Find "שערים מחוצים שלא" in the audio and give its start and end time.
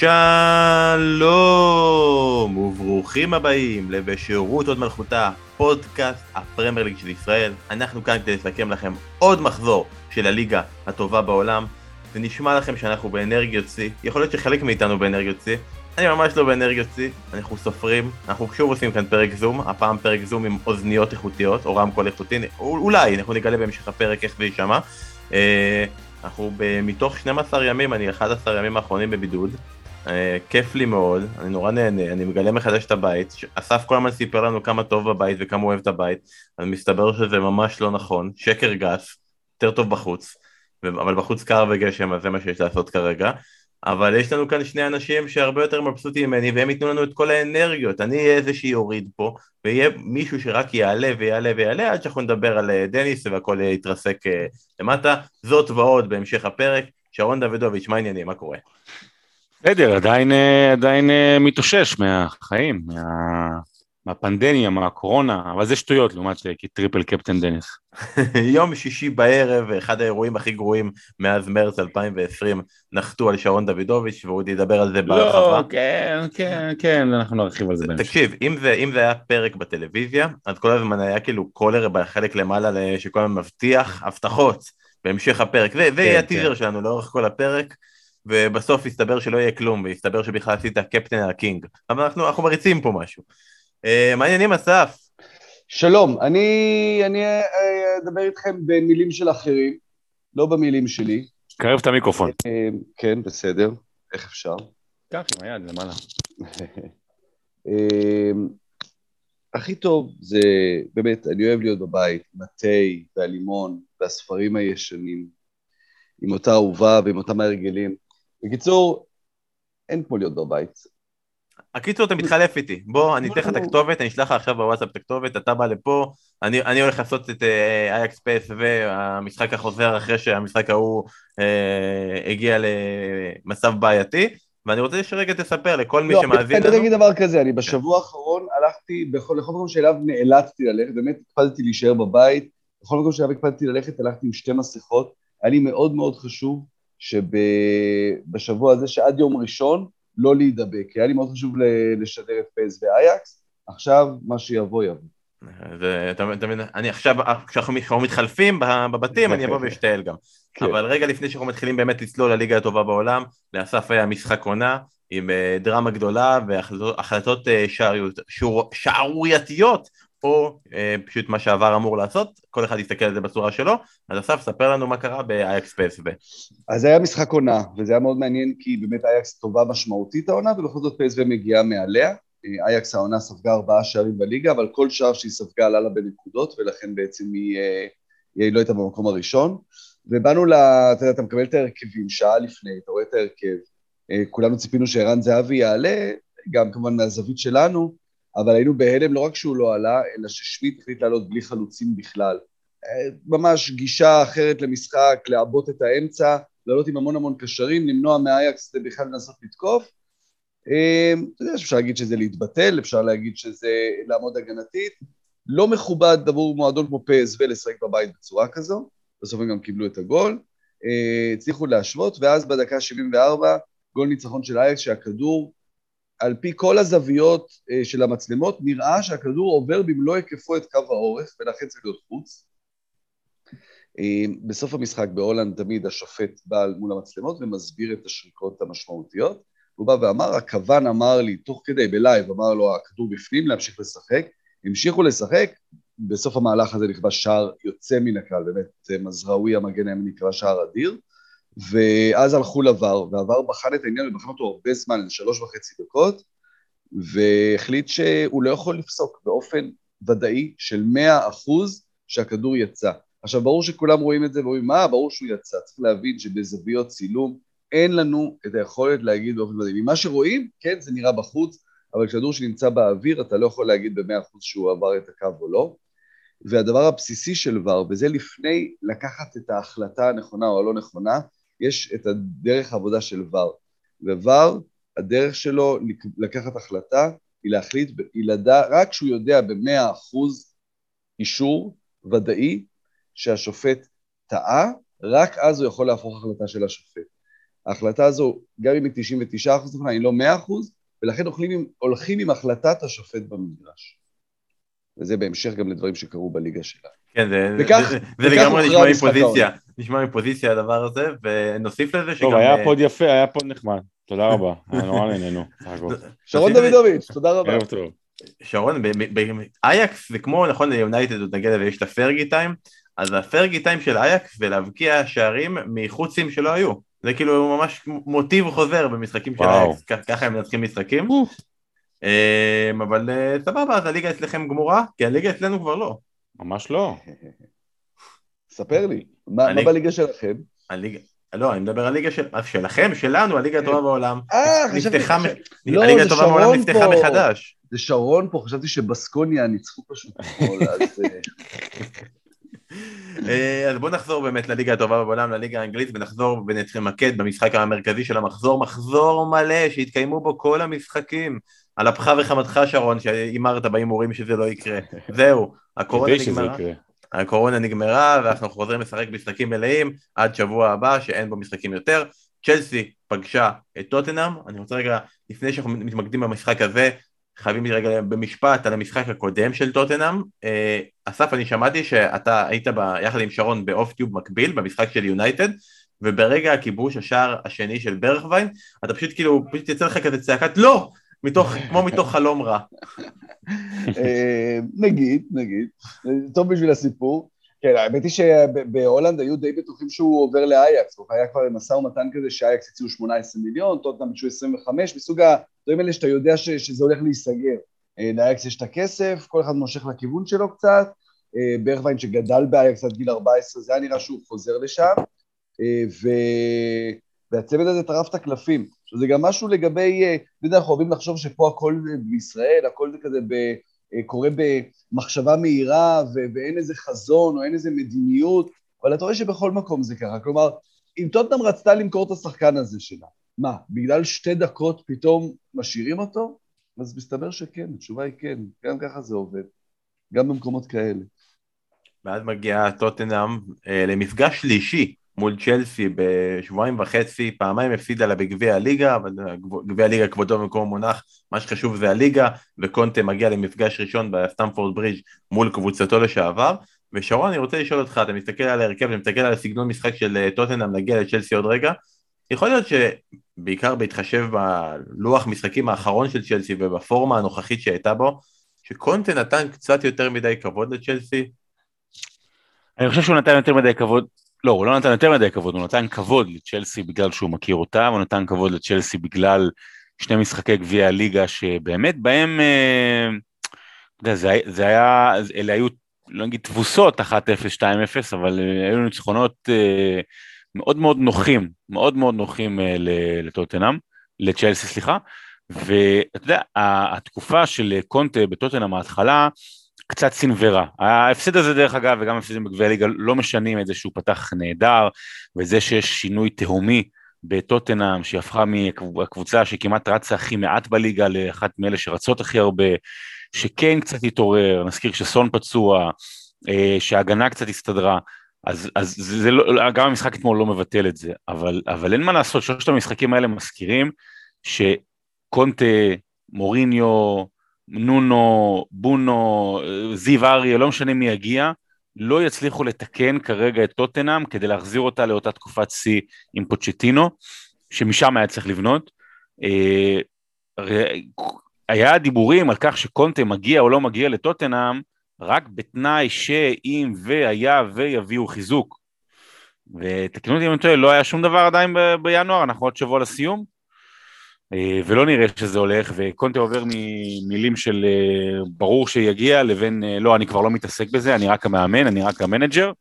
325.06-326.52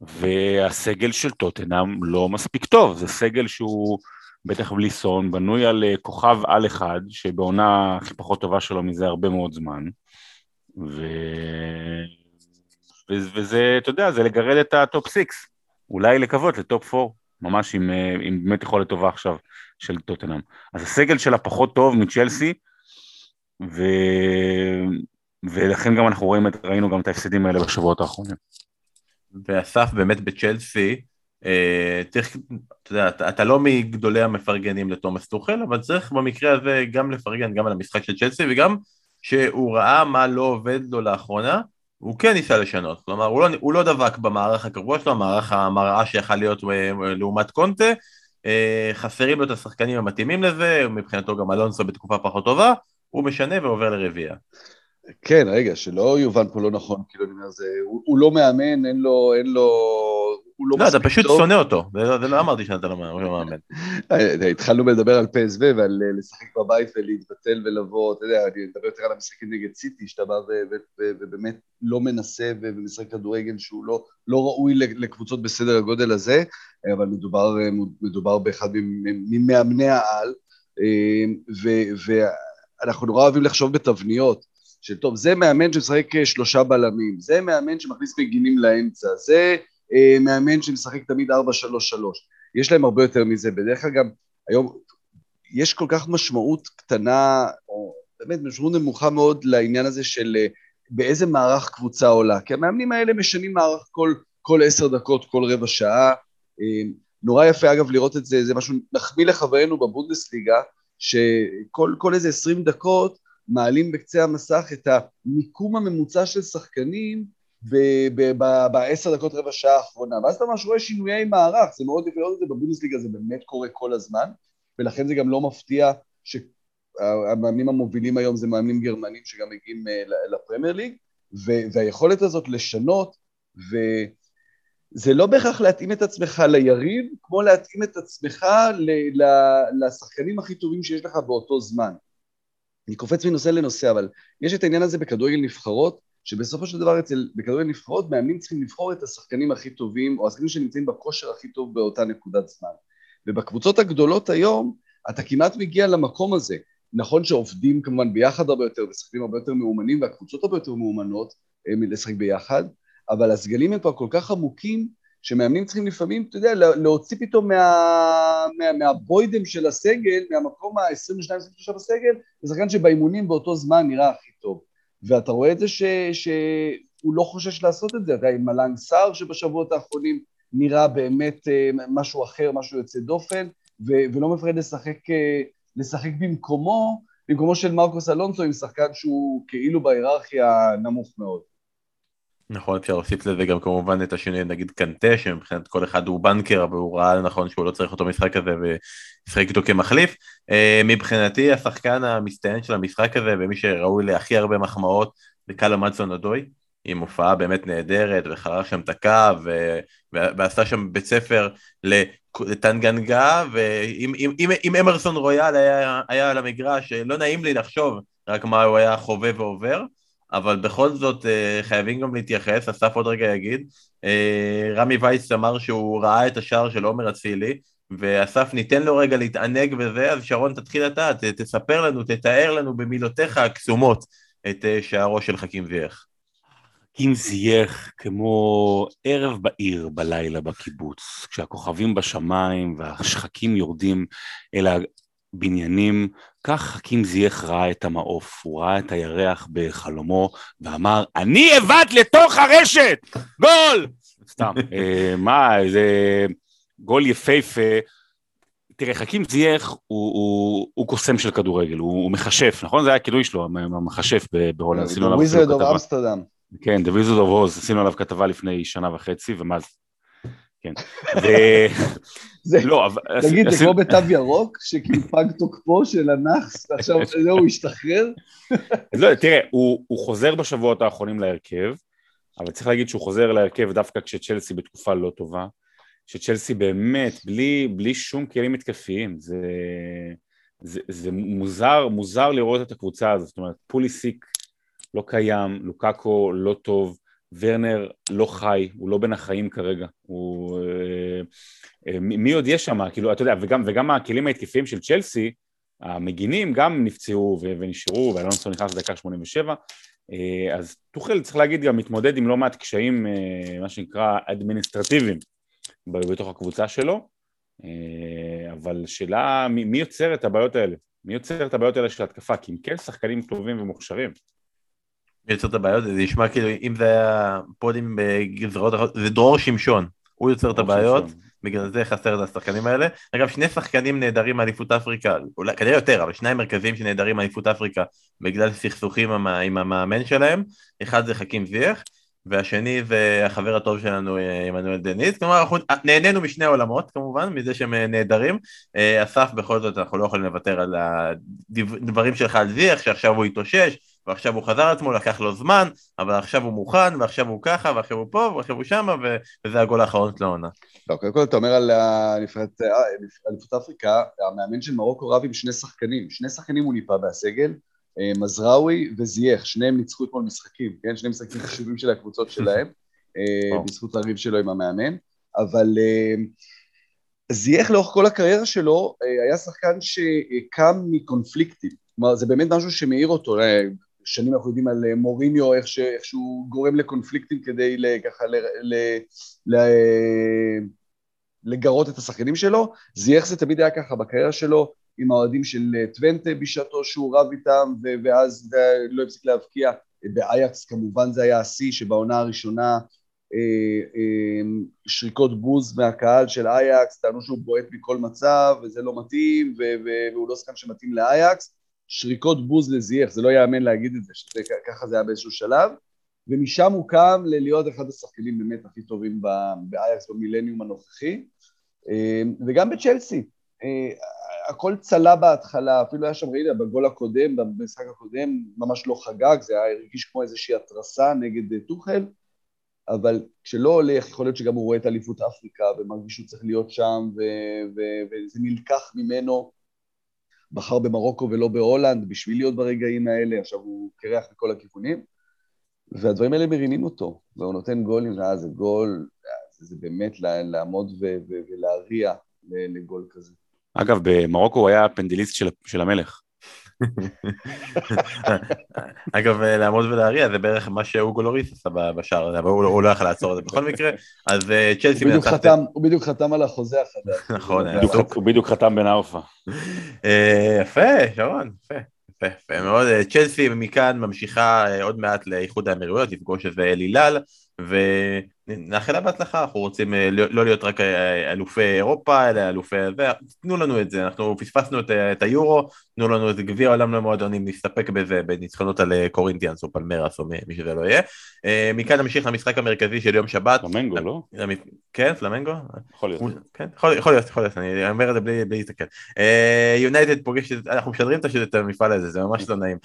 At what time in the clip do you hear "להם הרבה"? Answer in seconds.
92.72-93.02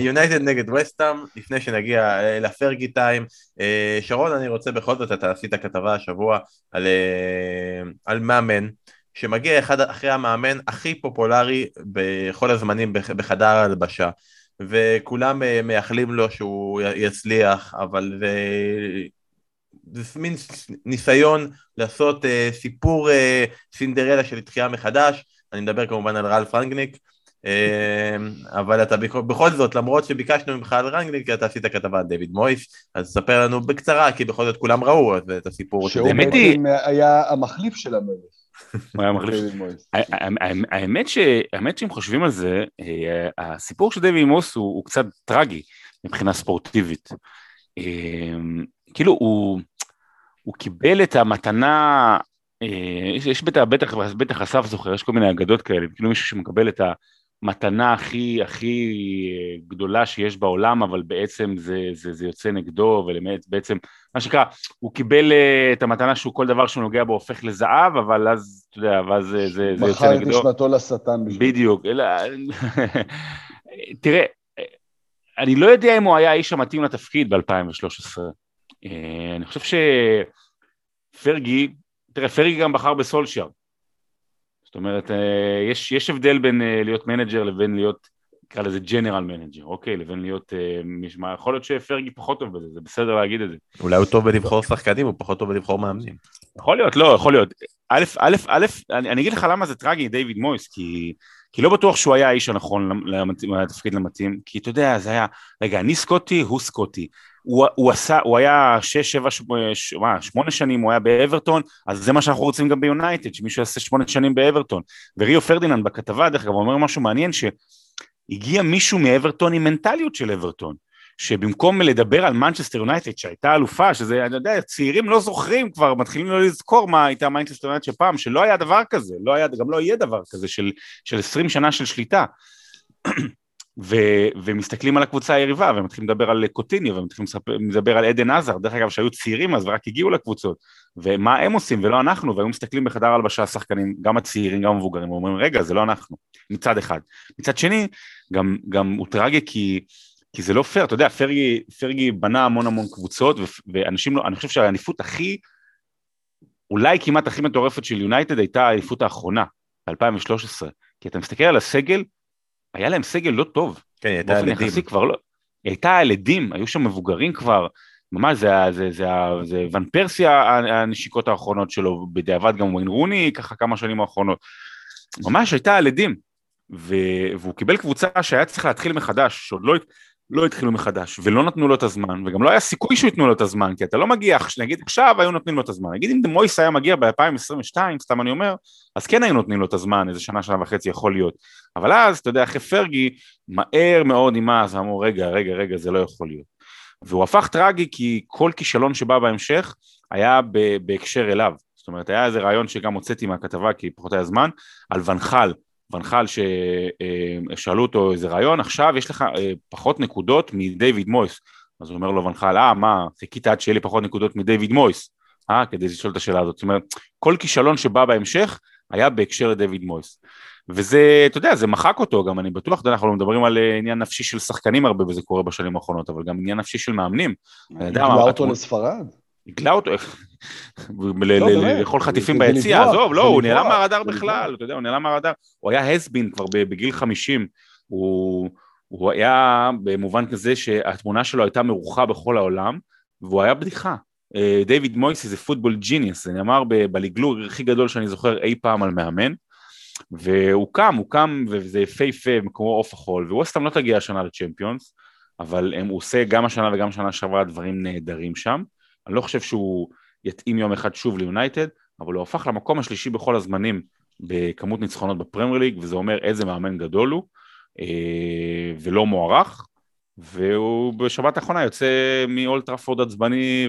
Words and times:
יונייטד 0.00 0.42
נגד 0.42 0.70
וסטאם, 0.70 1.16
לפני 1.36 1.60
שנגיע 1.60 2.20
לפרגי 2.40 2.88
טיים. 2.88 3.26
שרון, 4.00 4.32
אני 4.32 4.48
רוצה 4.56 4.72
בכל 4.72 4.96
זאת, 4.96 5.12
אתה 5.12 5.30
עשית 5.30 5.54
כתבה 5.54 5.94
השבוע 5.94 6.38
על, 6.72 6.86
על 8.04 8.20
מאמן. 8.20 8.68
שמגיע 9.16 9.58
אחד 9.58 9.80
אחרי 9.80 10.10
המאמן 10.10 10.58
הכי 10.68 10.94
פופולרי 10.94 11.66
בכל 11.92 12.50
הזמנים 12.50 12.92
בחדר 12.92 13.46
ההלבשה 13.46 14.10
וכולם 14.60 15.42
אה, 15.42 15.60
מייחלים 15.62 16.14
לו 16.14 16.30
שהוא 16.30 16.80
יצליח 16.82 17.74
אבל 17.74 18.20
זה, 19.92 20.02
זה 20.02 20.20
מין 20.20 20.34
ניסיון 20.84 21.50
לעשות 21.76 22.24
uh, 22.24 22.28
סיפור 22.52 23.08
סינדרלה 23.74 24.24
של 24.24 24.40
תחייה 24.40 24.68
מחדש 24.68 25.24
אני 25.52 25.60
מדבר 25.60 25.86
כמובן 25.86 26.16
על 26.16 26.26
רלף 26.26 26.54
רנגניק 26.54 26.96
uh, 26.96 26.98
אבל 28.50 28.82
אתה 28.82 28.96
בכל 28.96 29.50
זאת 29.50 29.74
למרות 29.74 30.04
שביקשנו 30.04 30.58
ממך 30.58 30.72
על 30.72 30.86
רנגניק 30.86 31.30
אתה 31.30 31.46
עשית 31.46 31.66
כתבה 31.66 31.98
על 31.98 32.04
דיוויד 32.04 32.30
מויס 32.32 32.88
אז 32.94 33.06
ספר 33.06 33.44
לנו 33.44 33.60
בקצרה 33.60 34.12
כי 34.12 34.24
בכל 34.24 34.44
זאת 34.44 34.56
כולם 34.56 34.84
ראו 34.84 35.18
את 35.18 35.46
הסיפור 35.46 35.88
שהוא 35.88 36.12
בעצם 36.12 36.64
היה 36.84 37.30
המחליף 37.30 37.74
של 37.74 37.94
המלך 37.94 38.36
הוא 38.94 39.02
היה 39.02 39.12
מחליף. 39.12 39.54
האמת 41.52 41.78
שאם 41.78 41.90
חושבים 41.90 42.22
על 42.22 42.30
זה, 42.30 42.64
אה, 42.80 43.28
הסיפור 43.38 43.92
של 43.92 44.00
דייוויד 44.00 44.24
מוס 44.24 44.56
הוא 44.56 44.84
קצת 44.84 45.06
טרגי 45.24 45.62
מבחינה 46.04 46.32
ספורטיבית. 46.32 47.08
אה, 47.78 48.34
כאילו 48.94 49.16
הוא 50.42 50.54
קיבל 50.58 51.02
את 51.02 51.16
המתנה, 51.16 52.18
אה, 52.62 52.68
יש 53.14 53.42
בטח, 53.42 53.94
בטח 54.16 54.42
אסף 54.42 54.66
זוכר, 54.66 54.94
יש 54.94 55.02
כל 55.02 55.12
מיני 55.12 55.30
אגדות 55.30 55.62
כאלה, 55.62 55.86
כאילו 55.94 56.08
מישהו 56.08 56.26
שמקבל 56.26 56.68
את 56.68 56.80
המתנה 57.42 57.92
הכי 57.92 58.42
הכי 58.42 58.94
גדולה 59.68 60.06
שיש 60.06 60.36
בעולם, 60.36 60.82
אבל 60.82 61.02
בעצם 61.02 61.54
זה, 61.58 61.88
זה, 61.92 62.12
זה 62.12 62.26
יוצא 62.26 62.50
נגדו, 62.50 63.04
ובאמת 63.04 63.40
בעצם, 63.48 63.76
מה 64.14 64.20
שנקרא, 64.20 64.44
הוא 64.78 64.94
קיבל 64.94 65.32
אה, 65.32 65.72
את 65.72 65.82
המתנה 65.82 66.16
שהוא 66.16 66.34
כל 66.34 66.46
דבר 66.46 66.66
שהוא 66.66 66.82
נוגע 66.82 67.04
בו 67.04 67.12
הופך 67.12 67.44
לזהב, 67.44 67.96
אבל 67.96 68.28
אז, 68.28 68.66
אתה 68.70 68.78
יודע, 68.78 69.00
ואז 69.08 69.24
זה, 69.24 69.48
זה, 69.48 69.72
זה 69.76 69.86
יוצא 69.86 70.12
נגדו. 70.12 70.28
מכר 70.28 70.38
את 70.38 70.38
נשמתו 70.38 70.68
לשטן. 70.68 71.24
בדיוק, 71.38 71.86
אלא... 71.86 72.04
תראה, 74.02 74.24
אני 75.38 75.54
לא 75.54 75.66
יודע 75.66 75.98
אם 75.98 76.04
הוא 76.04 76.16
היה 76.16 76.30
האיש 76.30 76.52
המתאים 76.52 76.84
לתפקיד 76.84 77.34
ב-2013. 77.34 78.18
אה, 78.84 79.36
אני 79.36 79.44
חושב 79.44 79.60
שפרגי, 81.14 81.74
תראה, 82.12 82.28
פרגי 82.28 82.58
גם 82.60 82.72
בחר 82.72 82.94
בסולשיאר. 82.94 83.48
זאת 84.66 84.74
אומרת, 84.74 85.10
אה, 85.10 85.66
יש, 85.70 85.92
יש 85.92 86.10
הבדל 86.10 86.38
בין 86.38 86.62
אה, 86.62 86.82
להיות 86.84 87.06
מנג'ר 87.06 87.42
לבין 87.42 87.76
להיות, 87.76 88.08
נקרא 88.44 88.62
לזה 88.62 88.78
ג'נרל 88.78 89.24
מנג'ר, 89.24 89.64
אוקיי? 89.64 89.96
לבין 89.96 90.22
להיות 90.22 90.52
אה, 90.52 90.80
מישהו, 90.84 91.20
יכול 91.34 91.54
להיות 91.54 91.64
שפרגי 91.64 92.10
פחות 92.10 92.40
טוב 92.40 92.58
בזה, 92.58 92.66
זה 92.74 92.80
בסדר 92.80 93.14
להגיד 93.14 93.40
את 93.40 93.50
זה. 93.50 93.56
אולי 93.80 93.96
הוא 93.96 94.04
טוב 94.04 94.24
בלבחור 94.24 94.62
שחקנים, 94.62 95.06
הוא 95.06 95.14
פחות 95.18 95.38
טוב 95.38 95.48
בלבחור 95.48 95.78
מאמנים. 95.78 96.14
יכול 96.58 96.76
להיות, 96.76 96.96
לא, 96.96 97.14
יכול 97.14 97.32
להיות. 97.32 97.54
א', 97.88 98.04
א', 98.18 98.36
א', 98.48 98.66
אני, 98.90 99.10
אני 99.10 99.20
אגיד 99.20 99.32
לך 99.32 99.46
למה 99.50 99.66
זה 99.66 99.74
טרגי, 99.74 100.08
דיוויד 100.08 100.38
מויס, 100.38 100.68
כי, 100.68 101.12
כי 101.52 101.62
לא 101.62 101.70
בטוח 101.70 101.96
שהוא 101.96 102.14
היה 102.14 102.28
האיש 102.28 102.48
הנכון 102.48 103.02
לתפקיד 103.62 103.94
למתאים, 103.94 104.40
כי 104.46 104.58
אתה 104.58 104.68
יודע, 104.68 104.98
זה 104.98 105.10
היה, 105.10 105.26
רגע, 105.62 105.80
אני 105.80 105.94
סקוטי, 105.94 106.40
הוא 106.40 106.60
סקוטי. 106.60 107.08
הוא, 107.46 107.66
הוא 107.74 107.90
עשה, 107.90 108.18
הוא 108.24 108.38
היה 108.38 108.78
שש, 108.82 109.12
שבע, 109.12 109.30
שמונה 110.20 110.50
שנים 110.50 110.80
הוא 110.80 110.90
היה 110.90 111.00
באברטון, 111.00 111.62
אז 111.86 111.98
זה 111.98 112.12
מה 112.12 112.22
שאנחנו 112.22 112.42
רוצים 112.42 112.68
גם 112.68 112.80
ביונייטד, 112.80 113.34
שמישהו 113.34 113.60
יעשה 113.60 113.80
שמונה 113.80 114.08
שנים 114.08 114.34
באברטון. 114.34 114.82
וריו 115.16 115.40
פרדיננד 115.40 115.84
בכתבה, 115.84 116.30
דרך 116.30 116.44
אגב, 116.44 116.52
אומר 116.52 116.76
משהו 116.76 117.00
מעניין, 117.00 117.30
שהגיע 117.32 118.62
מישהו 118.62 118.98
מאברטון 118.98 119.52
עם 119.52 119.64
מנטליות 119.64 120.14
של 120.14 120.30
אברטון. 120.30 120.74
שבמקום 121.18 121.82
לדבר 121.82 122.26
על 122.26 122.32
מנצ'סטר 122.32 122.78
יונייטד 122.78 123.18
שהייתה 123.18 123.54
אלופה, 123.54 123.94
שזה, 123.94 124.26
אני 124.26 124.34
יודע, 124.34 124.60
צעירים 124.60 125.08
לא 125.10 125.20
זוכרים 125.20 125.70
כבר, 125.70 125.94
מתחילים 125.94 126.26
לא 126.26 126.42
לזכור 126.42 126.88
מה 126.88 127.06
הייתה 127.06 127.28
מנצ'סטר 127.28 127.66
יונייטד 127.66 127.84
של 127.84 127.92
פעם, 127.92 128.18
שלא 128.18 128.42
היה 128.42 128.56
דבר 128.56 128.82
כזה, 128.90 129.14
לא 129.24 129.34
היה, 129.34 129.48
גם 129.48 129.70
לא 129.70 129.80
יהיה 129.80 129.96
דבר 129.96 130.20
כזה 130.30 130.48
של, 130.48 130.72
של 131.04 131.18
20 131.18 131.48
שנה 131.48 131.72
של 131.72 131.84
שליטה. 131.84 132.24
ו, 133.82 133.96
ומסתכלים 134.44 134.96
על 134.96 135.02
הקבוצה 135.02 135.34
היריבה 135.34 135.72
ומתחילים 135.76 136.10
לדבר 136.10 136.30
על 136.30 136.46
קוטיניו 136.46 136.90
ומתחילים 136.90 137.26
לדבר 137.70 137.98
על 137.98 138.04
עדן 138.04 138.30
הזאר, 138.30 138.58
דרך 138.58 138.74
אגב 138.74 138.88
שהיו 138.88 139.10
צעירים 139.10 139.54
אז 139.54 139.66
ורק 139.66 139.88
הגיעו 139.88 140.10
לקבוצות. 140.10 140.58
ומה 140.96 141.38
הם 141.38 141.52
עושים 141.52 141.84
ולא 141.84 142.00
אנחנו 142.00 142.36
והיו 142.36 142.48
מסתכלים 142.48 142.84
בחדר 142.84 143.06
הלבשה 143.06 143.42
השחקנים 143.42 143.96
גם 144.02 144.16
הצעירים 144.16 144.62
גם 144.62 144.70
המבוגרים 144.70 145.10
ואומרים 145.10 145.36
רגע 145.36 145.62
זה 145.62 145.74
לא 145.74 145.82
אנחנו. 145.82 146.16
מצד 146.50 146.78
אחד. 146.78 147.00
מצד 147.38 147.58
שני 147.58 147.86
גם, 148.32 148.56
גם 148.68 148.92
הוא 148.92 149.06
טרגי 149.10 149.40
כי, 149.46 149.84
כי 150.36 150.42
זה 150.42 150.54
לא 150.54 150.62
פייר. 150.62 150.84
אתה 150.84 150.94
יודע 150.94 151.08
פרגי, 151.08 151.62
פרגי 151.80 152.12
בנה 152.12 152.44
המון 152.44 152.66
המון 152.66 152.86
קבוצות 152.92 153.36
ואנשים 153.72 154.16
לא 154.16 154.22
אני 154.26 154.36
חושב 154.36 154.48
שהאליפות 154.48 155.00
הכי 155.00 155.38
אולי 156.70 156.98
כמעט 157.00 157.26
הכי 157.26 157.42
מטורפת 157.42 157.84
של 157.84 158.00
יונייטד 158.00 158.38
הייתה 158.38 158.66
האליפות 158.66 159.02
האחרונה 159.02 159.44
ב-2013 159.88 160.66
כי 161.00 161.08
אתה 161.08 161.18
מסתכל 161.18 161.44
על 161.44 161.56
הסגל 161.56 162.04
היה 162.76 162.88
להם 162.88 163.02
סגל 163.02 163.30
לא 163.30 163.44
טוב. 163.44 163.80
כן, 164.00 164.08
היא 164.08 164.16
הייתה 164.16 164.38
על 164.38 164.50
עדים. 164.50 164.82
כבר 164.82 165.04
לא, 165.04 165.16
היא 165.64 165.70
הייתה 165.70 165.96
על 165.96 166.10
עדים, 166.10 166.52
היו 166.52 166.66
שם 166.66 166.84
מבוגרים 166.84 167.32
כבר, 167.32 167.66
ממש 168.12 168.38
זה, 168.38 168.48
זה, 168.70 168.90
זה, 168.90 168.90
זה, 168.90 169.04
זה 169.42 169.66
ון 169.72 169.84
פרסי 169.92 170.26
הנשיקות 170.26 171.28
האחרונות 171.28 171.70
שלו, 171.70 172.06
בדיעבד 172.12 172.56
גם 172.56 172.74
ווין 172.74 172.88
רוני 172.88 173.30
ככה 173.34 173.56
כמה 173.56 173.76
שנים 173.76 174.00
האחרונות. 174.00 174.38
ממש 175.24 175.52
הייתה 175.52 175.76
על 175.76 175.86
עדים. 175.86 176.16
והוא 176.70 177.54
קיבל 177.54 177.76
קבוצה 177.76 178.08
שהיה 178.22 178.44
צריך 178.44 178.64
להתחיל 178.64 178.92
מחדש, 178.92 179.48
שעוד 179.48 179.60
לא, 179.64 179.74
לא 180.30 180.46
התחילו 180.46 180.72
מחדש, 180.72 181.20
ולא 181.22 181.42
נתנו 181.42 181.68
לו 181.68 181.74
את 181.74 181.82
הזמן, 181.82 182.26
וגם 182.26 182.42
לא 182.42 182.50
היה 182.50 182.60
סיכוי 182.60 182.96
שייתנו 182.96 183.26
לו 183.26 183.32
את 183.32 183.40
הזמן, 183.40 183.74
כי 183.76 183.84
אתה 183.84 183.96
לא 183.96 184.06
מגיע, 184.06 184.38
נגיד 184.58 184.80
עכשיו 184.82 185.16
היו 185.18 185.30
נותנים 185.30 185.54
לו 185.56 185.62
את 185.62 185.68
הזמן, 185.68 185.90
נגיד 185.94 186.10
אם 186.10 186.20
דמויס 186.22 186.58
היה 186.58 186.70
מגיע 186.70 186.96
ב-2022, 186.96 187.78
סתם 188.02 188.20
אני 188.20 188.30
אומר, 188.30 188.54
אז 188.96 189.06
כן 189.06 189.22
היו 189.22 189.34
נותנים 189.34 189.60
לו 189.60 189.66
את 189.66 189.74
הזמן, 189.74 190.08
איזה 190.08 190.20
שנה, 190.20 190.42
שנה 190.42 190.62
וחצי 190.62 190.88
יכול 190.88 191.12
להיות, 191.12 191.34
אבל 191.76 191.92
אז, 191.92 192.18
אתה 192.18 192.30
יודע, 192.30 192.42
אחרי 192.42 192.60
פרגי, 192.60 193.10
מהר 193.48 194.04
מאוד 194.04 194.34
נמאס, 194.36 194.74
ואמרו, 194.74 194.98
רגע, 194.98 195.28
רגע, 195.28 195.52
רגע, 195.52 195.76
זה 195.76 195.90
לא 195.90 195.98
יכול 195.98 196.28
להיות. 196.28 196.56
והוא 197.04 197.22
הפך 197.22 197.48
טרגי 197.48 197.88
כי 197.92 198.24
כל 198.26 198.50
כישלון 198.56 198.94
שבא 198.94 199.18
בהמשך 199.18 199.74
היה 200.10 200.40
בהקשר 200.82 201.32
אליו, 201.32 201.52
זאת 201.74 201.88
אומרת, 201.88 202.10
היה 202.10 202.26
איזה 202.26 202.40
רעיון 202.40 202.68
שגם 202.68 202.94
הוצאתי 202.94 203.26
מהכתבה, 203.26 203.72
כי 203.72 203.90
פחות 203.90 204.12
היה 204.12 204.24
זמן, 204.24 204.50
על 204.90 205.00
ונחל, 205.04 205.52
ונחל 205.94 206.24
ששאלו 206.26 207.82
אותו 207.82 208.12
איזה 208.12 208.28
רעיון, 208.28 208.60
עכשיו 208.60 208.94
יש 208.96 209.10
לך 209.10 209.24
אה, 209.36 209.52
פחות 209.68 210.00
נקודות 210.00 210.50
מדייוויד 210.54 211.08
מויס. 211.08 211.40
אז 211.80 211.88
הוא 211.88 211.96
אומר 211.96 212.10
לו 212.10 212.24
ונחל, 212.24 212.56
אה, 212.56 212.74
מה, 212.74 213.06
חיכית 213.20 213.46
עד 213.46 213.60
שיהיה 213.60 213.74
לי 213.74 213.80
פחות 213.80 214.02
נקודות 214.02 214.36
מדייוויד 214.36 214.72
מויס, 214.72 215.10
אה, 215.50 215.66
כדי 215.66 215.86
לשאול 215.86 216.12
את 216.12 216.16
השאלה 216.16 216.40
הזאת. 216.40 216.56
זאת 216.56 216.62
אומרת, 216.62 216.82
כל 217.18 217.36
כישלון 217.38 217.76
שבא 217.76 218.04
בהמשך 218.04 218.60
היה 218.90 219.10
בהקשר 219.10 219.48
לדייוויד 219.48 219.84
מויס. 219.84 220.20
וזה, 220.68 221.24
אתה 221.26 221.38
יודע, 221.38 221.54
זה 221.54 221.66
מחק 221.66 221.96
אותו 221.98 222.24
גם, 222.24 222.38
אני 222.38 222.50
בטוח, 222.50 222.78
יודע, 222.78 222.92
אנחנו 222.92 223.14
מדברים 223.14 223.44
על 223.44 223.58
אה, 223.58 223.76
עניין 223.78 223.98
נפשי 223.98 224.24
של 224.24 224.38
שחקנים 224.38 224.86
הרבה, 224.86 225.04
וזה 225.04 225.22
קורה 225.22 225.42
בשנים 225.42 225.76
האחרונות, 225.76 226.10
אבל 226.10 226.22
גם 226.24 226.38
עניין 226.38 226.58
נפשי 226.58 226.78
של 226.78 226.92
מאמנים. 226.92 227.34
הגלה 227.80 228.14
אותו 228.14 228.46
לספרד. 228.46 229.06
הגלה 229.46 229.72
אותו, 229.72 229.90
לא, 230.98 231.50
לאכול 231.78 232.00
חטיפים 232.00 232.38
ביציע, 232.38 232.82
עזוב, 232.82 233.14
לא, 233.14 233.22
הוא 233.22 233.42
נעלם 233.42 233.66
מהרדאר 233.68 234.02
בכלל, 234.02 234.54
אתה 234.54 234.64
יודע, 234.64 234.74
הוא 234.74 234.82
נעלם 234.82 235.02
מהרדאר, 235.02 235.32
הוא 235.60 235.70
היה 235.70 235.92
הסבין 235.92 236.30
כבר 236.30 236.44
בגיל 236.52 236.92
50, 236.92 237.46
הוא 237.86 239.12
היה 239.12 239.70
במובן 239.82 240.26
כזה 240.26 240.56
שהתמונה 240.56 241.24
שלו 241.24 241.44
הייתה 241.44 241.62
מרוחה 241.62 242.06
בכל 242.06 242.36
העולם, 242.36 242.78
והוא 243.22 243.42
היה 243.42 243.54
בדיחה. 243.54 243.96
דיוויד 244.66 244.96
מויס 244.96 245.26
זה 245.26 245.36
football 245.36 245.76
genius, 245.76 246.24
זה 246.24 246.32
נאמר 246.32 246.64
בלגלוג 246.64 247.38
הכי 247.46 247.62
גדול 247.62 247.88
שאני 247.88 248.08
זוכר 248.08 248.42
אי 248.42 248.54
פעם 248.54 248.82
על 248.82 248.90
מאמן, 248.90 249.32
והוא 250.10 250.68
קם, 250.72 250.94
הוא 250.94 251.10
קם, 251.10 251.44
וזה 251.48 251.80
יפהפה 251.80 252.40
במקומו 252.40 252.70
עוף 252.70 252.94
החול, 252.94 253.32
וווסטהאם 253.32 253.64
לא 253.64 253.70
תגיע 253.70 253.96
השנה 253.96 254.22
לצ'מפיונס, 254.22 254.94
אבל 255.40 255.74
הוא 255.88 255.96
עושה 255.96 256.24
גם 256.24 256.44
השנה 256.44 256.70
וגם 256.74 256.92
שנה 256.92 257.12
שעברה 257.12 257.44
דברים 257.44 257.82
נהדרים 257.82 258.36
שם. 258.36 258.62
אני 259.06 259.14
לא 259.14 259.20
חושב 259.20 259.40
שהוא 259.40 259.88
יתאים 260.24 260.58
יום 260.58 260.72
אחד 260.72 260.94
שוב 260.94 261.18
ליונייטד, 261.18 261.66
אבל 262.00 262.14
הוא 262.14 262.22
הפך 262.22 262.46
למקום 262.46 262.78
השלישי 262.78 263.10
בכל 263.10 263.36
הזמנים 263.36 263.82
בכמות 264.20 264.80
ניצחונות 264.80 265.18
בפרמייר 265.18 265.58
ליג, 265.58 265.78
וזה 265.78 265.96
אומר 265.96 266.18
איזה 266.22 266.44
מאמן 266.44 266.78
גדול 266.78 267.10
הוא, 267.10 267.22
אה, 267.80 268.72
ולא 268.80 269.06
מוערך, 269.06 269.66
והוא 270.18 270.94
בשבת 270.94 271.36
האחרונה 271.36 271.62
יוצא 271.62 271.86
מאולטראפורד 272.28 273.00
עצבני 273.00 273.68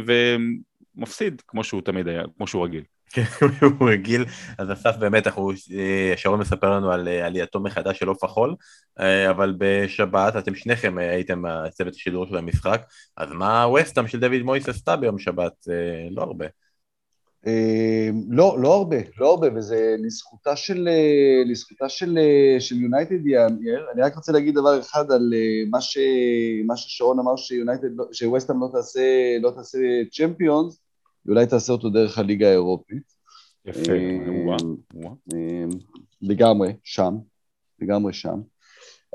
ומפסיד, 0.96 1.42
כמו 1.48 1.64
שהוא 1.64 1.82
תמיד 1.82 2.08
היה, 2.08 2.24
כמו 2.38 2.48
שהוא 2.48 2.66
רגיל. 2.66 2.84
כן, 3.10 3.24
הוא 3.80 3.90
רגיל, 3.90 4.26
אז 4.58 4.72
אסף 4.72 4.96
באמת, 5.00 5.28
אנחנו, 5.28 5.52
אה, 5.52 6.14
שרון 6.16 6.40
מספר 6.40 6.72
לנו 6.72 6.92
על 6.92 7.08
אה, 7.08 7.26
עלייתו 7.26 7.60
מחדש 7.60 8.00
של 8.00 8.08
עוף 8.08 8.24
החול, 8.24 8.56
אה, 9.00 9.30
אבל 9.30 9.56
בשבת 9.58 10.36
אתם 10.36 10.56
שניכם 10.56 10.98
הייתם 10.98 11.46
הצוות 11.46 11.94
השידור 11.96 12.26
של 12.28 12.38
המשחק, 12.38 12.82
אז 13.18 13.30
מה 13.32 13.66
ווסטאם 13.70 14.08
של 14.08 14.20
דויד 14.20 14.42
מויס 14.42 14.70
עשתה 14.70 14.96
ביום 14.96 15.20
שבת? 15.20 15.54
לא 16.12 16.22
הרבה. 16.22 16.46
לא, 18.30 18.58
לא 18.60 18.74
הרבה, 18.74 18.98
לא 19.20 19.30
הרבה, 19.30 19.48
וזה 19.56 19.96
לזכותה 20.06 20.56
של, 20.56 20.90
לזכותה 21.52 21.90
של, 21.90 22.20
של 22.60 22.76
יונייטד. 22.82 23.28
אני 23.94 24.02
רק 24.02 24.16
רוצה 24.16 24.32
להגיד 24.32 24.56
דבר 24.56 24.80
אחד 24.80 25.12
על 25.12 25.34
מה, 26.66 26.78
ששרון 26.78 27.20
אמר 27.20 27.36
שיונייטד, 27.36 27.88
שווסטהאם 28.12 28.62
לא 28.62 28.70
תעשה, 28.74 29.02
לא 29.42 29.52
תעשה 29.52 29.78
צ'מפיונס, 30.12 30.80
אולי 31.28 31.48
תעשה 31.48 31.74
אותו 31.74 31.90
דרך 31.90 32.18
הליגה 32.18 32.48
האירופית. 32.48 33.18
יפה, 33.66 33.92
אה, 33.92 34.56
אה, 35.34 35.66
לגמרי, 36.22 36.74
שם, 36.84 37.18
לגמרי 37.80 38.14
שם. 38.14 38.40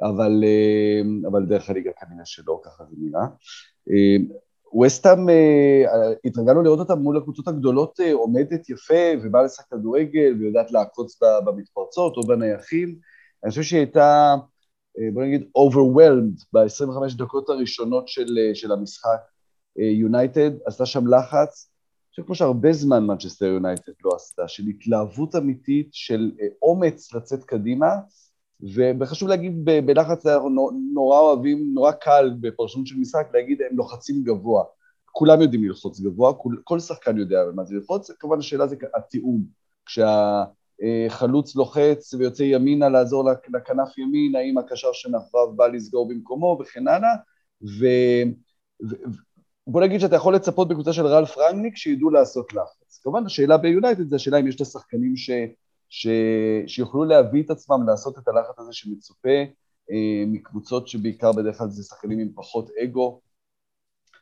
אבל, 0.03 0.45
אה, 0.45 1.29
אבל 1.31 1.47
דרך 1.47 1.71
הליגה 1.71 1.91
כנראה 2.01 2.25
שלא, 2.25 2.61
ככה 2.65 2.85
זה 2.91 2.97
נראה. 2.99 3.27
ווסטהאם, 4.75 5.27
התרגלנו 6.25 6.63
לראות 6.63 6.79
אותה 6.79 6.95
מול 6.95 7.17
הקבוצות 7.17 7.49
הגדולות 7.49 8.01
עומדת 8.13 8.69
יפה 8.69 8.95
ובאה 9.23 9.43
לשחק 9.43 9.67
כדורגל 9.71 10.37
ויודעת 10.41 10.71
לעקוץ 10.71 11.19
במתפרצות 11.47 12.17
או 12.17 12.23
בנייחים. 12.23 12.97
אני 13.45 13.51
חושב 13.51 13.63
שהיא 13.63 13.79
הייתה, 13.79 14.35
בוא 15.13 15.23
נגיד, 15.23 15.43
overwhelmed 15.59 16.45
ב-25 16.53 17.17
דקות 17.19 17.49
הראשונות 17.49 18.09
של, 18.09 18.39
של 18.55 18.73
המשחק. 18.73 19.19
יונייטד 19.77 20.51
עשתה 20.67 20.87
שם 20.87 21.07
לחץ, 21.07 21.72
חושב 22.13 22.27
כמו 22.27 22.35
שהרבה 22.35 22.73
זמן 22.73 23.07
מנצ'סטר 23.07 23.45
יונייטד 23.45 23.93
לא 24.05 24.11
עשתה, 24.17 24.49
של 24.49 24.63
התלהבות 24.67 25.37
אמיתית, 25.37 25.89
של 25.93 26.33
אה, 26.41 26.47
אומץ 26.63 27.15
לצאת 27.15 27.45
קדימה, 27.45 27.87
וחשוב 29.01 29.29
להגיד 29.29 29.65
בלחץ 29.65 30.27
אנחנו 30.27 30.71
נורא 30.95 31.19
אוהבים, 31.19 31.71
נורא 31.75 31.93
קל 31.93 32.31
בפרשנות 32.41 32.87
של 32.87 32.97
משחק 32.99 33.27
להגיד 33.35 33.63
הם 33.71 33.77
לוחצים 33.77 34.23
גבוה. 34.23 34.65
כולם 35.05 35.43
יודעים 35.43 35.65
ללחוץ 35.65 36.01
גבוה, 36.01 36.35
כל, 36.35 36.55
כל 36.65 36.81
שחקן 36.81 37.19
יודע 37.19 37.37
מה 37.55 37.65
זה 37.65 37.75
ללחוץ, 37.75 38.11
כמובן 38.11 38.39
השאלה 38.39 38.67
זה 38.67 38.77
התיאום. 38.97 39.45
כשהחלוץ 39.87 41.57
לוחץ 41.57 42.15
ויוצא 42.15 42.43
ימינה 42.43 42.89
לעזור 42.89 43.31
לכנף 43.55 43.99
ימין, 43.99 44.37
האם 44.37 44.59
הקשר 44.59 44.93
שמאחוריו 44.93 45.53
בא 45.53 45.67
לסגור 45.67 46.09
במקומו 46.09 46.59
וכן 46.61 46.89
הלאה, 46.89 47.15
ו, 47.63 47.87
ו, 48.91 48.95
בוא 49.67 49.81
נגיד 49.81 50.01
שאתה 50.01 50.17
יכול 50.17 50.35
לצפות 50.35 50.69
בקבוצה 50.69 50.93
של 50.93 51.07
רלף 51.07 51.39
רנגניק 51.39 51.77
שידעו 51.77 52.11
לעשות 52.11 52.53
לחץ. 52.55 53.01
כמובן 53.03 53.27
השאלה 53.27 53.57
ביונייטד 53.57 54.09
זה 54.09 54.17
השאלה 54.17 54.41
אם 54.41 54.47
יש 54.47 54.57
את 54.57 54.61
השחקנים 54.61 55.17
ש, 55.17 55.31
ש, 55.89 56.07
שיוכלו 56.67 57.05
להביא 57.05 57.43
את 57.43 57.51
עצמם 57.51 57.87
לעשות 57.87 58.19
את 58.19 58.29
הלחץ 58.29 58.59
הזה 58.59 58.73
שמצופה 58.73 59.29
אה, 59.91 60.25
מקבוצות 60.27 60.89
שבעיקר 60.89 61.33
בדרך 61.33 61.59
כלל 61.59 61.69
זה 61.69 61.83
שחקנים 61.83 62.19
עם 62.19 62.29
פחות 62.35 62.71
אגו, 62.83 63.21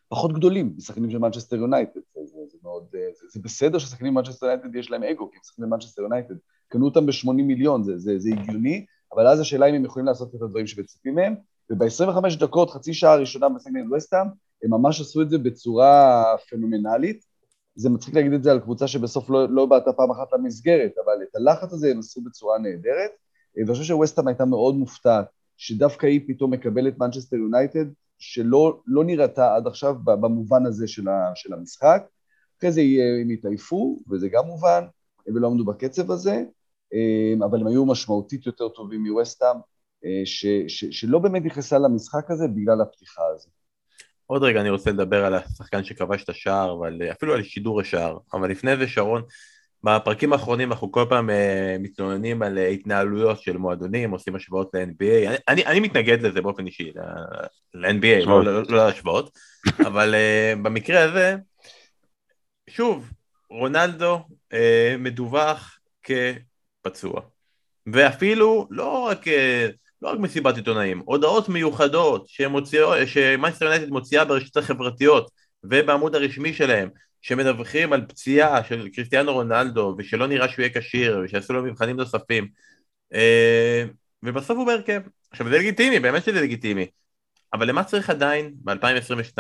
פחות 0.09 0.33
גדולים 0.33 0.75
משחקנים 0.77 1.11
של 1.11 1.19
מנצ'סטר 1.19 1.57
יונייטד. 1.57 2.01
זה, 2.15 2.21
זה, 2.25 2.39
זה, 2.51 2.59
מאוד, 2.63 2.87
אה, 2.95 3.09
זה, 3.21 3.27
זה 3.31 3.41
בסדר 3.43 3.79
ששחקנים 3.79 4.15
במנצ'סטר 4.15 4.47
יונייטד 4.47 4.75
יש 4.75 4.91
להם 4.91 5.03
אגו, 5.03 5.31
כי 5.31 5.37
הם 5.37 5.43
שחקנים 5.45 5.71
במנצ'סטר 5.71 6.03
יונייטד. 6.03 6.35
קנו 6.69 6.85
אותם 6.85 7.07
ב-80 7.07 7.33
מיליון, 7.33 7.83
זה, 7.83 7.99
זה, 7.99 8.19
זה 8.19 8.31
הגיוני, 8.33 8.87
אבל 9.15 9.27
אז 9.27 9.41
השאלה 9.41 9.67
אם 9.67 9.75
הם 9.75 9.85
יכולים 9.85 10.07
לעשות 10.07 10.35
את 10.35 10.43
הדברים 10.43 10.67
שמצפים 10.67 11.15
מהם, 11.15 11.35
וב-25 11.71 12.39
דקות, 12.41 12.71
חצי 12.71 12.95
שעה 12.95 13.13
הראשונה 13.13 13.49
כנגד 13.49 13.93
ווסטהאם, 13.93 14.27
הם 14.63 14.71
ממש 14.71 15.01
עשו 15.01 15.23
את 15.23 15.31
זה 15.31 15.39
בצורה 15.39 16.25
פנומנלית. 16.51 17.25
זה 17.75 17.91
מצחיק 17.91 18.15
להגיד 18.15 18.33
את 18.33 18.43
זה 18.43 18.53
על 18.53 18.61
קבוצה 18.61 18.89
שבסוף 18.89 19.31
לא, 19.31 19.49
לא 19.49 19.67
באתה 19.67 19.93
פעם 19.93 20.11
אחת 20.11 20.33
למסגרת, 20.33 20.93
אבל 21.05 21.13
את 21.23 21.37
הלחץ 21.37 21.73
הזה 21.73 21.91
הם 21.91 21.99
עשו 21.99 22.21
בצורה 22.21 22.59
נהדרת. 22.59 23.11
ואני 23.57 23.67
חושב 23.67 23.85
שווסטהאם 23.85 24.29
הייתה 24.29 24.45
מאוד 24.45 24.75
מופתעת, 24.75 25.27
שדווקא 25.57 26.07
היא 26.07 26.21
פתאום 26.27 26.51
מקבלת 26.51 26.99
מנצ'סטר 26.99 27.37
יונייטד, 27.37 27.85
שלא 28.19 28.81
לא 28.87 29.05
נראתה 29.05 29.55
עד 29.55 29.67
עכשיו 29.67 29.95
במובן 30.05 30.67
הזה 30.67 30.89
של, 30.89 31.09
ה, 31.09 31.33
של 31.35 31.53
המשחק. 31.53 32.03
אחרי 32.59 32.73
זה 32.73 32.81
הם 33.23 33.31
התעייפו, 33.31 33.99
וזה 34.11 34.29
גם 34.29 34.47
מובן, 34.47 34.85
ולא 35.27 35.47
עמדו 35.47 35.65
בקצב 35.65 36.11
הזה, 36.11 36.45
אבל 37.45 37.61
הם 37.61 37.67
היו 37.67 37.87
משמעותית 37.87 38.47
יותר 38.47 38.69
טובים 38.69 39.03
מווסטהאם, 39.03 39.57
שלא 40.91 41.19
באמת 41.19 41.45
נכנסה 41.45 41.79
למשחק 41.79 42.31
הזה 42.31 42.49
בגלל 42.49 42.81
הפתיחה 42.81 43.23
הזאת. 43.35 43.60
עוד 44.31 44.43
רגע 44.43 44.61
אני 44.61 44.71
רוצה 44.71 44.91
לדבר 44.91 45.25
על 45.25 45.35
השחקן 45.35 45.85
שכבש 45.85 46.25
את 46.25 46.29
השער, 46.29 46.81
אפילו 47.13 47.35
על 47.35 47.43
שידור 47.43 47.81
השער, 47.81 48.19
אבל 48.33 48.51
לפני 48.51 48.77
זה 48.77 48.89
שרון, 48.89 49.23
בפרקים 49.85 50.33
האחרונים 50.33 50.73
אנחנו 50.73 50.93
כל 50.93 51.05
פעם 51.09 51.31
uh, 51.31 51.33
מתלוננים 51.79 52.43
על 52.43 52.59
uh, 52.59 52.61
התנהלויות 52.61 53.43
של 53.43 53.57
מועדונים, 53.57 54.11
עושים 54.11 54.35
השוואות 54.35 54.71
ל-NBA, 54.75 55.29
אני, 55.29 55.37
אני, 55.49 55.67
אני 55.67 55.81
מתנגד 55.81 56.23
לזה 56.23 56.41
באופן 56.41 56.67
אישי, 56.67 56.93
ל-NBA, 57.75 58.27
לא, 58.27 58.45
לא, 58.45 58.63
לא 58.63 58.77
להשוות, 58.77 59.39
אבל 59.89 60.15
uh, 60.15 60.59
במקרה 60.63 61.05
הזה, 61.05 61.37
שוב, 62.69 63.11
רונלדו 63.51 64.25
uh, 64.53 64.57
מדווח 64.99 65.79
כפצוע, 66.03 67.21
ואפילו 67.87 68.69
לא 68.71 68.99
רק, 69.07 69.27
uh, 69.27 69.31
לא 70.03 70.09
רק 70.09 70.19
מסיבת 70.19 70.57
עיתונאים, 70.57 71.03
הודעות 71.05 71.49
מיוחדות 71.49 72.29
שמאנסטר 72.29 73.65
יונייטד 73.65 73.89
מוציאה 73.89 74.25
ברשתות 74.25 74.63
החברתיות 74.63 75.31
ובעמוד 75.65 76.15
הרשמי 76.15 76.55
שלהם, 76.55 76.89
שמדווחים 77.23 77.93
על 77.93 78.07
פציעה 78.07 78.65
של 78.65 78.89
קריסטיאנו 78.89 79.33
רונלדו 79.33 79.95
ושלא 79.99 80.27
נראה 80.27 80.49
שהוא 80.49 80.63
יהיה 80.63 80.75
כשיר 80.75 81.21
ושיעשו 81.25 81.53
לו 81.53 81.63
מבחנים 81.63 81.97
נוספים. 81.97 82.49
אה, 83.15 83.85
ובסוף 84.23 84.59
הוא 84.59 84.67
בהרכב. 84.67 85.01
עכשיו 85.31 85.49
זה 85.49 85.59
לגיטימי, 85.59 86.01
באמת 86.01 86.25
שזה 86.25 86.41
לגיטימי 86.41 86.87
אבל 87.53 87.69
למה 87.69 87.85
צריך 87.85 88.11
עדיין 88.11 88.55
ב-2022 88.65 89.39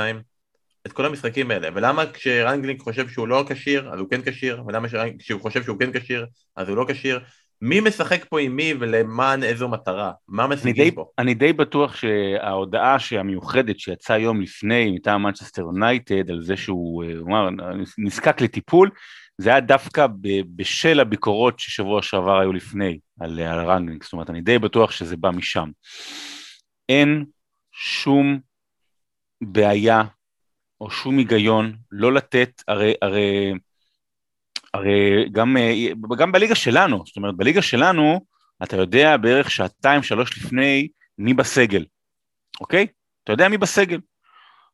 את 0.86 0.92
כל 0.92 1.06
המשחקים 1.06 1.50
האלה? 1.50 1.68
ולמה 1.74 2.12
כשרנגלינג 2.12 2.80
חושב 2.80 3.08
שהוא 3.08 3.28
לא 3.28 3.44
כשיר 3.48 3.90
אז 3.92 4.00
הוא 4.00 4.10
כן 4.10 4.22
כשיר? 4.22 4.62
ולמה 4.66 4.88
כשהוא 5.18 5.40
חושב 5.40 5.62
שהוא 5.62 5.78
כן 5.78 5.92
כשיר 5.92 6.26
אז 6.56 6.68
הוא 6.68 6.76
לא 6.76 6.84
כשיר 6.88 7.20
מי 7.62 7.80
משחק 7.80 8.24
פה 8.24 8.40
עם 8.40 8.56
מי 8.56 8.74
ולמען 8.80 9.42
איזו 9.42 9.68
מטרה? 9.68 10.12
מה 10.28 10.46
משיגים 10.46 10.94
פה? 10.94 11.06
אני 11.18 11.34
די 11.34 11.52
בטוח 11.52 11.96
שההודעה 11.96 12.96
המיוחדת 13.18 13.78
שיצאה 13.78 14.18
יום 14.18 14.40
לפני 14.40 14.90
מטעם 14.90 15.22
מנצ'סטר 15.22 15.62
יונייטד 15.62 16.30
על 16.30 16.42
זה 16.42 16.56
שהוא 16.56 17.04
אמר, 17.26 17.48
נזקק 17.98 18.40
לטיפול, 18.40 18.90
זה 19.38 19.50
היה 19.50 19.60
דווקא 19.60 20.06
בשל 20.56 21.00
הביקורות 21.00 21.58
ששבוע 21.58 22.02
שעבר 22.02 22.38
היו 22.40 22.52
לפני 22.52 22.98
על, 23.20 23.40
על 23.40 23.66
ריינג'לינג, 23.66 24.02
זאת 24.02 24.12
אומרת 24.12 24.30
אני 24.30 24.40
די 24.40 24.58
בטוח 24.58 24.90
שזה 24.90 25.16
בא 25.16 25.30
משם. 25.30 25.70
אין 26.88 27.24
שום 27.72 28.38
בעיה 29.40 30.02
או 30.80 30.90
שום 30.90 31.18
היגיון 31.18 31.76
לא 31.90 32.12
לתת, 32.12 32.62
הרי, 32.68 32.94
הרי 33.02 33.52
הרי 34.74 35.28
גם, 35.32 35.56
אה, 35.56 35.86
גם 36.18 36.32
בליגה 36.32 36.54
שלנו, 36.54 37.02
זאת 37.06 37.16
אומרת 37.16 37.36
בליגה 37.36 37.62
שלנו 37.62 38.20
אתה 38.62 38.76
יודע 38.76 39.16
בערך 39.16 39.50
שעתיים 39.50 40.02
שלוש 40.02 40.38
לפני 40.38 40.88
מי 41.18 41.34
בסגל, 41.34 41.84
אוקיי? 42.60 42.86
אתה 43.24 43.32
יודע 43.32 43.48
מי 43.48 43.58
בסגל. 43.58 43.98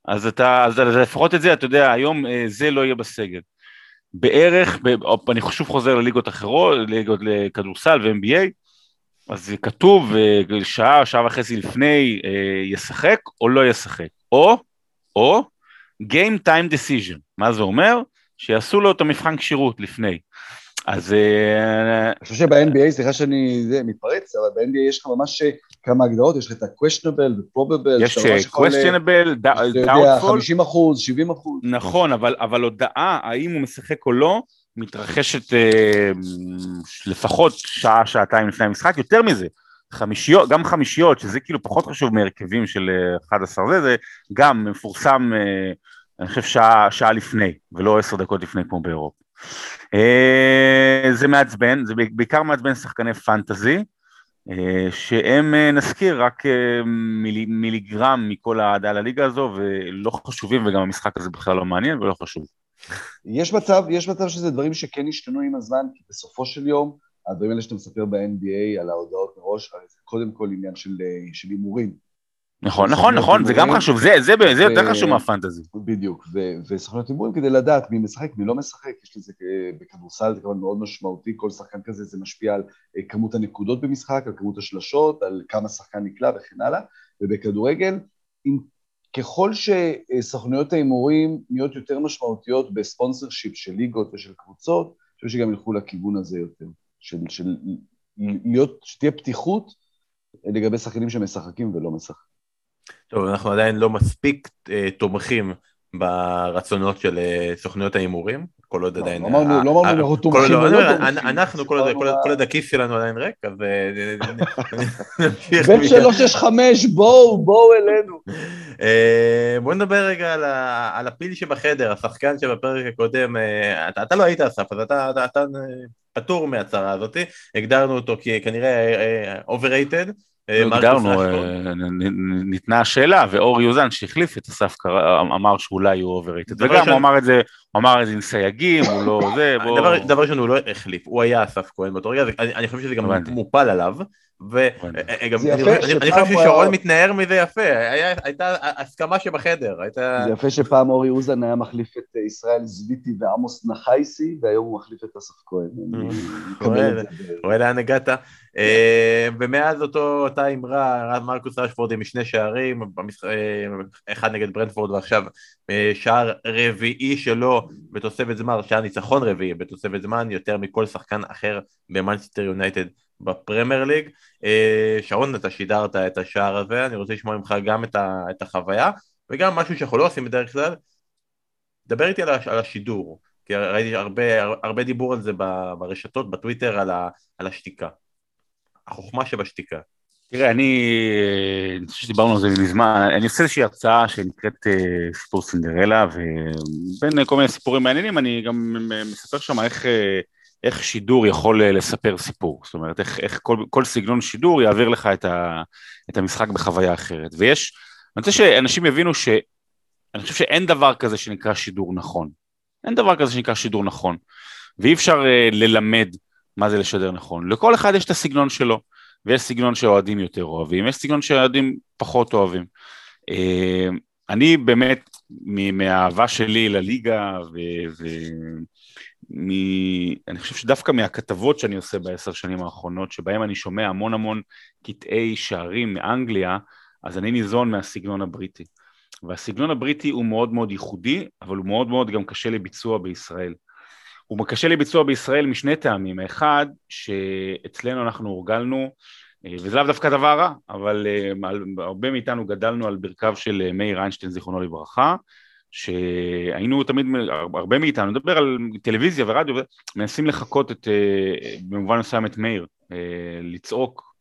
אז 0.09 0.27
אתה, 0.27 0.65
אז 0.65 0.79
לפחות 0.79 1.35
את 1.35 1.43
זה, 1.43 1.53
אתה 1.53 1.65
יודע, 1.65 1.93
היום 1.93 2.27
אה, 2.27 2.45
זה 2.47 2.71
לא 2.71 2.85
יהיה 2.85 2.95
בסגל. 2.95 3.41
בערך, 4.15 4.79
אני 5.31 5.41
שוב 5.51 5.69
חוזר 5.69 5.95
לליגות 5.95 6.29
אחרות, 6.29 6.79
ליגות 6.89 7.21
לכדורסל 7.23 8.01
ו-NBA, 8.03 8.51
אז 9.31 9.55
כתוב 9.63 10.15
אה, 10.17 10.65
שעה, 10.65 11.07
שעה 11.07 11.27
וחצי 11.27 11.57
לפני 11.57 12.21
ישחק 12.65 13.21
או 13.41 13.49
לא 13.49 13.67
ישחק, 13.67 14.09
או, 14.33 14.59
או 15.17 15.45
Game 16.03 16.49
Time 16.49 16.73
Decision, 16.73 17.19
מה 17.39 17.53
זה 17.53 17.63
אומר? 17.63 17.99
שיעשו 18.39 18.81
לו 18.81 18.91
את 18.91 19.01
המבחן 19.01 19.37
כשירות 19.37 19.81
לפני. 19.81 20.19
אז... 20.87 21.13
אה, 21.13 22.07
אני 22.07 22.29
חושב 22.29 22.35
שב-NBA, 22.35 22.91
סליחה 22.91 23.13
שאני 23.13 23.67
מתפרץ, 23.85 24.37
אבל 24.37 24.49
ב-NBA 24.55 24.89
יש 24.89 24.99
לך 24.99 25.07
ממש 25.07 25.43
כמה 25.83 26.05
הגדרות, 26.05 26.37
יש 26.37 26.47
לך 26.47 26.53
את 26.53 26.63
ה-questionable 26.63 27.59
ו-probable. 27.59 28.03
יש 28.03 28.19
questionable, 28.47 29.47
doubtful. 29.47 30.27
50 30.27 30.61
אחוז, 30.61 31.01
70 31.01 31.31
אחוז. 31.31 31.61
נכון, 31.63 32.13
אבל, 32.13 32.35
אבל 32.41 32.63
הודעה 32.63 33.21
האם 33.23 33.53
הוא 33.53 33.61
משחק 33.61 34.07
או 34.07 34.13
לא, 34.13 34.43
מתרחשת 34.77 35.55
אה, 35.55 36.11
לפחות 37.07 37.53
שעה, 37.57 38.07
שעתיים 38.07 38.49
לפני 38.49 38.67
המשחק, 38.67 38.99
יותר 38.99 39.23
מזה. 39.23 39.47
חמישיות, 39.93 40.49
גם 40.49 40.65
חמישיות, 40.65 41.19
שזה 41.19 41.41
כאילו 41.41 41.63
פחות 41.63 41.87
חשוב 41.87 42.15
מהרכבים 42.15 42.67
של 42.67 42.91
11 43.29 43.65
אה, 43.65 43.71
זה, 43.71 43.81
זה 43.81 43.97
גם 44.33 44.65
מפורסם 44.65 45.31
אה, 45.35 45.73
אני 46.21 46.29
חושב 46.29 46.43
שעה, 46.43 46.91
שעה 46.91 47.13
לפני, 47.13 47.53
ולא 47.73 47.99
עשר 47.99 48.17
דקות 48.17 48.43
לפני 48.43 48.63
כמו 48.69 48.81
באירופה. 48.81 49.25
אה, 49.95 51.11
זה 51.13 51.29
מעצבן, 51.29 51.85
זה 51.85 51.95
בעיקר 52.13 52.43
מעצבן 52.43 52.75
שחקני 52.75 53.15
פנטזי, 53.15 53.85
אה, 54.51 54.89
שהם 54.91 55.55
אה, 55.55 55.73
נזכיר 55.73 56.23
רק 56.23 56.43
מיל, 57.23 57.47
מיליגרם 57.49 58.29
מכל 58.29 58.61
האהדה 58.61 58.93
לליגה 58.93 59.25
הזו, 59.25 59.53
ולא 59.57 60.11
חשובים, 60.27 60.67
וגם 60.67 60.83
המשחק 60.83 61.13
הזה 61.19 61.31
בכלל 61.31 61.57
לא 61.57 61.65
מעניין 61.65 62.03
ולא 62.03 62.15
חשוב. 62.23 62.47
יש 63.25 63.53
מצב, 63.53 63.85
יש 63.91 64.09
מצב 64.09 64.29
שזה 64.29 64.51
דברים 64.51 64.75
שכן 64.75 65.09
השתנו 65.09 65.41
עם 65.41 65.55
הזמן, 65.55 65.87
כי 65.95 66.03
בסופו 66.09 66.47
של 66.47 66.69
יום, 66.69 66.97
הדברים 67.29 67.51
האלה 67.51 67.63
שאתה 67.63 67.75
מספר 67.75 68.05
ב-NBA 68.05 68.81
על 68.81 68.91
ההודעות 68.91 69.35
מראש, 69.39 69.73
קודם 70.05 70.33
כל 70.33 70.49
עניין 70.53 70.77
של 71.33 71.51
הימורים. 71.51 72.06
נכון, 72.63 72.91
נכון, 72.91 73.15
נכון, 73.15 73.45
זה 73.45 73.53
גם 73.53 73.69
חשוב, 73.77 73.99
זה, 74.01 74.11
זה, 74.21 74.35
זה 74.57 74.63
יותר 74.63 74.91
חשוב 74.91 75.11
מהפנטזי. 75.11 75.63
בדיוק, 75.75 76.25
וסוכנות 76.71 77.09
הימורים 77.09 77.33
כדי 77.33 77.51
לדעת 77.51 77.91
מי 77.91 77.99
משחק, 77.99 78.31
מי 78.37 78.45
לא 78.45 78.55
משחק, 78.55 78.93
יש 79.05 79.17
לזה 79.17 79.33
בכדורסל 79.81 80.35
זה 80.35 80.41
כמובן 80.41 80.61
מאוד 80.61 80.79
משמעותי, 80.81 81.33
כל 81.37 81.51
שחקן 81.51 81.79
כזה 81.85 82.05
זה 82.05 82.19
משפיע 82.19 82.55
על 82.55 82.63
אה, 82.97 83.03
כמות 83.09 83.35
הנקודות 83.35 83.81
במשחק, 83.81 84.25
על 84.27 84.33
כמות 84.37 84.59
השלשות, 84.59 85.23
על 85.23 85.43
כמה 85.49 85.69
שחקן 85.69 85.99
נקלע 86.05 86.31
וכן 86.37 86.61
הלאה, 86.61 86.81
ובכדורגל, 87.21 87.99
אם, 88.47 88.59
ככל 89.17 89.51
שסוכנויות 89.55 90.73
ההימורים 90.73 91.41
נהיות 91.51 91.75
יותר 91.75 91.99
משמעותיות 91.99 92.75
בספונסר 92.75 93.31
שיפ 93.31 93.57
של 93.57 93.73
ליגות 93.73 94.11
ושל 94.15 94.33
קבוצות, 94.37 94.87
אני 94.87 95.29
חושב 95.29 95.39
שגם 95.39 95.51
ילכו 95.51 95.73
לכיוון 95.73 96.17
הזה 96.17 96.39
יותר, 96.39 96.67
של, 97.01 97.19
של 97.29 97.57
להיות, 98.45 98.81
שתהיה 98.85 99.13
פתיחות 99.13 99.73
לגבי 100.45 100.79
שחקנים 100.79 101.11
שמשחקים 101.11 101.75
ולא 101.75 101.91
משחקים. 101.91 102.36
טוב, 103.09 103.27
אנחנו 103.27 103.53
עדיין 103.53 103.77
לא 103.77 103.91
מספיק 103.91 104.49
אה, 104.71 104.89
תומכים 104.99 105.55
ברצונות 105.95 106.99
של 106.99 107.19
אה, 107.19 107.53
סוכנויות 107.57 107.97
ההימורים, 107.97 108.47
כל 108.69 108.83
עוד 108.83 108.97
לא, 108.97 109.03
עדיין... 109.03 109.23
לא 109.23 109.29
אמרנו, 109.29 109.65
לא 109.65 109.71
אמרנו 109.71 109.85
אנחנו 109.85 110.17
תומכים 110.17 110.55
או 110.55 110.65
לא 110.65 110.71
תומכים. 110.71 111.19
אנחנו, 111.19 111.67
כל 111.67 112.31
עוד 112.31 112.41
הכיס 112.41 112.71
שלנו 112.71 112.97
עדיין 112.97 113.19
ריק, 113.19 113.35
אז 113.43 113.53
אה, 113.63 114.27
נמשיך. 115.27 115.69
בין 115.69 115.89
שלוש 115.89 116.21
יש 116.21 116.37
חמש, 116.37 116.87
בואו, 116.87 117.45
בואו 117.45 117.73
אלינו. 117.75 118.21
בואו 119.63 119.75
נדבר 119.75 120.07
רגע 120.07 120.35
על 120.95 121.07
הפיל 121.07 121.35
שבחדר, 121.35 121.93
השחקן 121.93 122.39
שבפרק 122.39 122.87
הקודם, 122.87 123.37
אתה 124.03 124.17
לא 124.17 124.23
היית 124.23 124.41
אסף, 124.41 124.73
אז 124.73 124.79
אתה 124.81 125.45
פטור 126.13 126.49
מהצהרה 126.49 126.93
הזאת, 126.93 127.17
הגדרנו 127.55 127.95
אותו 127.95 128.17
כנראה 128.43 129.41
overrated. 129.49 130.13
אה, 130.51 130.63
הגדרנו, 130.63 131.23
אה, 131.23 131.73
ניתנה 132.45 132.81
השאלה, 132.81 133.27
ואור 133.31 133.63
יוזן 133.63 133.91
שהחליף 133.91 134.39
את 134.39 134.49
אסף 134.49 134.75
אמר 135.21 135.59
שאולי 135.59 136.01
הוא 136.01 136.13
אוברייטד, 136.13 136.63
וגם 136.63 136.89
הוא 136.89 136.97
אמר 136.97 137.19
את 137.19 137.25
זה, 137.25 137.43
הוא 137.73 137.81
אמר 137.81 138.03
את 138.03 138.07
זה 138.07 138.13
עם 138.13 138.21
סייגים, 138.21 138.85
הוא 138.85 139.07
לא 139.07 139.21
זה, 139.37 139.57
בוא... 139.65 139.97
דבר 139.99 140.23
ראשון 140.23 140.39
הוא 140.39 140.49
לא 140.49 140.57
החליף, 140.71 141.03
הוא 141.07 141.23
היה 141.23 141.45
אסף 141.45 141.71
כהן 141.77 141.93
באותו 141.93 142.09
רגע, 142.09 142.25
אני 142.39 142.69
חושב 142.69 142.83
שזה 142.83 142.95
גם 142.95 143.11
מופל 143.29 143.69
עליו, 143.71 143.97
ואני 144.41 146.11
חושב 146.11 146.25
ששרון 146.27 146.69
מתנער 146.69 147.13
מזה 147.13 147.35
יפה, 147.35 147.63
הייתה 148.25 148.57
הסכמה 148.63 149.19
שבחדר, 149.19 149.81
הייתה... 149.83 150.23
זה 150.27 150.33
יפה 150.33 150.51
שפעם 150.51 150.91
אורי 150.91 151.09
אוזן 151.09 151.43
היה 151.43 151.57
מחליף 151.57 151.97
את 151.99 152.17
ישראל 152.27 152.65
זביטי 152.65 153.11
ועמוס 153.19 153.67
נחייסי, 153.67 154.37
והיום 154.43 154.67
הוא 154.67 154.79
מחליף 154.79 155.05
את 155.05 155.17
אסף 155.19 155.35
כהן. 155.47 155.71
רואה 157.45 157.59
לאן 157.59 157.79
הגעת. 157.79 158.09
אה, 158.59 159.29
ומאז 159.41 159.83
אותה 159.97 160.47
אמרה, 160.47 161.21
מרקוס 161.21 161.59
רשפורד 161.59 161.93
עם 161.93 162.05
שני 162.05 162.25
שערים, 162.25 162.83
אה, 163.25 163.67
אחד 164.13 164.33
נגד 164.33 164.53
ברנדפורד 164.53 164.91
ועכשיו 164.91 165.23
אה, 165.71 165.93
שער 165.95 166.33
רביעי 166.47 167.17
שלו 167.17 167.69
בתוספת 167.93 168.37
זמן, 168.37 168.59
שער 168.63 168.81
ניצחון 168.81 169.23
רביעי 169.23 169.55
בתוספת 169.55 170.03
זמן, 170.03 170.31
יותר 170.31 170.57
מכל 170.57 170.87
שחקן 170.87 171.21
אחר 171.29 171.61
במנצ'סטר 171.91 172.43
יונייטד 172.43 172.87
בפרמייר 173.21 173.85
ליג. 173.85 174.09
שרון, 175.03 175.35
אתה 175.35 175.51
שידרת 175.51 175.97
את 175.97 176.19
השער 176.19 176.57
הזה, 176.57 176.87
אני 176.87 176.97
רוצה 176.97 177.13
לשמוע 177.13 177.37
ממך 177.37 177.55
גם 177.65 177.85
את 178.31 178.43
החוויה, 178.43 178.91
וגם 179.31 179.55
משהו 179.55 179.79
שאנחנו 179.79 179.99
לא 179.99 180.07
עושים 180.07 180.25
בדרך 180.25 180.53
כלל, 180.53 180.75
דבר 181.87 182.09
איתי 182.09 182.23
על 182.23 182.59
השידור, 182.59 183.21
כי 183.45 183.55
ראיתי 183.55 183.97
הרבה, 183.97 184.43
הרבה 184.43 184.83
דיבור 184.83 185.13
על 185.13 185.21
זה 185.21 185.33
ברשתות, 185.79 186.31
בטוויטר, 186.31 186.79
על 187.39 187.47
השתיקה. 187.47 187.89
החוכמה 188.89 189.27
שבשתיקה. 189.27 189.81
תראה, 190.31 190.51
אני, 190.51 190.91
אני 191.79 191.87
חושב 191.87 192.07
שדיברנו 192.07 192.33
על 192.33 192.41
זה 192.41 192.49
מזמן, 192.49 193.09
אני 193.17 193.25
עושה 193.25 193.43
איזושהי 193.43 193.63
הרצאה 193.63 194.09
שנקראת 194.09 194.67
uh, 194.67 195.17
סיפור 195.19 195.43
סינדרלה, 195.43 196.07
ובין 196.07 197.25
כל 197.25 197.37
מיני 197.37 197.49
סיפורים 197.49 197.83
מעניינים, 197.83 198.19
אני 198.19 198.43
גם 198.43 198.77
מספר 199.13 199.39
שם 199.39 199.61
איך, 199.61 199.87
אה, 199.87 200.21
איך 200.65 200.85
שידור 200.85 201.27
יכול 201.27 201.63
אה, 201.63 201.73
לספר 201.73 202.19
סיפור, 202.19 202.63
זאת 202.65 202.75
אומרת, 202.75 203.01
איך, 203.01 203.21
איך 203.21 203.41
כל, 203.43 203.65
כל 203.71 203.85
סגנון 203.85 204.21
שידור 204.21 204.63
יעביר 204.63 204.89
לך 204.89 205.07
את, 205.07 205.25
ה, 205.25 205.63
את 206.11 206.17
המשחק 206.17 206.49
בחוויה 206.49 206.95
אחרת. 206.95 207.31
ויש, 207.39 207.73
אני 208.17 208.21
רוצה 208.21 208.33
שאנשים 208.33 208.87
יבינו 208.87 209.15
ש... 209.15 209.29
אני 210.15 210.23
חושב 210.23 210.35
שאין 210.35 210.67
דבר 210.67 210.95
כזה 210.95 211.17
שנקרא 211.17 211.55
שידור 211.55 211.95
נכון. 211.95 212.29
אין 212.85 212.95
דבר 212.95 213.17
כזה 213.17 213.33
שנקרא 213.33 213.55
שידור 213.55 213.85
נכון. 213.85 214.17
ואי 214.79 214.95
אפשר 214.95 215.23
uh, 215.23 215.55
ללמד 215.55 216.09
מה 216.57 216.71
זה 216.71 216.79
לשדר 216.79 217.11
נכון. 217.11 217.53
לכל 217.53 217.75
אחד 217.75 217.95
יש 217.95 218.05
את 218.05 218.11
הסגנון 218.11 218.49
שלו, 218.49 218.81
ויש 219.27 219.41
סגנון 219.41 219.75
שאוהדים 219.75 220.19
יותר 220.19 220.45
אוהבים, 220.45 220.87
יש 220.87 220.97
סגנון 220.97 221.23
שאוהדים 221.23 221.77
פחות 221.97 222.35
אוהבים. 222.35 222.65
Uh, 223.31 223.95
אני 224.29 224.57
באמת, 224.57 225.11
מהאהבה 225.73 226.29
שלי 226.29 226.69
לליגה, 226.69 227.39
ואני 229.31 230.39
חושב 230.39 230.55
שדווקא 230.55 230.93
מהכתבות 230.93 231.59
שאני 231.59 231.77
עושה 231.77 231.99
בעשר 231.99 232.33
שנים 232.33 232.63
האחרונות, 232.63 233.13
שבהם 233.13 233.43
אני 233.43 233.55
שומע 233.55 233.89
המון 233.89 234.15
המון 234.15 234.43
קטעי 234.83 235.37
שערים 235.37 235.95
מאנגליה, 235.95 236.59
אז 237.03 237.19
אני 237.19 237.31
ניזון 237.31 237.71
מהסגנון 237.71 238.23
הבריטי. 238.23 238.65
והסגנון 239.23 239.71
הבריטי 239.71 240.11
הוא 240.11 240.25
מאוד 240.25 240.53
מאוד 240.53 240.71
ייחודי, 240.73 241.29
אבל 241.43 241.57
הוא 241.57 241.67
מאוד 241.67 241.89
מאוד 241.89 242.11
גם 242.11 242.25
קשה 242.25 242.51
לביצוע 242.51 242.99
בישראל. 242.99 243.55
הוא 244.27 244.47
קשה 244.47 244.69
לביצוע 244.69 245.05
בישראל 245.05 245.47
משני 245.47 245.77
טעמים, 245.77 246.19
האחד 246.19 246.67
שאצלנו 246.89 248.03
אנחנו 248.03 248.29
הורגלנו, 248.29 248.91
אה, 249.47 249.55
וזה 249.55 249.77
לאו 249.77 249.87
דווקא 249.87 250.09
דבר 250.09 250.39
רע, 250.39 250.53
אבל 250.71 251.07
אה, 251.07 251.33
הרבה 251.79 252.11
מאיתנו 252.11 252.47
גדלנו 252.47 252.87
על 252.87 252.97
ברכיו 252.97 253.37
של 253.37 253.63
אה, 253.67 253.73
מאיר 253.73 254.01
איינשטיין 254.01 254.33
זיכרונו 254.33 254.61
לברכה, 254.61 255.17
שהיינו 255.77 256.85
תמיד, 256.85 257.07
הרבה 257.55 257.79
מאיתנו, 257.79 258.11
נדבר 258.11 258.39
על 258.39 258.59
טלוויזיה 258.83 259.25
ורדיו, 259.29 259.55
מנסים 259.97 260.27
לחקות 260.27 260.71
את, 260.71 260.89
במובן 261.69 261.99
מסוים 261.99 262.27
את 262.27 262.39
מאיר, 262.39 262.67
לצעוק, 263.43 264.15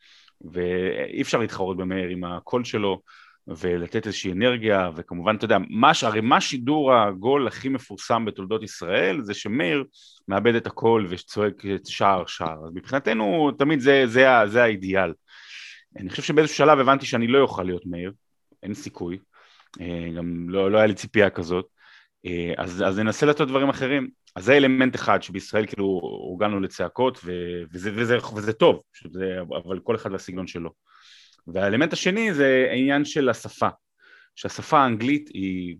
ואי 0.52 1.22
אפשר 1.22 1.38
להתחרות 1.38 1.78
במאיר 1.78 2.10
עם 2.10 2.24
הקול 2.24 2.64
שלו, 2.64 3.02
ולתת 3.48 4.08
איזושהי 4.08 4.32
אנרגיה, 4.32 4.90
וכמובן, 4.96 5.36
אתה 5.36 5.46
יודע, 5.46 5.58
מה, 5.70 5.92
הרי 6.04 6.22
מה 6.22 6.42
שידור 6.42 6.94
הגול 6.94 7.48
הכי 7.48 7.70
מפורסם 7.70 8.26
בתולדות 8.26 8.64
ישראל, 8.64 9.22
זה 9.22 9.34
שמאיר 9.34 9.84
מאבד 10.28 10.56
את 10.56 10.68
הקול 10.68 11.08
וצועק 11.10 11.64
שער 11.86 12.26
שער, 12.26 12.66
אז 12.66 12.72
מבחינתנו 12.74 13.52
תמיד 13.58 13.80
זה, 13.80 14.04
זה, 14.08 14.26
זה, 14.46 14.64
האידיאל. 14.64 15.14
אני 15.98 16.10
חושב 16.10 16.24
שבאיזשהו 16.24 16.58
שלב 16.58 16.80
הבנתי 16.80 17.06
שאני 17.06 17.28
לא 17.28 17.40
אוכל 17.40 17.64
להיות 17.64 17.86
מאיר, 17.86 18.12
אין 18.64 18.74
סיכוי, 18.74 19.16
אה, 19.16 19.35
גם 20.18 20.50
לא, 20.50 20.72
לא 20.72 20.78
היה 20.78 20.88
לי 20.88 20.94
ציפייה 20.94 21.30
כזאת, 21.30 21.66
אה, 22.26 22.54
אז, 22.58 22.84
אז 22.88 23.00
ננסה 23.00 23.26
לעשות 23.26 23.48
דברים 23.48 23.70
אחרים. 23.70 24.10
אז 24.36 24.44
זה 24.46 24.58
אלמנט 24.58 24.96
אחד 24.96 25.24
שבישראל 25.24 25.66
כאילו 25.66 25.86
הורגלנו 26.04 26.60
לצעקות 26.60 27.20
וזה, 27.74 27.92
וזה, 27.96 28.18
וזה 28.36 28.54
טוב, 28.54 28.82
שזה, 28.94 29.38
אבל 29.42 29.80
כל 29.80 29.96
אחד 29.96 30.12
והסגנון 30.12 30.48
שלו. 30.48 30.70
והאלמנט 31.48 31.94
השני 31.94 32.34
זה 32.34 32.68
העניין 32.72 33.06
של 33.06 33.30
השפה, 33.30 33.68
שהשפה 34.36 34.80
האנגלית 34.80 35.30
היא 35.34 35.76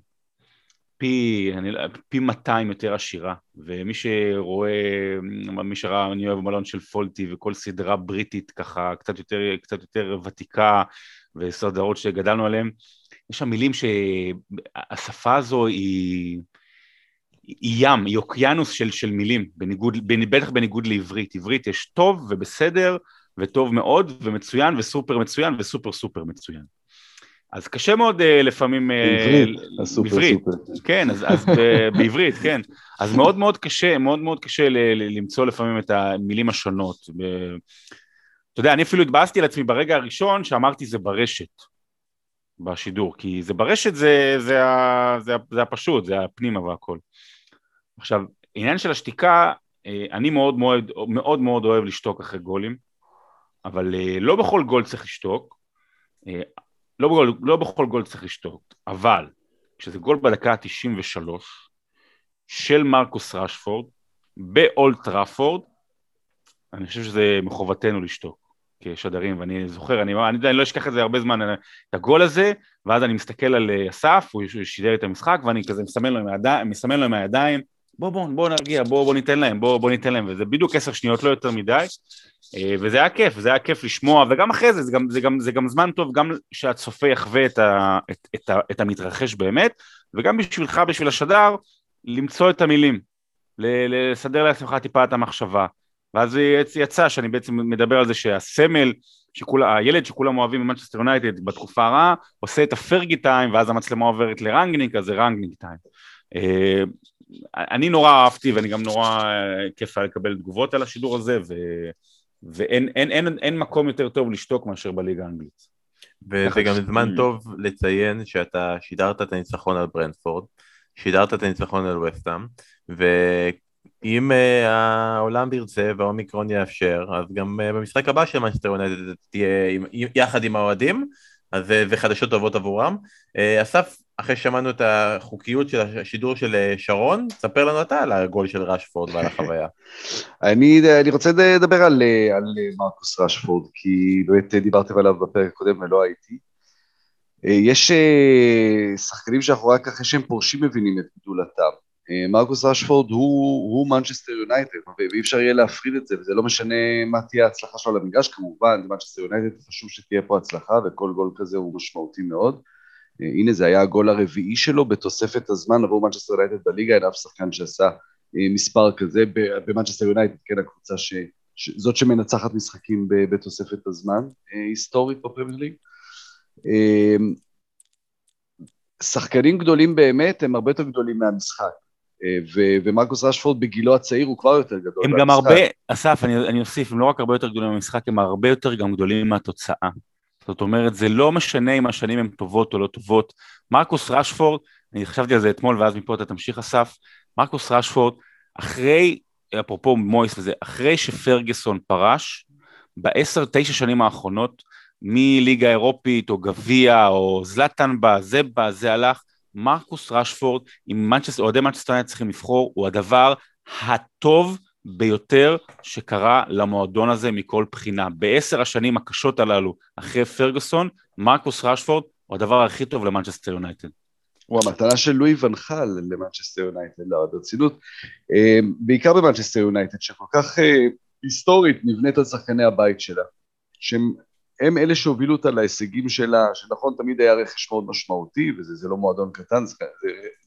פי, 0.98 1.52
אני, 1.58 1.72
לא, 1.72 1.82
פי 2.10 2.20
200 2.20 2.70
יותר 2.70 2.94
עשירה, 2.94 3.36
ומי 3.56 3.94
שרואה, 3.94 5.18
מי 5.64 5.76
שראה, 5.76 6.12
אני 6.12 6.28
אוהב 6.28 6.40
מלון 6.40 6.66
של 6.66 6.80
פולטי 6.80 7.34
וכל 7.34 7.54
סדרה 7.54 7.96
בריטית 7.96 8.52
ככה 8.52 8.94
קצת 9.00 9.20
יותר, 9.20 9.40
קצת 9.62 9.82
יותר 9.82 10.20
ותיקה 10.24 10.84
וסדרות 11.36 11.98
שגדלנו 11.98 12.46
עליהן, 12.46 12.72
יש 13.30 13.38
שם 13.40 13.50
מילים 13.50 13.72
שהשפה 13.74 15.36
הזו 15.36 15.68
היא, 15.68 16.40
היא 17.44 17.76
ים, 17.80 18.06
היא 18.06 18.18
אוקיינוס 18.18 18.72
של, 18.72 18.92
של 18.92 19.12
מילים, 19.12 19.46
בניגוד, 19.56 20.08
בטח 20.08 20.50
בניגוד 20.50 20.88
לעברית, 20.88 21.36
עברית 21.36 21.68
יש 21.68 21.86
טוב 21.86 22.28
ובסדר 22.30 22.98
וטוב 23.38 23.74
מאוד 23.74 24.12
ומצוין 24.22 24.78
וסופר 24.78 25.18
מצוין 25.18 25.56
וסופר 25.60 25.92
סופר 25.92 26.24
מצוין. 26.24 26.64
אז 27.54 27.68
קשה 27.68 27.96
מאוד 27.96 28.22
uh, 28.22 28.24
לפעמים... 28.24 28.92
Uh, 28.92 28.94
בעברית, 28.94 29.60
הסופר 29.82 30.10
בעברית, 30.10 30.40
סופר. 30.40 30.84
כן, 30.84 31.10
אז, 31.10 31.26
אז 31.28 31.46
בעברית, 31.98 32.36
כן. 32.36 32.62
אז 33.00 33.16
מאוד 33.16 33.38
מאוד 33.38 33.58
קשה, 33.58 33.98
מאוד 33.98 34.20
מאוד 34.20 34.40
קשה 34.40 34.70
ל, 34.70 34.78
ל, 34.78 35.18
למצוא 35.18 35.46
לפעמים 35.46 35.80
את 35.80 35.90
המילים 35.90 36.50
השונות. 36.50 36.98
ב, 37.18 37.24
אתה 38.54 38.60
יודע, 38.60 38.74
אני 38.74 38.84
אפילו 38.84 39.02
התבאסתי 39.04 39.40
על 39.40 39.46
עצמי 39.46 39.64
ברגע 39.64 39.96
הראשון 39.96 40.44
שאמרתי 40.44 40.86
זה 40.86 40.98
ברשת, 40.98 41.62
בשידור, 42.60 43.18
כי 43.18 43.44
זה 43.44 43.54
ברשת 43.54 43.96
זה, 43.96 44.36
זה, 44.38 44.46
זה, 44.46 45.20
זה, 45.20 45.36
זה 45.52 45.62
הפשוט, 45.62 46.06
זה 46.06 46.20
הפנימה 46.20 46.60
והכל. 46.60 46.98
עכשיו, 48.00 48.22
עניין 48.56 48.78
של 48.78 48.92
השתיקה, 48.92 49.54
אה, 49.86 50.06
אני 50.12 50.30
מאוד 50.30 50.58
מאוד 50.58 50.92
מאוד 51.08 51.40
מאוד 51.40 51.66
אוהב 51.66 51.84
לשתוק 51.84 52.20
אחרי 52.20 52.40
גולים. 52.40 52.86
אבל 53.66 53.96
אה, 53.96 54.20
לא 54.20 54.36
בכל 54.36 54.64
גול 54.64 54.86
צריך 54.86 55.04
לשתוק, 55.04 55.58
אה, 56.28 56.42
לא 57.00 57.08
בכל, 57.08 57.32
לא 57.42 57.56
בכל 57.56 57.86
גול 57.86 58.04
צריך 58.04 58.24
לשתוק, 58.24 58.74
אבל 58.88 59.30
כשזה 59.78 60.00
גול 60.00 60.20
בדקה 60.24 60.52
ה-93 60.52 61.30
של 62.48 62.84
מרקוס 62.84 63.36
רשפורד 63.36 63.86
באולט 64.38 65.04
טראפורד, 65.04 65.62
אני 66.74 66.88
חושב 66.88 67.04
שזה 67.04 67.40
מחובתנו 67.44 68.02
לשתוק 68.02 68.45
כשדרים, 68.80 69.40
ואני 69.40 69.70
זוכר, 69.70 70.02
אני, 70.02 70.14
אני, 70.30 70.38
אני 70.50 70.54
לא 70.54 70.64
אשכח 70.64 70.88
את 70.88 70.94
זה 70.94 71.02
הרבה 71.02 71.20
זמן, 71.20 71.54
את 71.54 71.58
הגול 71.94 72.22
הזה, 72.22 72.52
ואז 72.86 73.04
אני 73.04 73.14
מסתכל 73.14 73.56
על 73.56 73.72
אה, 73.72 73.90
אסף, 73.90 74.30
הוא 74.32 74.44
שידר 74.64 74.96
את 74.96 75.04
המשחק, 75.04 75.40
ואני 75.44 75.62
כזה 75.68 75.84
מסמן 75.84 76.14
לו 76.14 76.20
עם 76.20 76.28
הידיים, 76.28 76.70
מסמן 76.70 77.00
לו 77.00 77.06
עם 77.06 77.14
הידיים 77.14 77.62
בוא 78.00 78.10
בוא 78.10 78.28
בוא 78.36 78.50
נרגיע, 78.50 78.84
בוא 78.84 79.06
בוא 79.06 79.14
ניתן 79.14 79.40
להם, 79.40 79.60
בוא 79.60 79.78
בוא 79.78 79.90
ניתן 79.90 80.14
להם, 80.14 80.26
וזה 80.28 80.46
בדיוק 80.46 80.76
עשר 80.76 80.92
שניות, 80.92 81.24
לא 81.24 81.30
יותר 81.30 81.52
מדי, 81.52 81.86
אה, 82.56 82.76
וזה 82.80 82.98
היה 82.98 83.10
כיף, 83.10 83.40
זה 83.40 83.50
היה 83.50 83.60
כיף 83.60 83.84
לשמוע, 83.84 84.26
וגם 84.30 84.50
אחרי 84.50 84.74
זה, 84.74 84.84
זה 84.84 84.92
גם, 84.92 85.10
זה 85.10 85.22
גם, 85.22 85.40
זה 85.40 85.52
גם 85.52 85.68
זמן 85.68 85.92
טוב, 85.92 86.12
גם 86.12 86.32
שהצופה 86.52 87.08
יחווה 87.08 87.46
את, 87.46 87.60
ה, 87.60 88.00
את, 88.12 88.28
את, 88.36 88.50
ה, 88.50 88.60
את 88.72 88.80
המתרחש 88.80 89.36
באמת, 89.36 89.72
וגם 90.14 90.38
בשבילך, 90.38 90.82
בשביל 90.88 91.08
השדר, 91.08 91.56
למצוא 92.06 92.50
את 92.50 92.62
המילים, 92.62 93.00
לסדר 93.58 94.44
לעצמך 94.44 94.76
טיפה 94.82 95.04
את 95.04 95.14
המחשבה. 95.14 95.66
ואז 96.16 96.38
יצא 96.76 97.10
שאני 97.10 97.28
בעצם 97.28 97.70
מדבר 97.70 98.00
על 98.00 98.08
זה 98.08 98.14
שהסמל, 98.14 98.94
שכול, 99.34 99.64
הילד 99.64 100.06
שכולם 100.06 100.38
אוהבים 100.38 100.62
במנצ'סטר 100.62 100.98
יונייטד 100.98 101.46
בתקופה 101.46 101.86
הרעה, 101.86 102.16
עושה 102.40 102.64
את 102.64 102.74
הפרגי 102.74 103.16
טיים, 103.16 103.54
ואז 103.54 103.70
המצלמה 103.70 104.06
עוברת 104.06 104.42
לרנגניק, 104.42 104.96
אז 104.96 105.06
זה 105.06 105.14
רנגניק 105.14 105.60
טיים. 105.60 105.78
אה, 106.36 106.84
אני 107.58 107.90
נורא 107.90 108.12
אהבתי 108.12 108.52
ואני 108.52 108.68
גם 108.68 108.84
נורא 108.84 109.24
אה, 109.24 109.70
כיף 109.76 109.98
היה 109.98 110.08
לקבל 110.08 110.36
תגובות 110.36 110.74
על 110.74 110.84
השידור 110.84 111.16
הזה 111.16 111.40
ו... 111.48 111.54
ואין 112.44 112.90
אין, 112.96 113.12
אין, 113.12 113.28
אין, 113.28 113.40
אין 113.42 113.58
מקום 113.58 113.88
יותר 113.88 114.10
טוב 114.10 114.32
לשתוק 114.32 114.66
מאשר 114.66 114.92
בליגה 114.92 115.26
האנגלית. 115.26 115.68
וזה 116.32 116.64
גם 116.64 116.74
זמן 116.74 117.10
טוב 117.18 117.56
לציין 117.58 118.26
שאתה 118.26 118.78
שידרת 118.82 119.22
את 119.22 119.34
הניצחון 119.34 119.78
על 119.78 119.88
ברנדפורד, 119.94 120.46
שידרת 120.96 121.34
את 121.34 121.44
הניצחון 121.44 121.86
על 121.86 121.98
וסטאם, 121.98 122.46
ואם 124.04 124.32
uh, 124.32 124.68
העולם 124.68 125.54
ירצה 125.54 125.92
והאומיקרון 125.98 126.50
יאפשר, 126.50 127.06
אז 127.14 127.26
גם 127.34 127.60
uh, 127.60 127.74
במשחק 127.74 128.10
הבא 128.10 128.26
של 128.26 128.40
מנצ'סטר 128.40 128.68
יונייטד 128.68 129.14
תהיה 129.32 129.80
יחד 130.16 130.44
עם 130.44 130.56
האוהדים, 130.56 131.10
אז 131.52 131.68
זה 131.68 131.98
חדשות 131.98 132.30
טובות 132.30 132.56
עבורם. 132.56 132.98
אסף, 133.62 133.98
אחרי 134.18 134.36
ששמענו 134.36 134.70
את 134.70 134.82
החוקיות 134.82 135.70
של 135.70 135.80
השידור 135.80 136.36
של 136.36 136.56
אה, 136.56 136.74
שרון, 136.78 137.28
ספר 137.32 137.66
לנו 137.66 137.82
אתה 137.82 138.00
על 138.00 138.12
הגול 138.12 138.48
של 138.48 138.64
רשפורד 138.64 139.16
ועל 139.16 139.26
החוויה. 139.26 139.68
אני, 140.44 140.82
אני 141.02 141.10
רוצה 141.10 141.30
לדבר 141.38 141.84
על, 141.84 142.02
על 142.36 142.44
מרקוס 142.78 143.20
רשפורד, 143.20 143.70
כי 143.74 144.24
באמת 144.28 144.56
דיברתם 144.56 144.98
עליו 144.98 145.20
בפרק 145.20 145.48
הקודם 145.48 145.82
ולא 145.82 146.04
הייתי. 146.04 146.38
אה, 147.46 147.52
יש 147.52 147.92
אה, 147.92 148.98
שחקנים 148.98 149.42
שאנחנו 149.42 149.68
רק 149.68 149.88
אחרי 149.88 150.06
שהם 150.06 150.22
פורשים 150.22 150.64
מבינים 150.64 151.00
את 151.00 151.06
גדולתם. 151.22 151.85
מרקוס 152.30 152.66
רשפורד 152.66 153.12
הוא 153.12 153.90
מנצ'סטר 153.90 154.32
יונייטד, 154.32 154.80
ואי 155.12 155.20
אפשר 155.20 155.40
יהיה 155.40 155.54
להפריד 155.54 155.96
את 155.96 156.08
זה, 156.08 156.20
וזה 156.20 156.34
לא 156.34 156.44
משנה 156.44 157.06
מה 157.06 157.22
תהיה 157.22 157.46
ההצלחה 157.46 157.78
שלו 157.78 157.96
על 157.96 158.02
המגרש, 158.02 158.28
כמובן, 158.28 158.86
מנצ'סטר 158.90 159.22
יונייטד 159.22 159.62
חשוב 159.68 159.90
שתהיה 159.90 160.22
פה 160.22 160.38
הצלחה, 160.38 160.74
וכל 160.86 161.12
גול 161.16 161.32
כזה 161.36 161.58
הוא 161.58 161.76
משמעותי 161.76 162.22
מאוד. 162.22 162.62
אה, 163.22 163.28
הנה 163.28 163.54
זה 163.54 163.66
היה 163.66 163.82
הגול 163.82 164.10
הרביעי 164.10 164.56
שלו 164.56 164.86
בתוספת 164.86 165.50
הזמן 165.50 165.84
עבור 165.84 166.02
מנצ'סטר 166.02 166.34
יונייטד 166.34 166.64
בליגה, 166.66 166.96
אין 166.96 167.04
אף 167.04 167.16
שחקן 167.16 167.52
שעשה 167.52 167.86
אה, 168.36 168.54
מספר 168.54 168.92
כזה 168.92 169.24
במנצ'סטר 169.68 170.06
יונייטד, 170.06 170.36
כן, 170.46 170.60
הקבוצה 170.60 170.98
ש... 170.98 171.14
זאת 171.78 171.96
שמנצחת 171.96 172.54
משחקים 172.54 173.08
בתוספת 173.32 173.88
הזמן, 173.88 174.28
אה, 174.54 174.64
היסטורית 174.70 175.18
בפרמייר 175.22 175.58
ליג. 175.58 175.74
שחקנים 179.04 179.58
גדולים 179.58 179.96
באמת 179.96 180.44
הם 180.44 180.56
הרבה 180.56 180.72
יותר 180.72 180.84
גדולים 180.84 181.20
מהמשחק. 181.20 181.85
ו- 182.24 182.78
ומרקוס 182.84 183.24
רשפורד 183.24 183.60
בגילו 183.60 183.96
הצעיר 183.96 184.28
הוא 184.28 184.38
כבר 184.38 184.56
יותר 184.56 184.80
גדול. 184.80 185.06
הם 185.06 185.20
גם 185.20 185.30
הרבה, 185.30 185.56
אסף, 185.88 186.24
אני, 186.24 186.38
אני 186.38 186.60
אוסיף, 186.60 186.92
הם 186.92 187.00
לא 187.00 187.06
רק 187.06 187.20
הרבה 187.20 187.36
יותר 187.36 187.50
גדולים 187.50 187.70
מהמשחק, 187.70 188.08
הם 188.08 188.20
הרבה 188.20 188.50
יותר 188.50 188.74
גם 188.74 188.94
גדולים 188.94 189.30
מהתוצאה. 189.30 189.90
זאת 190.48 190.62
אומרת, 190.62 190.96
זה 190.96 191.10
לא 191.10 191.32
משנה 191.32 191.74
אם 191.74 191.88
השנים 191.88 192.20
הן 192.20 192.28
טובות 192.28 192.74
או 192.74 192.80
לא 192.80 192.88
טובות. 192.88 193.34
מרקוס 193.72 194.12
רשפורד, 194.12 194.60
אני 194.94 195.06
חשבתי 195.06 195.34
על 195.34 195.40
זה 195.40 195.50
אתמול 195.50 195.82
ואז 195.82 195.96
מפה 195.96 196.16
אתה 196.16 196.26
תמשיך 196.26 196.58
אסף, 196.58 196.98
מרקוס 197.38 197.72
רשפורד, 197.72 198.14
אחרי, 198.60 199.20
אפרופו 199.60 199.98
מויס 199.98 200.38
וזה, 200.38 200.54
אחרי 200.62 200.98
שפרגוסון 200.98 201.80
פרש, 201.88 202.46
בעשר, 202.98 203.46
תשע 203.52 203.74
שנים 203.74 204.02
האחרונות, 204.02 204.64
מליגה 205.02 205.70
אירופית 205.70 206.30
או 206.30 206.38
גביע 206.38 207.08
או 207.08 207.42
זלטן 207.46 208.02
בא, 208.02 208.22
זה 208.22 208.44
בא, 208.44 208.72
זה 208.72 208.94
הלך, 208.94 209.22
מרקוס 209.56 210.12
רשפורד, 210.12 210.62
אם 210.90 211.14
אוהדי 211.40 211.62
מנצ'סטר 211.62 212.04
צריכים 212.04 212.30
לבחור, 212.30 212.72
הוא 212.76 212.88
הדבר 212.88 213.34
הטוב 213.82 214.58
ביותר 214.86 215.58
שקרה 215.82 216.44
למועדון 216.48 217.10
הזה 217.10 217.32
מכל 217.32 217.66
בחינה. 217.72 218.10
בעשר 218.10 218.62
השנים 218.62 218.98
הקשות 218.98 219.40
הללו, 219.40 219.76
אחרי 219.96 220.26
פרגוסון, 220.26 220.90
מרקוס 221.18 221.66
רשפורד 221.66 222.04
הוא 222.26 222.36
הדבר 222.36 222.64
הכי 222.64 222.86
טוב 222.86 223.06
למנצ'סטר 223.06 223.52
יונייטד. 223.52 223.88
הוא 224.46 224.62
המתנה 224.66 224.98
של 224.98 225.12
לואי 225.12 225.36
ואן 225.40 225.64
חאל 225.64 225.88
למנצ'סטר 226.10 226.62
יונייטד, 226.62 227.04
לא, 227.08 227.28
ברצינות. 227.32 227.80
אה, 228.34 228.60
בעיקר 228.80 229.14
במנצ'סטר 229.14 229.60
יונייטד, 229.60 230.02
שכל 230.02 230.26
כך 230.34 230.60
אה, 230.60 230.88
היסטורית 231.24 231.78
נבנית 231.84 232.18
על 232.18 232.26
שחקני 232.26 232.64
הבית 232.64 233.00
שלה. 233.00 233.24
שהם 233.80 234.14
הם 234.62 234.78
אלה 234.78 234.96
שהובילו 234.96 235.36
אותה 235.36 235.52
להישגים 235.52 236.10
שלה, 236.10 236.48
שנכון 236.54 236.94
תמיד 236.98 237.22
היה 237.22 237.34
רכש 237.34 237.72
מאוד 237.72 237.86
משמעותי, 237.88 238.52
וזה 238.58 238.88
לא 238.88 238.98
מועדון 238.98 239.32
קטן, 239.34 239.66
זה 239.66 239.76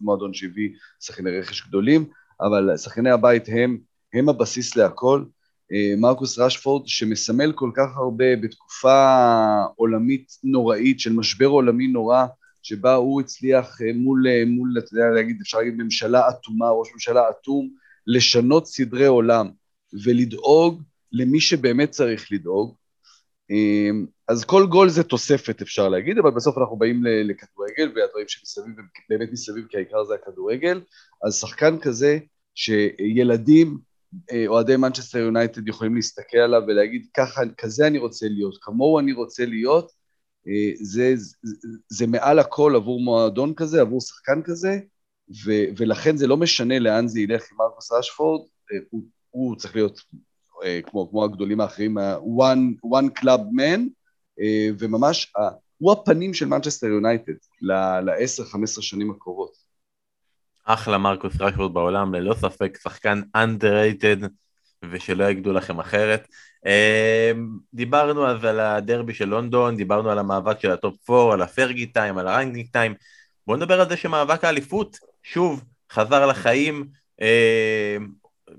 מועדון 0.01 0.35
שהביא 0.35 0.71
שחקני 1.01 1.39
רכש 1.39 1.69
גדולים, 1.69 2.05
אבל 2.41 2.77
שחקני 2.77 3.11
הבית 3.11 3.45
הם, 3.49 3.79
הם 4.15 4.29
הבסיס 4.29 4.77
להכל. 4.77 5.25
אה, 5.73 5.95
מרקוס 5.97 6.39
רשפורד 6.39 6.87
שמסמל 6.87 7.53
כל 7.53 7.71
כך 7.77 7.97
הרבה 7.97 8.37
בתקופה 8.43 9.25
עולמית 9.77 10.33
נוראית 10.45 11.01
של 11.01 11.13
משבר 11.13 11.47
עולמי 11.47 11.87
נורא 11.87 12.27
שבה 12.63 12.95
הוא 12.95 13.21
הצליח 13.21 13.83
אה, 13.83 13.93
מול, 13.95 14.27
אה, 14.29 14.43
מול, 14.47 14.75
אתה 14.79 14.95
יודע 14.95 15.11
להגיד, 15.15 15.39
אפשר 15.43 15.59
להגיד 15.59 15.75
ממשלה 15.75 16.29
אטומה, 16.29 16.71
ראש 16.71 16.89
ממשלה 16.93 17.23
אטום, 17.31 17.69
לשנות 18.07 18.67
סדרי 18.67 19.07
עולם 19.07 19.51
ולדאוג 20.05 20.83
למי 21.13 21.41
שבאמת 21.41 21.91
צריך 21.91 22.33
לדאוג. 22.33 22.75
אז 24.29 24.45
כל 24.45 24.67
גול 24.67 24.89
זה 24.89 25.03
תוספת 25.03 25.63
אפשר 25.63 25.89
להגיד, 25.89 26.19
אבל 26.19 26.31
בסוף 26.31 26.59
אנחנו 26.59 26.77
באים 26.77 27.03
לכדורגל 27.05 27.93
והדברים 27.97 28.29
שמסביב 28.29 28.75
באמת 29.11 29.29
מסביב 29.33 29.67
כי 29.71 29.77
העיקר 29.77 30.05
זה 30.05 30.15
הכדורגל, 30.15 30.81
אז 31.27 31.35
שחקן 31.35 31.79
כזה 31.79 32.19
שילדים 32.55 33.79
אה, 34.33 34.45
אוהדי 34.47 34.77
מנצ'סטר 34.77 35.19
יונייטד 35.19 35.69
יכולים 35.69 35.95
להסתכל 35.95 36.39
עליו 36.39 36.63
ולהגיד 36.67 37.07
ככה, 37.17 37.43
כזה 37.59 37.87
אני 37.87 37.99
רוצה 37.99 38.29
להיות, 38.29 38.59
כמוהו 38.63 38.99
אני 38.99 39.13
רוצה 39.13 39.47
להיות, 39.47 39.93
אה, 40.49 40.73
זה, 40.81 41.13
זה, 41.17 41.69
זה 41.89 42.07
מעל 42.07 42.39
הכל 42.39 42.73
עבור 42.77 43.01
מועדון 43.01 43.55
כזה, 43.55 43.81
עבור 43.81 44.01
שחקן 44.01 44.43
כזה, 44.45 44.79
ו, 45.45 45.53
ולכן 45.77 46.17
זה 46.17 46.27
לא 46.27 46.37
משנה 46.37 46.79
לאן 46.79 47.09
זה 47.09 47.21
ילך 47.21 47.45
עם 47.53 47.59
מרקוס 47.59 47.93
רשפורד, 47.93 48.41
אה, 48.73 48.79
הוא, 48.91 49.03
הוא 49.31 49.57
צריך 49.57 49.77
להיות 49.77 50.01
כמו, 50.87 51.11
כמו 51.11 51.25
הגדולים 51.25 51.61
האחרים, 51.61 51.99
one, 52.39 52.87
one 52.87 53.21
club 53.21 53.41
man, 53.41 53.81
וממש 54.79 55.33
הוא 55.79 55.93
הפנים 55.93 56.35
של 56.35 56.47
מנצ'סטר 56.47 56.87
יונייטד 56.87 57.33
ל-10-15 57.61 58.83
שנים 58.83 59.11
הקרובות. 59.11 59.53
אחלה 60.65 60.99
מרקוס 60.99 61.41
רשפורד 61.41 61.75
בעולם, 61.75 62.15
ללא 62.15 62.35
ספק 62.35 62.79
שחקן 62.83 63.23
underrated 63.37 64.27
ושלא 64.91 65.25
יגידו 65.25 65.53
לכם 65.53 65.79
אחרת. 65.79 66.29
אמ, 66.67 67.59
דיברנו 67.75 68.27
אז 68.27 68.45
על 68.45 68.61
הדרבי 68.61 69.15
של 69.15 69.29
לונדון, 69.29 69.77
דיברנו 69.77 70.11
על 70.11 70.19
המאבק 70.19 70.61
של 70.61 70.71
הטופ 70.71 71.11
4, 71.11 71.35
על 71.35 71.43
הפרגי 71.43 71.87
time, 71.87 72.19
על 72.19 72.29
הריינגינג 72.29 72.67
time. 72.73 72.95
בואו 73.47 73.57
נדבר 73.57 73.81
על 73.81 73.89
זה 73.89 73.97
שמאבק 73.97 74.45
האליפות, 74.45 74.97
שוב, 75.23 75.65
חזר 75.93 76.27
לחיים. 76.27 76.89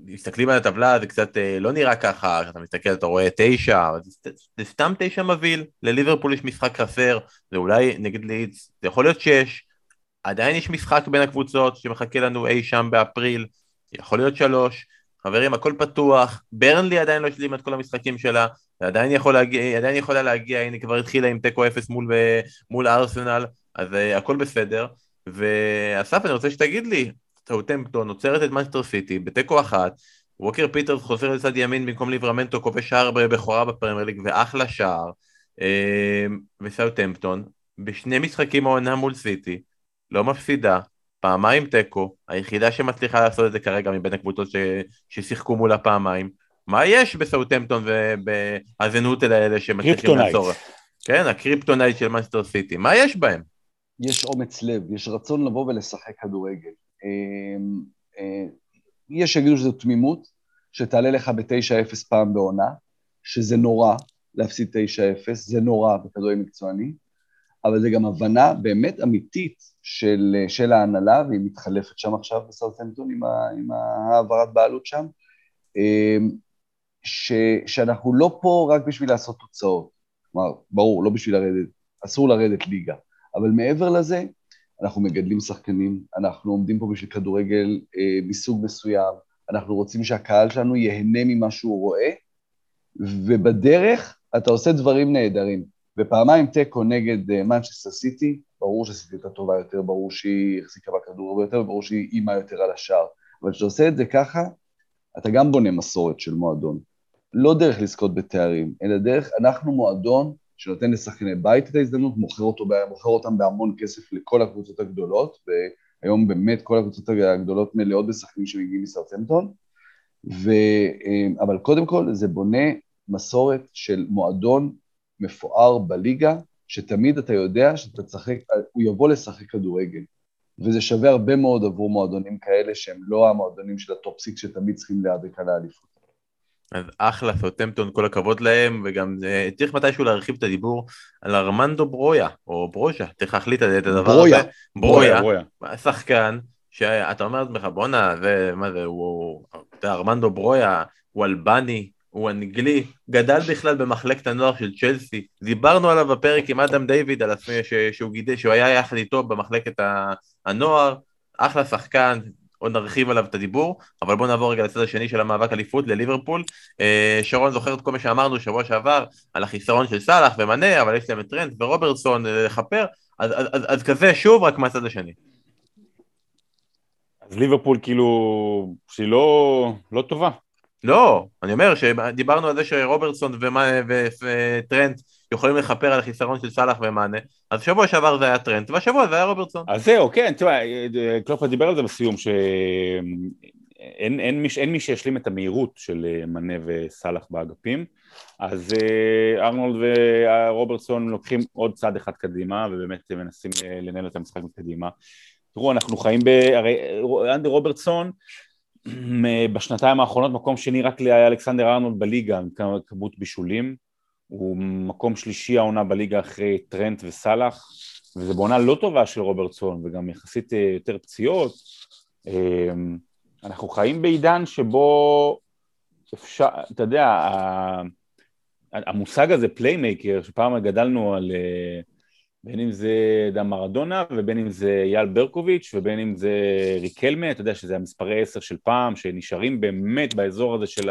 מסתכלים 0.04 0.48
על 0.48 0.56
הטבלה 0.56 0.98
זה 0.98 1.06
קצת 1.06 1.36
אה, 1.36 1.58
לא 1.60 1.72
נראה 1.72 1.96
ככה, 1.96 2.50
אתה 2.50 2.60
מסתכל 2.60 2.92
אתה 2.92 3.06
רואה 3.06 3.28
תשע, 3.36 3.90
זה, 4.04 4.30
זה 4.56 4.64
סתם 4.64 4.92
תשע 4.98 5.22
מבהיל, 5.22 5.64
לליברפול 5.82 6.34
יש 6.34 6.44
משחק 6.44 6.80
חסר, 6.80 7.18
זה 7.50 7.56
אולי 7.56 7.96
נגד 7.98 8.24
לידס, 8.24 8.70
זה 8.82 8.88
יכול 8.88 9.04
להיות 9.04 9.20
שש, 9.20 9.62
עדיין 10.22 10.56
יש 10.56 10.70
משחק 10.70 11.08
בין 11.08 11.22
הקבוצות 11.22 11.76
שמחכה 11.76 12.20
לנו 12.20 12.46
אי 12.46 12.62
שם 12.62 12.88
באפריל, 12.90 13.46
יכול 13.92 14.18
להיות 14.18 14.36
שלוש, 14.36 14.86
חברים 15.22 15.54
הכל 15.54 15.72
פתוח, 15.78 16.42
ברנלי 16.52 16.98
עדיין 16.98 17.22
לא 17.22 17.28
השלימה 17.28 17.56
את 17.56 17.62
כל 17.62 17.74
המשחקים 17.74 18.18
שלה, 18.18 18.46
עדיין, 18.80 19.12
יכול 19.12 19.34
להגיע, 19.34 19.78
עדיין 19.78 19.96
יכולה 19.96 20.22
להגיע, 20.22 20.60
הנה 20.60 20.78
כבר 20.78 20.96
התחילה 20.96 21.28
עם 21.28 21.38
תיקו 21.38 21.66
אפס 21.66 21.90
מול, 21.90 22.08
מול 22.70 22.88
ארסנל, 22.88 23.46
אז 23.74 23.88
uh, 23.92 24.16
הכל 24.16 24.36
בסדר, 24.36 24.86
ואסף 25.26 26.24
אני 26.24 26.32
רוצה 26.32 26.50
שתגיד 26.50 26.86
לי, 26.86 27.12
סאוטמפטון 27.66 28.08
עוצרת 28.08 28.42
את 28.42 28.50
מנצ'סטר 28.50 28.82
סיטי 28.82 29.18
בתיקו 29.18 29.60
אחת, 29.60 29.92
ווקר 30.40 30.66
פיטרס 30.72 31.02
חוזר 31.02 31.28
לצד 31.28 31.56
ימין 31.56 31.86
במקום 31.86 32.10
ליברמנטו, 32.10 32.62
כובש 32.62 32.88
שער 32.88 33.10
בכורה 33.10 33.64
בפרמייר 33.64 34.06
ליג 34.06 34.20
ואחלה 34.24 34.68
שער, 34.68 35.10
אה, 35.60 36.26
וסאוטמפטון, 36.62 37.44
בשני 37.78 38.18
משחקים 38.18 38.66
העונה 38.66 38.96
מול 38.96 39.14
סיטי, 39.14 39.62
לא 40.10 40.24
מפסידה, 40.24 40.80
פעמיים 41.20 41.66
תיקו, 41.66 42.14
היחידה 42.28 42.72
שמצליחה 42.72 43.20
לעשות 43.20 43.46
את 43.46 43.52
זה 43.52 43.60
כרגע 43.60 43.90
מבין 43.90 44.12
הקבוצות 44.12 44.50
ש... 44.50 44.56
ששיחקו 45.08 45.56
מולה 45.56 45.78
פעמיים. 45.78 46.30
מה 46.66 46.86
יש 46.86 47.16
בסאוטמפטון 47.16 47.84
ובהאזנהוטל 47.86 49.32
האלה 49.32 49.60
שמצליחים 49.60 50.18
לעצור? 50.18 50.50
כן, 51.04 51.26
הקריפטונייט 51.26 51.96
של 51.96 52.08
מנצ'סטר 52.08 52.44
סיטי, 52.44 52.76
מה 52.76 52.96
יש 52.96 53.16
בהם? 53.16 53.42
יש 54.00 54.24
אומץ 54.24 54.62
לב, 54.62 54.92
יש 54.92 55.08
רצון 55.08 55.46
לבוא 55.46 55.66
ולשחק 55.66 56.12
כדורגל. 56.20 56.70
אמ, 57.04 57.82
אה, 58.18 58.44
יש 59.10 59.32
שיגידו 59.32 59.56
שזו 59.56 59.72
תמימות, 59.72 60.28
שתעלה 60.72 61.10
לך 61.10 61.28
ב-9-0 61.28 62.08
פעם 62.08 62.34
בעונה, 62.34 62.68
שזה 63.22 63.56
נורא 63.56 63.96
להפסיד 64.34 64.76
9-0, 64.76 65.32
זה 65.32 65.60
נורא 65.60 65.96
בכדורגל 65.96 66.40
מקצועני, 66.40 66.92
אבל 67.64 67.80
זה 67.80 67.90
גם 67.90 68.06
הבנה 68.06 68.54
באמת 68.54 69.00
אמיתית 69.02 69.62
של, 69.82 70.34
של 70.48 70.72
ההנהלה, 70.72 71.24
והיא 71.28 71.40
מתחלפת 71.40 71.98
שם 71.98 72.14
עכשיו 72.14 72.40
בסאוטמפטון 72.48 73.10
עם, 73.10 73.24
עם 73.58 73.68
העברת 73.70 74.52
בעלות 74.52 74.86
שם, 74.86 75.06
אמ, 75.76 76.30
ש, 77.02 77.32
שאנחנו 77.66 78.14
לא 78.14 78.38
פה 78.42 78.70
רק 78.74 78.82
בשביל 78.86 79.08
לעשות 79.10 79.38
תוצאות. 79.40 79.90
כלומר, 80.32 80.52
ברור, 80.70 81.04
לא 81.04 81.10
בשביל 81.10 81.36
לרדת, 81.36 81.68
אסור 82.04 82.28
לרדת 82.28 82.66
ליגה, 82.66 82.94
אבל 83.34 83.48
מעבר 83.50 83.88
לזה, 83.88 84.24
אנחנו 84.82 85.00
מגדלים 85.00 85.40
שחקנים, 85.40 86.00
אנחנו 86.18 86.52
עומדים 86.52 86.78
פה 86.78 86.88
בשביל 86.92 87.10
כדורגל 87.10 87.80
אה, 87.96 88.18
מסוג 88.26 88.64
מסוים, 88.64 89.14
אנחנו 89.50 89.74
רוצים 89.74 90.04
שהקהל 90.04 90.50
שלנו 90.50 90.76
ייהנה 90.76 91.24
ממה 91.24 91.50
שהוא 91.50 91.80
רואה, 91.80 92.10
ובדרך 93.26 94.18
אתה 94.36 94.50
עושה 94.50 94.72
דברים 94.72 95.12
נהדרים. 95.12 95.64
ופעמיים 95.98 96.46
תיקו 96.46 96.84
נגד 96.84 97.42
מנצ'סטר 97.42 97.90
uh, 97.90 97.92
סיטי, 97.92 98.40
ברור 98.60 98.86
שסיטי 98.86 99.16
יותר 99.16 99.28
טובה 99.28 99.58
יותר, 99.58 99.82
ברור 99.82 100.10
שהיא 100.10 100.62
החזיקה 100.62 100.92
בכדור 100.92 101.30
הרבה 101.30 101.42
יותר, 101.42 101.62
ברור 101.62 101.82
שהיא 101.82 102.08
אימה 102.12 102.34
יותר 102.34 102.62
על 102.62 102.70
השער. 102.70 103.06
אבל 103.42 103.52
כשאתה 103.52 103.64
עושה 103.64 103.88
את 103.88 103.96
זה 103.96 104.04
ככה, 104.04 104.42
אתה 105.18 105.30
גם 105.30 105.52
בונה 105.52 105.70
מסורת 105.70 106.20
של 106.20 106.34
מועדון. 106.34 106.78
לא 107.32 107.54
דרך 107.58 107.80
לזכות 107.80 108.14
בתארים, 108.14 108.72
אלא 108.82 108.98
דרך, 108.98 109.30
אנחנו 109.40 109.72
מועדון 109.72 110.34
שנותן 110.60 110.90
לשחקני 110.90 111.34
בית 111.34 111.70
את 111.70 111.74
ההזדמנות, 111.74 112.16
מוכר, 112.16 112.42
אותו, 112.42 112.64
מוכר 112.88 113.08
אותם 113.08 113.38
בהמון 113.38 113.74
כסף 113.78 114.12
לכל 114.12 114.42
הקבוצות 114.42 114.80
הגדולות, 114.80 115.38
והיום 116.02 116.28
באמת 116.28 116.62
כל 116.62 116.78
הקבוצות 116.78 117.08
הגדולות 117.08 117.74
מלאות 117.74 118.06
בשחקנים 118.06 118.46
שמגיעים 118.46 118.82
מסרטמפטון, 118.82 119.52
ו... 120.24 120.50
אה, 121.04 121.26
אבל 121.40 121.58
קודם 121.58 121.86
כל 121.86 122.14
זה 122.14 122.28
בונה 122.28 122.72
מסורת 123.08 123.68
של 123.72 124.06
מועדון 124.08 124.72
מפואר 125.20 125.78
בליגה, 125.78 126.36
שתמיד 126.68 127.18
אתה 127.18 127.32
יודע 127.32 127.76
שאתה 127.76 128.02
תשחק, 128.02 128.36
הוא 128.72 128.82
יבוא 128.82 129.08
לשחק 129.08 129.50
כדורגל. 129.50 130.02
וזה 130.58 130.80
שווה 130.80 131.10
הרבה 131.10 131.36
מאוד 131.36 131.64
עבור 131.64 131.90
מועדונים 131.90 132.38
כאלה 132.38 132.74
שהם 132.74 133.00
לא 133.02 133.28
המועדונים 133.30 133.78
של 133.78 133.92
ה 133.92 133.99
top 133.99 134.20
six 134.20 134.40
שתמיד 134.40 134.76
צריכים 134.76 135.04
להיאבק 135.04 135.38
על 135.38 135.48
האליפות. 135.48 135.89
אז 136.72 136.84
אחלה, 136.98 137.36
סוטמפטון, 137.36 137.90
כל 137.92 138.04
הכבוד 138.04 138.40
להם, 138.40 138.82
וגם 138.84 139.16
אה, 139.24 139.48
צריך 139.58 139.74
מתישהו 139.74 140.04
להרחיב 140.04 140.34
את 140.38 140.42
הדיבור 140.42 140.86
על 141.22 141.34
ארמנדו 141.34 141.86
ברויה, 141.86 142.28
או 142.46 142.70
ברוז'ה, 142.70 143.06
צריך 143.18 143.34
להחליט 143.34 143.62
את 143.62 143.86
הדבר 143.86 144.02
ברויה. 144.02 144.38
הזה. 144.38 144.48
ברויה. 144.76 145.20
ברויה, 145.20 145.42
שחקן, 145.76 146.38
שאתה 146.70 147.24
אומר 147.24 147.42
לעצמך, 147.42 147.64
בואנה, 147.74 148.16
זה, 148.22 148.52
מה 148.56 148.72
זה, 148.72 148.84
הוא, 148.84 149.44
ארמנדו 149.84 150.30
ברויה, 150.30 150.84
הוא 151.12 151.24
אלבני, 151.24 151.90
הוא 152.10 152.30
אנגלי, 152.30 152.84
גדל 153.10 153.40
בכלל 153.48 153.76
במחלקת 153.76 154.26
הנוער 154.26 154.56
של 154.56 154.72
צ'לסי, 154.74 155.26
דיברנו 155.42 155.90
עליו 155.90 156.06
בפרק 156.06 156.50
עם 156.50 156.60
אדם 156.60 156.86
דיוויד, 156.86 157.22
על 157.22 157.30
עצמי 157.30 157.54
שהוא 157.92 158.12
גידל, 158.12 158.36
שהוא 158.36 158.52
היה 158.52 158.68
יחד 158.68 158.96
איתו 158.96 159.22
במחלקת 159.22 159.80
הנוער, 160.46 160.96
אחלה 161.38 161.64
שחקן, 161.64 162.18
עוד 162.60 162.72
נרחיב 162.72 163.10
עליו 163.10 163.24
את 163.24 163.34
הדיבור, 163.34 163.78
אבל 164.02 164.16
בואו 164.16 164.28
נעבור 164.28 164.52
רגע 164.52 164.64
לצד 164.64 164.80
השני 164.80 165.08
של 165.08 165.20
המאבק 165.20 165.52
אליפות, 165.52 165.86
לליברפול. 165.86 166.44
אה, 166.80 167.20
שרון 167.22 167.52
זוכר 167.52 167.74
את 167.74 167.80
כל 167.80 167.92
מה 167.92 167.98
שאמרנו 167.98 168.40
שבוע 168.40 168.64
שעבר 168.64 169.04
על 169.34 169.42
החיסרון 169.42 169.88
של 169.88 170.00
סאלח 170.00 170.32
ומנה, 170.38 170.82
אבל 170.82 170.96
יש 170.96 171.10
להם 171.10 171.20
את 171.20 171.28
טרנט 171.28 171.62
ורוברטסון 171.62 172.26
אה, 172.26 172.44
לכפר, 172.44 172.84
אז, 173.18 173.30
אז, 173.30 173.46
אז, 173.52 173.62
אז 173.68 173.82
כזה 173.82 174.14
שוב, 174.14 174.42
רק 174.42 174.58
מהצד 174.58 174.84
השני. 174.84 175.12
אז 177.30 177.38
ליברפול 177.38 177.78
כאילו, 177.82 178.74
שהיא 178.90 179.08
לא, 179.08 179.72
לא 179.92 180.02
טובה, 180.02 180.30
לא, 180.84 181.26
אני 181.42 181.52
אומר 181.52 181.74
שדיברנו 181.74 182.46
על 182.46 182.56
זה 182.56 182.64
שרוברטסון 182.64 183.38
וטרנט 183.88 185.00
יכולים 185.32 185.56
לכפר 185.56 185.92
על 185.92 185.98
החיסרון 185.98 186.40
של 186.40 186.50
סאלח 186.50 186.78
ומאנה, 186.80 187.18
אז 187.50 187.62
שבוע 187.62 187.86
שעבר 187.86 188.18
זה 188.18 188.24
היה 188.24 188.38
טרנט, 188.38 188.70
והשבוע 188.70 189.06
זה 189.06 189.14
היה 189.14 189.24
רוברטסון. 189.24 189.64
אז 189.68 189.84
זהו, 189.84 190.10
כן, 190.12 190.32
תראה, 190.36 190.60
קלופה 191.26 191.46
דיבר 191.46 191.68
על 191.68 191.76
זה 191.76 191.82
בסיום, 191.82 192.16
שאין 192.16 193.30
אין 194.20 194.42
מי, 194.42 194.48
אין 194.56 194.72
מי 194.72 194.80
שישלים 194.80 195.16
את 195.16 195.26
המהירות 195.26 195.72
של 195.76 196.24
מאנה 196.26 196.54
וסאלח 196.66 197.26
באגפים, 197.30 197.84
אז 198.38 198.74
אה, 198.82 199.46
ארנולד 199.46 199.76
ורוברטסון 200.50 201.08
לוקחים 201.08 201.40
עוד 201.52 201.74
צעד 201.74 201.96
אחד 201.96 202.12
קדימה, 202.12 202.68
ובאמת 202.70 203.12
מנסים 203.12 203.50
אה, 203.64 203.80
לנהל 203.80 204.06
את 204.06 204.16
המשחק 204.16 204.42
מקדימה. 204.42 204.88
תראו, 205.54 205.72
אנחנו 205.72 205.96
חיים 205.96 206.20
ב... 206.24 206.28
הרי 206.28 206.76
אנדי 207.34 207.48
רוברטסון, 207.48 208.10
בשנתיים 209.52 210.00
האחרונות 210.00 210.32
מקום 210.32 210.56
שני 210.56 210.82
רק 210.82 211.00
לאלכסנדר 211.00 211.68
ארנולד 211.68 211.98
בליגה 211.98 212.38
עם 212.38 212.48
כמות 212.86 213.18
בישולים, 213.18 213.76
הוא 214.30 214.56
מקום 214.56 215.16
שלישי 215.16 215.58
העונה 215.58 215.84
בליגה 215.84 216.20
אחרי 216.20 216.58
טרנט 216.68 217.02
וסאלח, 217.04 217.70
וזה 218.16 218.34
בעונה 218.34 218.58
לא 218.58 218.78
טובה 218.80 219.06
של 219.06 219.20
רוברטסון 219.20 219.82
וגם 219.84 220.08
יחסית 220.08 220.52
אה, 220.52 220.70
יותר 220.74 220.98
פציעות. 220.98 221.52
אמ, 222.26 222.98
אנחנו 223.44 223.68
חיים 223.68 224.02
בעידן 224.02 224.46
שבו 224.46 225.38
אפשר, 226.14 226.48
אתה 226.72 226.82
יודע, 226.82 227.28
המושג 228.72 229.32
הזה 229.32 229.48
פליימייקר, 229.48 230.22
שפעם 230.22 230.58
גדלנו 230.58 231.14
על 231.14 231.32
אה, 231.34 231.80
בין 232.44 232.60
אם 232.60 232.72
זה 232.72 232.94
דם 233.32 233.50
מרדונה 233.50 234.04
ובין 234.10 234.38
אם 234.38 234.50
זה 234.50 234.82
אייל 234.84 235.06
ברקוביץ' 235.06 235.70
ובין 235.74 235.98
אם 235.98 236.16
זה 236.16 236.32
ריקלמה, 236.80 237.30
אתה 237.30 237.40
יודע 237.40 237.54
שזה 237.54 237.76
המספרי 237.76 238.22
עשר 238.22 238.40
של 238.40 238.56
פעם 238.64 238.96
שנשארים 238.96 239.60
באמת 239.60 240.14
באזור 240.14 240.54
הזה 240.54 240.66
של 240.66 240.90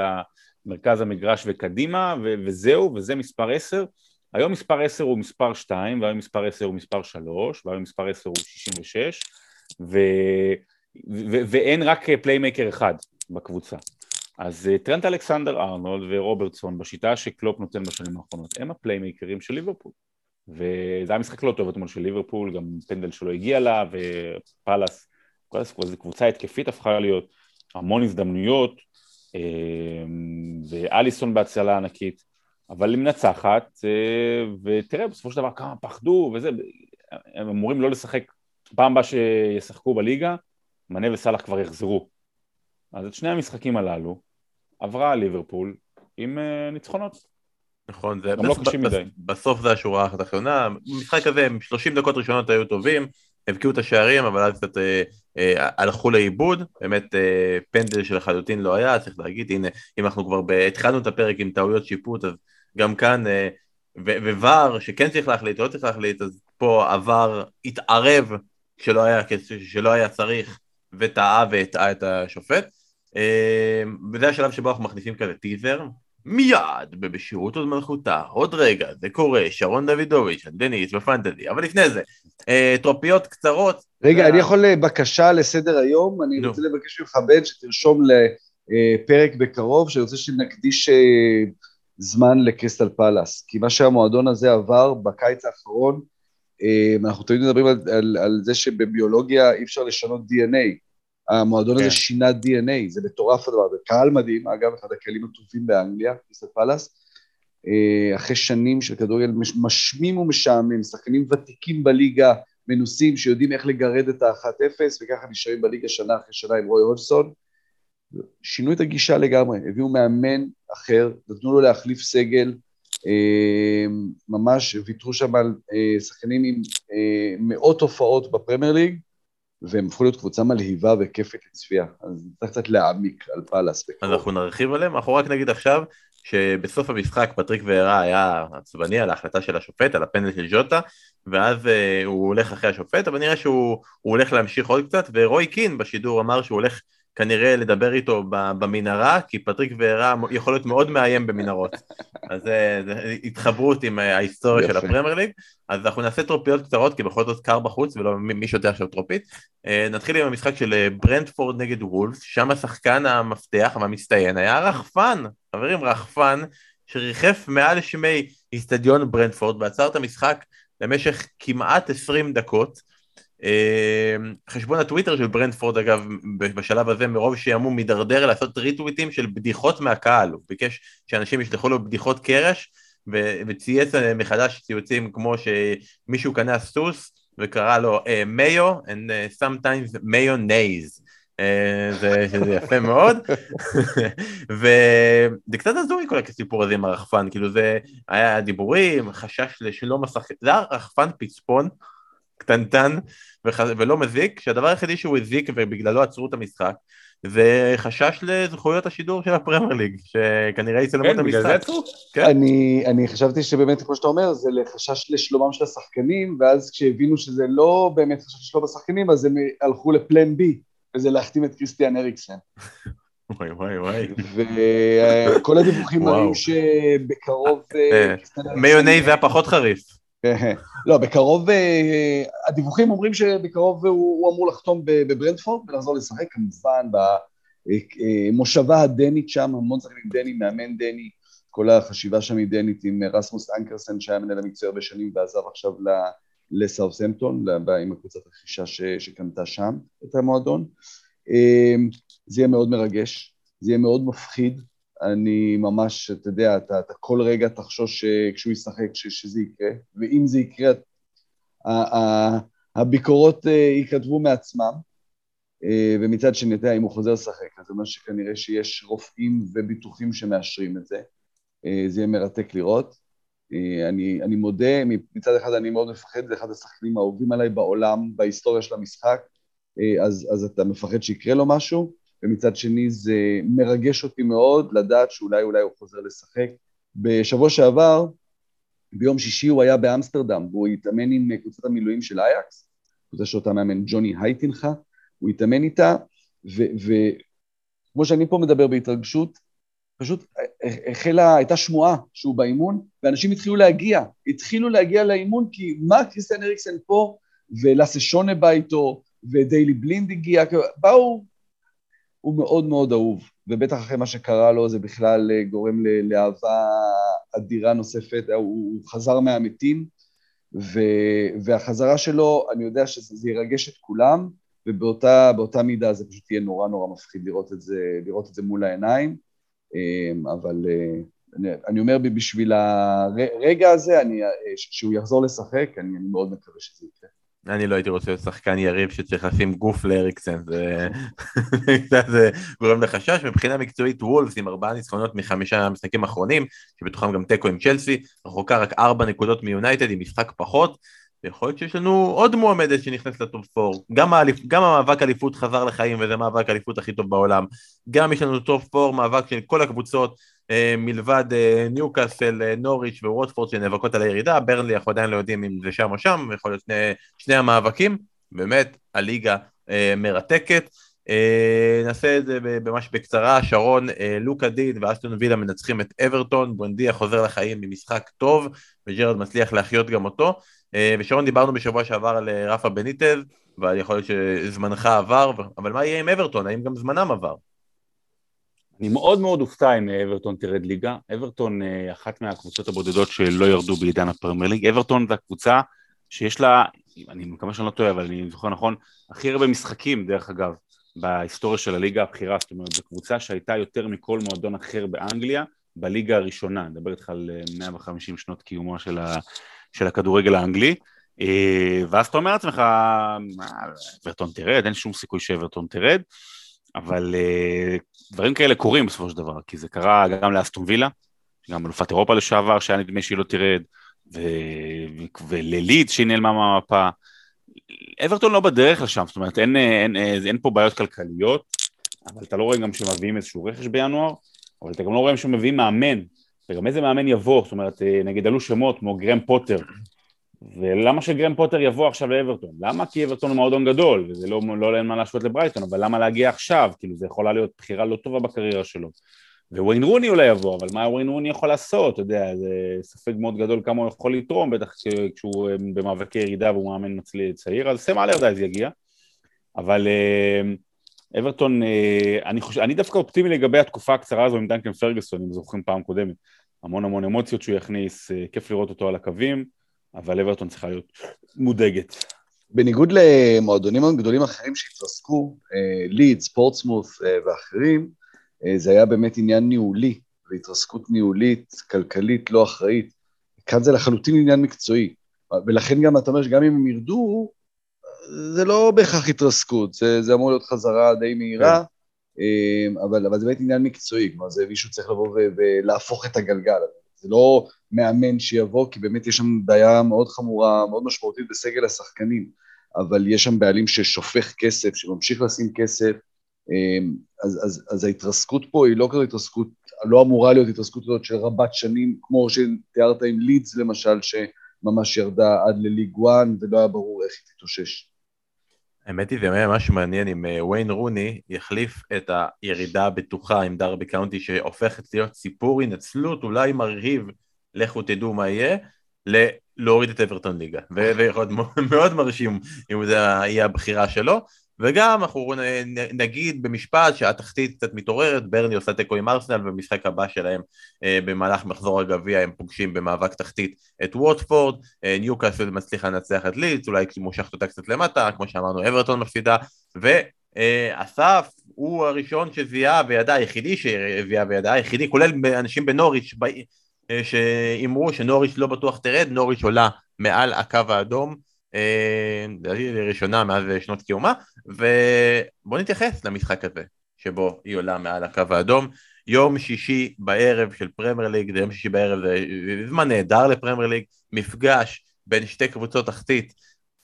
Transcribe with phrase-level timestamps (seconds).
[0.65, 3.85] מרכז המגרש וקדימה ו- וזהו וזה מספר עשר,
[4.33, 8.29] היום מספר עשר הוא מספר שתיים והיום מספר עשר הוא מספר שלוש והיום מספר עשר
[8.29, 9.19] הוא שישים ושש
[9.81, 10.53] ו-
[11.11, 12.93] ו- ואין רק פליימייקר אחד
[13.29, 13.77] בקבוצה.
[14.39, 19.91] אז אה, טרנט אלכסנדר ארנולד ורוברטסון בשיטה שקלופ נותן בשנים האחרונות הם הפליימייקרים של ליברפול.
[20.47, 25.09] וזה היה משחק לא טוב אתמול של ליברפול, גם פנדל שלא הגיע לה, ופאלאס,
[25.83, 27.25] זו קבוצה התקפית הפכה להיות,
[27.75, 28.81] המון הזדמנויות,
[30.69, 32.23] ואליסון בהצלה ענקית,
[32.69, 36.49] אבל היא מנצחת, אה, ותראה, בסופו של דבר כמה פחדו וזה,
[37.35, 38.23] הם אמורים לא לשחק,
[38.75, 40.35] פעם הבאה שישחקו בליגה,
[40.89, 42.09] מנה וסאלח כבר יחזרו.
[42.93, 44.21] אז את שני המשחקים הללו
[44.79, 45.75] עברה ליברפול
[46.17, 47.17] עם אה, ניצחונות.
[47.89, 49.03] נכון, זה לא קשים מדי.
[49.17, 53.07] בסוף זה השורה התחתונה, במשחק הזה 30 דקות ראשונות היו טובים,
[53.49, 55.03] הבקיעו את השערים, אבל אז קצת אה,
[55.37, 59.67] אה, הלכו לאיבוד, באמת אה, פנדל שלחלוטין לא היה, צריך להגיד, הנה,
[59.99, 62.33] אם אנחנו כבר התחלנו את הפרק עם טעויות שיפוט, אז
[62.77, 63.23] גם כאן,
[63.97, 68.31] וVAR, שכן צריך להחליט, לא צריך להחליט, אז פה עבר התערב
[68.77, 70.59] כשלא היה, כשלא היה צריך,
[70.93, 72.67] וטעה והטעה את השופט.
[74.13, 75.79] וזה השלב שבו אנחנו מכניסים כזה טיזר,
[76.25, 82.01] מיד בבשירות עוד מלכותה, עוד רגע, זה קורה, שרון דוידוביץ', דניס בפנטזי, אבל לפני זה,
[82.49, 83.83] אה, טרופיות קצרות.
[84.03, 88.01] רגע, אני יכול אה, בקשה לסדר היום, אני רוצה לבקש ממך בן שתרשום
[88.69, 91.43] לפרק בקרוב, שאני רוצה שנקדיש אה,
[91.97, 96.01] זמן לקריסטל פלאס, כי מה שהמועדון הזה עבר בקיץ האחרון,
[97.05, 100.88] אנחנו תמיד מדברים על, על, על זה שבביולוגיה אי אפשר לשנות DNA,
[101.29, 101.81] המועדון כן.
[101.81, 106.47] הזה שינה DNA, זה מטורף הדבר, זה קהל מדהים, אגב, אחד הכלים הטובים באנגליה, קריסטל
[106.53, 106.95] פלאס,
[107.67, 112.33] אה, אחרי שנים של כדורגל משמים ומשעמם, שחקנים ותיקים בליגה,
[112.67, 117.33] מנוסים, שיודעים איך לגרד את ה-1-0, וככה נשארים בליגה שנה אחרי שנה עם רוי הולסון.
[118.43, 122.53] שינו את הגישה לגמרי, הביאו מאמן אחר, נתנו לו להחליף סגל,
[123.07, 123.85] אה,
[124.29, 126.61] ממש ויתרו שם על אה, שחקנים עם
[127.39, 128.99] מאות הופעות בפרמייר ליג,
[129.61, 133.89] והם הפכו להיות קבוצה מלהיבה וכיפת לצפייה, אז צריך קצת להעמיק על פאלאס.
[134.01, 135.83] אז אנחנו נרחיב עליהם, אנחנו רק נגיד עכשיו
[136.23, 140.79] שבסוף המשחק פטריק וירה היה עצבני על ההחלטה של השופט, על הפנדל של ז'וטה,
[141.27, 141.69] ואז אה,
[142.05, 146.41] הוא הולך אחרי השופט, אבל נראה שהוא הולך להמשיך עוד קצת, ורוי קין בשידור אמר
[146.41, 146.81] שהוא הולך
[147.15, 151.75] כנראה לדבר איתו במנהרה, כי פטריק וירה יכול להיות מאוד מאיים במנהרות.
[152.29, 152.83] אז זה
[153.23, 155.31] התחברות עם אה, ההיסטוריה של הפרמייר ליג.
[155.69, 159.23] אז אנחנו נעשה טרופיות קצרות, כי בכל זאת קר בחוץ, ולא מי שותה עכשיו טרופית.
[159.65, 165.23] אה, נתחיל עם המשחק של אה, ברנדפורד נגד וולף, שם השחקן המפתח והמצטיין היה רחפן.
[165.55, 166.41] חברים, רחפן
[166.87, 170.45] שריחף מעל שמי איצטדיון ברנדפורד ועצר את המשחק
[170.81, 172.88] למשך כמעט 20 דקות.
[173.43, 179.81] אמ, חשבון הטוויטר של ברנדפורד אגב בשלב הזה מרוב שיעמו מידרדר לעשות ריטוויטים של בדיחות
[179.81, 182.71] מהקהל, הוא ביקש שאנשים ישלחו לו בדיחות קרש
[183.47, 191.01] וצייץ מחדש ציוצים כמו שמישהו קנה סוס וקרא לו מיו uh, and uh, sometimes mayonnaise
[191.39, 193.17] uh, זה, יפה מאוד.
[194.49, 197.29] וזה קצת הזוי כל הסיפור הזה עם הרחפן.
[197.29, 201.69] כאילו זה היה דיבורים חשש לשלום השחקן זה היה רחפן פצפון
[202.39, 202.97] קטנטן
[203.45, 203.59] וח...
[203.77, 206.73] ולא מזיק, שהדבר היחידי שהוא הזיק ובגללו עצרו את המשחק
[207.25, 211.33] זה חשש לזכויות השידור של הפרמייר ליג, שכנראה יצלמו כן, את המשחק.
[211.33, 211.83] כן, בגלל זה עצרו?
[212.13, 212.25] כן.
[212.25, 217.45] אני, אני חשבתי שבאמת, כמו שאתה אומר, זה לחשש לשלומם של השחקנים, ואז כשהבינו שזה
[217.49, 220.59] לא באמת חשש לשלום השחקנים, אז הם הלכו לפלן בי,
[220.97, 222.33] וזה להחתים את קריסטיאן אריקסן.
[223.29, 224.07] וואי וואי וואי.
[225.35, 227.61] וכל הדיווחים מראים שבקרוב...
[227.75, 228.15] אה,
[228.55, 229.98] מיוני זה היה פחות חריף.
[230.85, 236.87] לא, בקרוב, אה, הדיווחים אומרים שבקרוב הוא, אמור לחתום בברנדפורד ולחזור לשחק, כמובן
[238.33, 241.09] מושבה הדנית שם, המון שחקנים דני, מאמן דני,
[241.49, 245.71] כל החשיבה שם היא דנית עם רסמוס אנקרסן שהיה מנהל המקצועי הרבה שנים ועזב עכשיו
[246.51, 247.45] לסאות'המפטון,
[247.81, 248.65] עם הקבוצת רכישה
[248.99, 250.65] שקנתה שם את המועדון.
[252.27, 254.61] זה יהיה מאוד מרגש, זה יהיה מאוד מפחיד,
[255.01, 260.27] אני ממש, אתה יודע, אתה, אתה כל רגע תחשוש כשהוא ישחק ש, שזה יקרה, ואם
[260.27, 260.71] זה יקרה,
[262.75, 264.73] הביקורות אה, ייכתבו מעצמם,
[265.63, 269.45] אה, ומצד שני, אתה יודע, אם הוא חוזר לשחק, אז זה אומר שכנראה שיש רופאים
[269.53, 271.01] וביטוחים שמאשרים את זה.
[271.65, 273.09] אה, זה יהיה מרתק לראות.
[273.89, 274.85] אני, אני מודה,
[275.15, 279.21] מצד אחד אני מאוד מפחד, זה אחד השחקנים האהובים עליי בעולם, בהיסטוריה של המשחק,
[280.05, 281.93] אז, אז אתה מפחד שיקרה לו משהו,
[282.23, 286.49] ומצד שני זה מרגש אותי מאוד לדעת שאולי אולי הוא חוזר לשחק.
[286.95, 288.07] בשבוע שעבר,
[288.93, 292.69] ביום שישי הוא היה באמסטרדם, והוא התאמן עם קבוצת המילואים של אייקס,
[293.09, 294.73] קבוצה שאותה מאמן ג'וני הייטינחה,
[295.19, 295.95] הוא התאמן איתה,
[296.45, 299.39] וכמו שאני פה מדבר בהתרגשות,
[299.97, 300.25] פשוט
[300.91, 306.75] החלה, הייתה שמועה שהוא באימון, ואנשים התחילו להגיע, התחילו להגיע לאימון, כי מה קריסטיאן אריקסן
[306.85, 307.17] פה,
[307.61, 310.43] ולאסה שונה בא איתו, ודיילי בלינד הגיע,
[310.77, 311.25] באו,
[312.21, 316.67] הוא מאוד מאוד אהוב, ובטח אחרי מה שקרה לו זה בכלל אה, גורם לאהבה
[317.37, 319.85] אדירה נוספת, הוא, חזר מהמתים,
[320.55, 320.79] ו,
[321.43, 324.29] והחזרה שלו, אני יודע שזה ירגש את כולם,
[324.67, 328.63] ובאותה מידה זה פשוט יהיה נורא נורא מפחיד לראות את זה, לראות את זה מול
[328.63, 329.17] העיניים,
[329.75, 331.01] אמ, אבל אה,
[331.35, 336.59] אני, אני אומר בשביל הרגע הזה, אני, אה, שהוא יחזור לשחק, אני, אני מאוד מקווה
[336.59, 337.09] שזה יקרה.
[337.49, 340.87] אני לא הייתי רוצה להיות שחקן יריב שצריך לשים גוף לאריקסן, זה,
[342.11, 342.29] זה
[342.61, 343.19] גורם לחשש.
[343.23, 346.45] מבחינה מקצועית וולפס עם ארבעה ניצחונות מחמישה משחקים אחרונים,
[346.79, 350.77] שבתוכם גם תיקו עם צ'לסי, רחוקה רק ארבע נקודות מיונייטד עם משחק פחות,
[351.23, 353.77] ויכול להיות שיש לנו עוד מועמדת שנכנסת לטופ 4.
[353.93, 357.45] גם, האליפ, גם המאבק אליפות חזר לחיים וזה מאבק אליפות הכי טוב בעולם.
[357.89, 360.15] גם יש לנו top 4, מאבק של כל הקבוצות,
[360.77, 365.59] מלבד אה, ניוקאסל, אה, נוריץ' וווטפורד שנאבקות על הירידה, ברנלי אנחנו עדיין לא יודעים אם
[365.63, 366.75] זה שם או שם, יכול להיות שני,
[367.17, 367.97] שני המאבקים.
[368.31, 369.37] באמת, הליגה
[369.69, 370.69] אה, מרתקת.
[371.09, 373.87] אה, נעשה את זה ממש בקצרה, שרון,
[374.21, 378.47] לוקה דין ואסטון וילה מנצחים את אברטון, בואנדיה חוזר לחיים ממשחק טוב,
[378.87, 380.39] וג'רד מצליח להחיות גם אותו.
[380.99, 383.17] ושרון דיברנו בשבוע שעבר על רפה בניטז,
[383.57, 386.47] ויכול להיות שזמנך עבר, אבל מה יהיה עם אברטון?
[386.47, 387.35] האם גם זמנם עבר?
[388.79, 390.97] אני מאוד מאוד אופתע אם אברטון תרד ליגה.
[391.13, 394.65] אברטון אה, אחת מהקבוצות הבודדות שלא ירדו בעידן הפרמייר ליג.
[394.65, 395.61] אברטון זו הקבוצה
[396.09, 396.65] שיש לה,
[397.09, 398.75] אני מקווה שאני לא טועה, אבל אני זוכר נכון,
[399.09, 400.53] הכי הרבה משחקים, דרך אגב,
[400.95, 405.43] בהיסטוריה של הליגה הבכירה, זאת אומרת, זו קבוצה שהייתה יותר מכל מועדון אחר באנגליה,
[405.75, 409.15] בליגה הראשונה, אני מדבר איתך על 150 שנות קיומו של, ה,
[409.73, 410.75] של הכדורגל האנגלי,
[411.21, 412.61] אה, ואז אתה אומר לעצמך,
[414.03, 416.01] אברטון תרד, אין שום סיכוי שאברטון תרד,
[416.75, 417.77] אבל אה,
[418.11, 420.87] דברים כאלה קורים בסופו של דבר, כי זה קרה גם לאסטון וילה,
[421.51, 423.61] גם אלופת אירופה לשעבר, שהיה נדמה שהיא לא תרד,
[424.13, 424.21] ו...
[425.27, 426.89] ולליד שהיא נעלמה מהמפה.
[428.05, 431.43] אברטון לא בדרך לשם, זאת אומרת אין, אין, אין, אין פה בעיות כלכליות,
[432.13, 434.13] אבל אתה לא רואה גם שמביאים איזשהו רכש בינואר,
[434.61, 435.99] אבל אתה גם לא רואה שמביאים מאמן
[436.49, 439.57] וגם איזה מאמן יבוא, זאת אומרת, אה, נגיד עלו שמות כמו גרם פוטר,
[440.41, 442.51] ולמה שגרם פוטר יבוא עכשיו לאברטון?
[442.59, 442.85] למה?
[442.85, 446.29] כי אברטון הוא מועדון גדול, וזה לא, לא אין מה להשוות לברייטון, אבל למה להגיע
[446.29, 446.71] עכשיו?
[446.79, 448.89] כאילו זה יכולה להיות בחירה לא טובה בקריירה שלו.
[449.51, 451.93] וויין רוני אולי יבוא, אבל מה וויין רוני יכול לעשות?
[451.93, 454.73] אתה יודע, זה ספק מאוד גדול כמה הוא יכול לתרום, בטח
[455.15, 458.69] כשהוא אה, במאבקי ירידה והוא מאמן מצליח צעיר, אז סם אלרדייז יגיע.
[459.57, 460.41] אבל אה,
[461.19, 461.61] אברטון,
[462.25, 465.83] אני, חושב, אני דווקא אופטימי לגבי התקופה הקצרה הזו עם דנקן פרגוסון, אם זוכרים פעם
[465.83, 466.15] קודמת.
[466.63, 469.45] המון המון אמוציות שהוא יכניס, אה, כיף לראות אותו על הקווים,
[469.95, 470.91] אבל אברטון צריכה להיות
[471.35, 471.95] מודאגת.
[472.49, 475.37] בניגוד למועדונים גדולים אחרים שהתרסקו,
[475.89, 476.85] ליד, ספורטסמוט
[477.25, 477.89] ואחרים,
[478.45, 479.99] אה, זה היה באמת עניין ניהולי,
[480.31, 482.93] והתרסקות ניהולית, כלכלית, לא אחראית.
[483.45, 484.93] כאן זה לחלוטין עניין מקצועי,
[485.47, 487.31] ולכן גם אתה אומר שגם אם הם ירדו,
[488.35, 491.59] זה לא בהכרח התרסקות, זה, זה אמור להיות חזרה די מהירה.
[491.59, 491.63] כן.
[492.83, 496.59] אבל, אבל זה באמת עניין מקצועי, כלומר זה מישהו צריך לבוא ולהפוך את הגלגל,
[497.01, 502.29] זה לא מאמן שיבוא, כי באמת יש שם בעיה מאוד חמורה, מאוד משמעותית בסגל השחקנים,
[502.77, 505.95] אבל יש שם בעלים ששופך כסף, שממשיך לשים כסף,
[506.51, 509.47] אמ, אז, אז, אז ההתרסקות פה היא לא כזו התרסקות,
[509.85, 515.43] לא אמורה להיות התרסקות כזאת של רבת שנים, כמו שתיארת עם לידס למשל, שממש ירדה
[515.47, 517.89] עד לליג 1 ולא היה ברור איך היא תתאושש.
[518.89, 522.11] האמת היא זה ממש מעניין אם אה, ויין רוני יחליף את
[522.41, 527.03] הירידה הבטוחה עם דרבי קאונטי שהופכת להיות סיפור הנצלות אולי מרהיב
[527.53, 528.57] לכו תדעו מה יהיה
[529.57, 530.59] להוריד את אברטון ליגה.
[530.71, 532.39] ויכול להיות מאוד מרשים
[532.71, 534.25] אם זה יהיה הבחירה שלו
[534.59, 535.33] וגם אנחנו
[535.93, 540.41] נגיד במשפט שהתחתית קצת מתעוררת, ברני עושה תיקו עם ארסנל במשחק הבא שלהם
[540.83, 546.37] אה, במהלך מחזור הגביע הם פוגשים במאבק תחתית את ווטפורד, אה, ניוקאסל מצליחה לנצח את
[546.37, 549.37] לידס, אולי מושכת אותה קצת למטה, כמו שאמרנו אברטון מפסידה,
[549.75, 556.13] ואסף הוא הראשון שזיהה וידע, היחידי שזיהה וידע, היחידי, כולל אנשים בנוריץ'
[556.91, 561.28] אה, שאמרו שנוריץ' לא בטוח תרד, נוריץ' עולה מעל הקו האדום,
[562.29, 564.13] לדעתי לראשונה מאז שנות קיומה,
[564.45, 566.63] ובואו נתייחס למשחק הזה,
[566.97, 568.67] שבו היא עולה מעל הקו האדום.
[569.07, 573.83] יום שישי בערב של פרמייר ליג, זה יום שישי בערב, זה זמן נהדר לפרמייר ליג,
[574.11, 576.33] מפגש בין שתי קבוצות תחתית,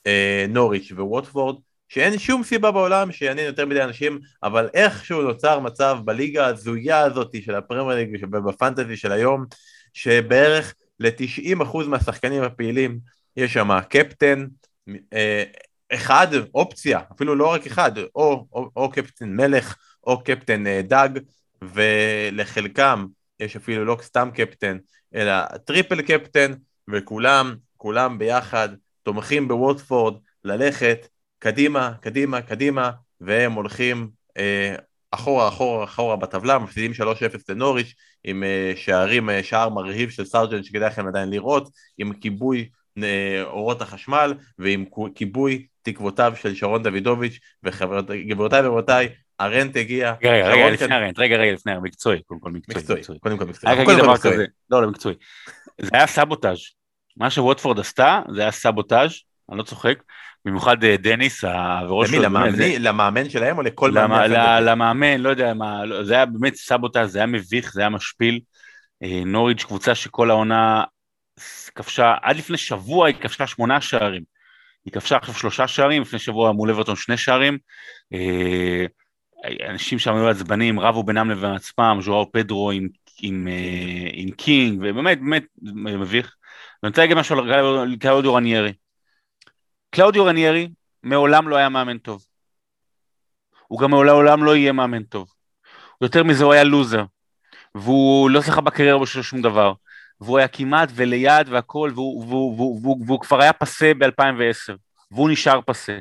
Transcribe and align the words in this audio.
אה, 0.06 0.46
נוריץ' 0.48 0.92
וווטפורד, 0.92 1.56
שאין 1.88 2.18
שום 2.18 2.42
סיבה 2.42 2.70
בעולם 2.70 3.12
שיעניין 3.12 3.46
יותר 3.46 3.66
מדי 3.66 3.82
אנשים, 3.82 4.18
אבל 4.42 4.68
איכשהו 4.74 5.22
נוצר 5.22 5.60
מצב 5.60 5.98
בליגה 6.04 6.46
ההזויה 6.46 7.00
הזאת 7.00 7.34
של 7.42 7.54
הפרמייר 7.54 7.98
ליג 7.98 8.24
ובפנטזי 8.32 8.96
של 8.96 9.12
היום, 9.12 9.44
שבערך 9.92 10.74
ל-90% 11.00 11.76
מהשחקנים 11.86 12.42
הפעילים 12.42 12.98
יש 13.36 13.52
שם 13.52 13.80
קפטן, 13.88 14.46
אה, 15.12 15.44
אחד, 15.92 16.26
אופציה, 16.54 17.00
אפילו 17.12 17.34
לא 17.34 17.52
רק 17.52 17.66
אחד, 17.66 17.98
או, 17.98 18.46
או, 18.52 18.70
או 18.76 18.90
קפטן 18.90 19.28
מלך 19.28 19.76
או 20.06 20.24
קפטן 20.24 20.66
אה, 20.66 20.80
דג, 20.82 21.08
ולחלקם 21.62 23.06
יש 23.40 23.56
אפילו 23.56 23.84
לא 23.84 23.96
סתם 24.02 24.28
קפטן, 24.34 24.78
אלא 25.14 25.46
triple 25.64 26.02
captain, 26.02 26.52
וכולם, 26.90 27.54
כולם 27.76 28.18
ביחד 28.18 28.68
תומכים 29.02 29.48
בווטפורד 29.48 30.14
ללכת 30.44 31.08
קדימה, 31.38 31.92
קדימה, 32.00 32.42
קדימה, 32.42 32.90
והם 33.20 33.52
הולכים 33.52 34.10
אה, 34.36 34.76
אחורה, 35.10 35.48
אחורה, 35.48 35.84
אחורה 35.84 36.16
בטבלה, 36.16 36.58
מפסידים 36.58 36.92
3-0 36.92 36.94
לנוריץ' 37.48 37.94
עם 38.24 38.42
שערים, 38.76 39.28
שער 39.42 39.68
מרהיב 39.68 40.10
של 40.10 40.24
סארג'נט 40.24 40.64
שכדאי 40.64 40.88
לכם 40.88 41.06
עדיין 41.06 41.30
לראות, 41.30 41.70
עם 41.98 42.12
כיבוי 42.12 42.68
אורות 43.42 43.82
החשמל 43.82 44.34
ועם 44.58 44.84
כיבוי 45.14 45.66
תקוותיו 45.82 46.32
של 46.40 46.54
שרון 46.54 46.82
דוידוביץ' 46.82 47.38
וגבירותיי 47.62 48.66
ורבותיי, 48.66 49.08
הרנט 49.38 49.76
הגיע. 49.76 50.14
רגע, 50.22 50.48
רגע, 50.48 50.70
לפני 50.70 50.94
הרנט, 50.94 51.18
רגע, 51.18 51.36
רגע, 51.36 51.52
לפני 51.52 51.72
המקצועי, 51.72 52.22
קודם 52.22 52.40
כל 52.40 52.50
מקצועי. 52.50 53.02
קודם 53.20 53.38
כל 53.38 53.44
מקצועי. 53.44 53.74
רק 53.74 53.88
אגיד 53.88 53.98
דבר 53.98 54.16
כזה, 54.16 54.44
לא, 54.70 54.82
לא 54.82 54.90
מקצועי. 54.90 55.14
זה 55.80 55.90
היה 55.92 56.06
סבוטאז'. 56.06 56.58
מה 57.16 57.30
שווטפורד 57.30 57.78
עשתה, 57.78 58.20
זה 58.34 58.40
היה 58.42 58.50
סבוטאז', 58.50 59.10
אני 59.50 59.58
לא 59.58 59.62
צוחק. 59.62 60.02
במיוחד 60.44 60.84
אה, 60.84 60.96
דניס, 60.96 61.44
הראש 61.44 62.10
שלו. 62.10 62.22
למי? 62.22 62.78
למאמן 62.78 63.28
שלהם 63.28 63.58
או 63.58 63.62
לכל 63.62 63.90
מאמן? 63.90 64.30
למאמן, 64.62 65.20
לא 65.20 65.28
יודע 65.28 65.54
מה, 65.54 65.84
לא, 65.84 66.04
זה 66.04 66.14
היה 66.14 66.26
באמת 66.26 66.54
סבוטאז', 66.54 67.10
זה 67.10 67.18
היה 67.18 67.26
מביך, 67.26 67.72
זה 67.72 67.80
היה 67.80 67.88
משפיל. 67.88 68.40
אה, 69.02 69.22
נוריץ' 69.26 69.64
קבוצה 69.64 69.94
שכל 69.94 70.30
העונה 70.30 70.84
כבשה, 71.74 72.14
עד 72.22 72.36
לפני 72.36 72.56
שבוע 72.56 73.06
היא 73.06 73.16
כבשה 73.20 73.46
שמונה 73.46 73.80
שערים. 73.80 74.22
היא 74.84 74.92
כבשה 74.92 75.16
עכשיו 75.16 75.34
שלושה 75.34 75.68
שערים, 75.68 76.02
לפני 76.02 76.18
שבוע 76.18 76.52
מול 76.52 76.70
אברטון 76.70 76.96
שני 76.96 77.16
שערים. 77.16 77.58
אה, 78.12 78.86
אנשים 79.68 79.98
שם 79.98 80.14
היו 80.14 80.28
עצבנים, 80.28 80.80
רבו 80.80 81.02
בינם 81.02 81.30
לבין 81.30 81.50
עצמם, 81.50 81.98
ז'ואאו 82.02 82.24
פדרו 82.32 82.70
עם, 82.70 82.88
עם, 83.22 83.48
אה, 83.48 84.08
עם 84.12 84.30
קינג, 84.30 84.78
ובאמת, 84.82 85.18
באמת 85.20 85.44
מביך. 85.62 86.34
ואני 86.82 86.90
רוצה 86.90 87.00
להגיד 87.00 87.16
משהו 87.16 87.38
על 87.38 87.96
קלאודיו 88.00 88.34
רניירי. 88.34 88.72
קלאודיו 89.90 90.24
רניירי 90.24 90.68
מעולם 91.02 91.48
לא 91.48 91.56
היה 91.56 91.68
מאמן 91.68 91.98
טוב. 91.98 92.26
הוא 93.68 93.80
גם 93.80 93.90
מעולם 93.90 94.44
לא 94.44 94.56
יהיה 94.56 94.72
מאמן 94.72 95.02
טוב. 95.02 95.28
יותר 96.00 96.24
מזה 96.24 96.44
הוא 96.44 96.52
היה 96.52 96.64
לוזר. 96.64 97.04
והוא 97.74 98.30
לא 98.30 98.42
שיחק 98.42 98.62
בקריירה 98.62 98.98
בשביל 98.98 99.22
שום 99.22 99.42
דבר. 99.42 99.72
והוא 100.20 100.38
היה 100.38 100.48
כמעט 100.48 100.88
וליד 100.94 101.48
והכל, 101.48 101.90
והוא, 101.94 102.24
והוא, 102.26 102.56
והוא, 102.56 102.80
והוא, 102.82 103.04
והוא 103.06 103.20
כבר 103.20 103.40
היה 103.42 103.52
פסה 103.52 103.92
ב-2010, 103.98 104.74
והוא 105.10 105.30
נשאר 105.30 105.60
פסה. 105.66 105.98